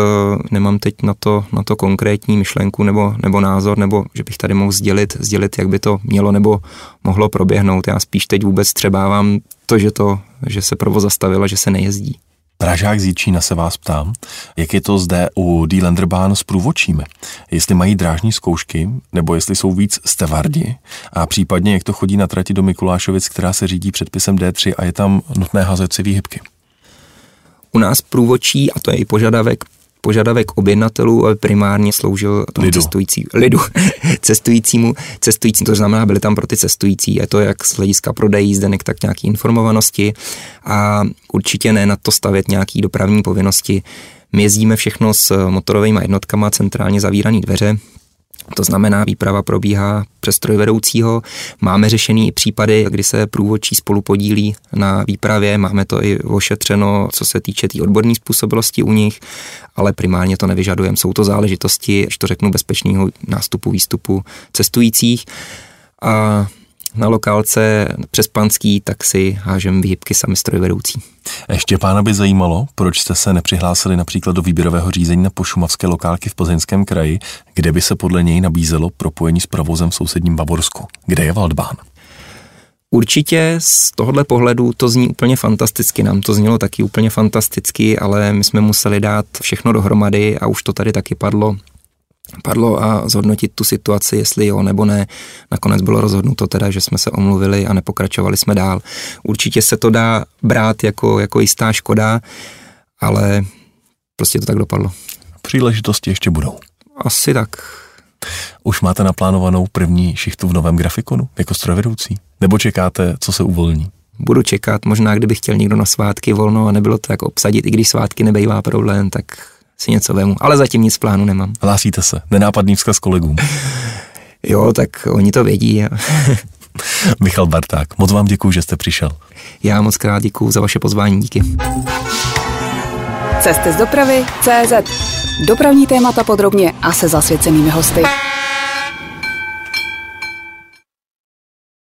nemám 0.50 0.78
teď 0.78 0.94
na 1.02 1.14
to, 1.14 1.44
na 1.52 1.62
to 1.62 1.76
konkrétní 1.76 2.36
myšlenku 2.36 2.82
nebo, 2.82 3.14
nebo 3.22 3.40
názor, 3.40 3.78
nebo 3.78 4.04
že 4.14 4.22
bych 4.22 4.38
tady 4.38 4.54
mohl 4.54 4.72
sdělit, 4.72 5.16
sdělit, 5.20 5.58
jak 5.58 5.68
by 5.68 5.78
to 5.78 5.98
mělo 6.02 6.32
nebo 6.32 6.60
mohlo 7.04 7.28
proběhnout. 7.28 7.88
Já 7.88 8.00
spíš 8.00 8.26
teď 8.26 8.44
vůbec 8.44 8.72
třebávám 8.72 9.38
to, 9.66 9.78
že, 9.78 9.90
to, 9.90 10.18
že 10.46 10.62
se 10.62 10.76
provoz 10.76 11.02
zastavilo, 11.02 11.48
že 11.48 11.56
se 11.56 11.70
nejezdí. 11.70 12.18
Pražák 12.64 13.00
z 13.00 13.04
Jíčína 13.04 13.40
se 13.40 13.54
vás 13.54 13.76
ptám, 13.76 14.12
jak 14.56 14.74
je 14.74 14.80
to 14.80 14.98
zde 14.98 15.28
u 15.34 15.66
Dílenderbán 15.66 16.36
s 16.36 16.42
průvočími. 16.42 17.04
Jestli 17.50 17.74
mají 17.74 17.94
drážní 17.94 18.32
zkoušky, 18.32 18.90
nebo 19.12 19.34
jestli 19.34 19.56
jsou 19.56 19.72
víc 19.72 19.98
stevardi 20.04 20.76
a 21.12 21.26
případně 21.26 21.72
jak 21.72 21.84
to 21.84 21.92
chodí 21.92 22.16
na 22.16 22.26
trati 22.26 22.54
do 22.54 22.62
Mikulášovic, 22.62 23.28
která 23.28 23.52
se 23.52 23.66
řídí 23.66 23.92
předpisem 23.92 24.36
D3 24.36 24.74
a 24.78 24.84
je 24.84 24.92
tam 24.92 25.22
nutné 25.36 25.62
házet 25.62 25.92
si 25.92 26.02
výhybky. 26.02 26.40
U 27.72 27.78
nás 27.78 28.02
průvočí, 28.02 28.72
a 28.72 28.80
to 28.80 28.90
je 28.90 28.96
i 28.96 29.04
požadavek 29.04 29.64
požadavek 30.04 30.52
objednatelů, 30.54 31.26
ale 31.26 31.34
primárně 31.34 31.92
sloužil 31.92 32.46
tomu 32.52 32.64
lidu. 32.64 32.80
cestující, 32.80 33.24
lidu, 33.34 33.58
cestujícímu, 34.20 34.94
cestujícím, 35.20 35.66
to 35.66 35.74
znamená, 35.74 36.06
byli 36.06 36.20
tam 36.20 36.34
pro 36.34 36.46
ty 36.46 36.56
cestující, 36.56 37.14
je 37.14 37.26
to 37.26 37.40
jak 37.40 37.64
z 37.64 37.76
hlediska 37.76 38.12
prodejí 38.12 38.48
jízdenek, 38.48 38.82
tak 38.82 39.02
nějaký 39.02 39.26
informovanosti 39.26 40.12
a 40.64 41.02
určitě 41.32 41.72
ne 41.72 41.86
na 41.86 41.96
to 41.96 42.10
stavět 42.10 42.48
nějaký 42.48 42.80
dopravní 42.80 43.22
povinnosti. 43.22 43.82
My 44.32 44.42
jezdíme 44.42 44.76
všechno 44.76 45.14
s 45.14 45.48
motorovými 45.48 46.00
jednotkama, 46.02 46.50
centrálně 46.50 47.00
zavírané 47.00 47.40
dveře, 47.40 47.78
to 48.56 48.64
znamená, 48.64 49.04
výprava 49.04 49.42
probíhá 49.42 50.04
přes 50.20 50.36
strojvedoucího. 50.36 51.22
Máme 51.60 51.88
řešený 51.88 52.28
i 52.28 52.32
případy, 52.32 52.86
kdy 52.88 53.02
se 53.02 53.26
průvodčí 53.26 53.74
spolu 53.74 54.02
podílí 54.02 54.56
na 54.72 55.04
výpravě. 55.04 55.58
Máme 55.58 55.84
to 55.84 56.04
i 56.04 56.18
ošetřeno, 56.18 57.08
co 57.12 57.24
se 57.24 57.40
týče 57.40 57.68
té 57.68 57.72
tý 57.72 57.80
odborné 57.80 58.14
způsobilosti 58.14 58.82
u 58.82 58.92
nich, 58.92 59.20
ale 59.76 59.92
primárně 59.92 60.36
to 60.36 60.46
nevyžadujeme. 60.46 60.96
Jsou 60.96 61.12
to 61.12 61.24
záležitosti, 61.24 62.02
když 62.02 62.18
to 62.18 62.26
řeknu, 62.26 62.50
bezpečného 62.50 63.08
nástupu, 63.28 63.70
výstupu 63.70 64.24
cestujících. 64.52 65.24
A 66.02 66.46
na 66.94 67.08
lokálce 67.08 67.88
přes 68.10 68.28
Panský, 68.28 68.80
tak 68.80 69.04
si 69.04 69.38
hážem 69.42 69.82
výhybky 69.82 70.14
sami 70.14 70.36
strojvedoucí. 70.36 71.02
Ještě 71.52 71.78
pána 71.78 72.02
by 72.02 72.14
zajímalo, 72.14 72.66
proč 72.74 73.00
jste 73.00 73.14
se 73.14 73.32
nepřihlásili 73.32 73.96
například 73.96 74.36
do 74.36 74.42
výběrového 74.42 74.90
řízení 74.90 75.22
na 75.22 75.30
pošumavské 75.30 75.86
lokálky 75.86 76.28
v 76.28 76.34
Plzeňském 76.34 76.84
kraji, 76.84 77.18
kde 77.54 77.72
by 77.72 77.80
se 77.80 77.96
podle 77.96 78.22
něj 78.22 78.40
nabízelo 78.40 78.90
propojení 78.90 79.40
s 79.40 79.46
provozem 79.46 79.90
v 79.90 79.94
sousedním 79.94 80.36
Bavorsku. 80.36 80.86
Kde 81.06 81.24
je 81.24 81.32
Waldbahn? 81.32 81.76
Určitě 82.90 83.56
z 83.58 83.90
tohohle 83.90 84.24
pohledu 84.24 84.72
to 84.76 84.88
zní 84.88 85.08
úplně 85.08 85.36
fantasticky, 85.36 86.02
nám 86.02 86.20
to 86.20 86.34
znělo 86.34 86.58
taky 86.58 86.82
úplně 86.82 87.10
fantasticky, 87.10 87.98
ale 87.98 88.32
my 88.32 88.44
jsme 88.44 88.60
museli 88.60 89.00
dát 89.00 89.26
všechno 89.42 89.72
dohromady 89.72 90.38
a 90.38 90.46
už 90.46 90.62
to 90.62 90.72
tady 90.72 90.92
taky 90.92 91.14
padlo 91.14 91.56
padlo 92.42 92.82
a 92.82 93.08
zhodnotit 93.08 93.52
tu 93.54 93.64
situaci, 93.64 94.16
jestli 94.16 94.46
jo 94.46 94.62
nebo 94.62 94.84
ne. 94.84 95.06
Nakonec 95.50 95.82
bylo 95.82 96.00
rozhodnuto 96.00 96.46
teda, 96.46 96.70
že 96.70 96.80
jsme 96.80 96.98
se 96.98 97.10
omluvili 97.10 97.66
a 97.66 97.72
nepokračovali 97.72 98.36
jsme 98.36 98.54
dál. 98.54 98.80
Určitě 99.22 99.62
se 99.62 99.76
to 99.76 99.90
dá 99.90 100.24
brát 100.42 100.84
jako, 100.84 101.20
jako 101.20 101.40
jistá 101.40 101.72
škoda, 101.72 102.20
ale 103.00 103.42
prostě 104.16 104.40
to 104.40 104.46
tak 104.46 104.56
dopadlo. 104.56 104.90
Příležitosti 105.42 106.10
ještě 106.10 106.30
budou. 106.30 106.58
Asi 106.96 107.34
tak. 107.34 107.48
Už 108.62 108.80
máte 108.80 109.04
naplánovanou 109.04 109.66
první 109.72 110.16
šichtu 110.16 110.48
v 110.48 110.52
novém 110.52 110.76
grafikonu 110.76 111.28
jako 111.38 111.54
strojvedoucí? 111.54 112.16
Nebo 112.40 112.58
čekáte, 112.58 113.16
co 113.20 113.32
se 113.32 113.42
uvolní? 113.42 113.90
Budu 114.18 114.42
čekat, 114.42 114.84
možná 114.84 115.14
kdyby 115.14 115.34
chtěl 115.34 115.56
někdo 115.56 115.76
na 115.76 115.84
svátky 115.84 116.32
volno 116.32 116.66
a 116.66 116.72
nebylo 116.72 116.98
to 116.98 117.08
tak 117.08 117.22
obsadit, 117.22 117.66
i 117.66 117.70
když 117.70 117.88
svátky 117.88 118.24
nebejvá 118.24 118.62
problém, 118.62 119.10
tak 119.10 119.24
si 119.78 119.90
něco 119.90 120.14
vemu, 120.14 120.36
ale 120.40 120.56
zatím 120.56 120.82
nic 120.82 120.96
v 120.96 120.98
plánu 120.98 121.24
nemám. 121.24 121.52
Hlásíte 121.60 122.02
se, 122.02 122.20
nenápadný 122.30 122.76
vzkaz 122.76 122.98
kolegům. 122.98 123.36
jo, 124.42 124.72
tak 124.72 124.88
oni 125.10 125.32
to 125.32 125.44
vědí. 125.44 125.84
Michal 127.22 127.46
Barták, 127.46 127.98
moc 127.98 128.12
vám 128.12 128.26
děkuji, 128.26 128.50
že 128.52 128.62
jste 128.62 128.76
přišel. 128.76 129.10
Já 129.62 129.82
moc 129.82 129.96
krát 129.96 130.22
děkuji 130.22 130.50
za 130.50 130.60
vaše 130.60 130.78
pozvání, 130.78 131.20
díky. 131.20 131.42
Cesty 133.40 133.72
z 133.72 133.76
dopravy 133.76 134.24
CZ. 134.40 134.72
Dopravní 135.46 135.86
témata 135.86 136.24
podrobně 136.24 136.72
a 136.82 136.92
se 136.92 137.08
zasvěcenými 137.08 137.70
hosty. 137.70 138.02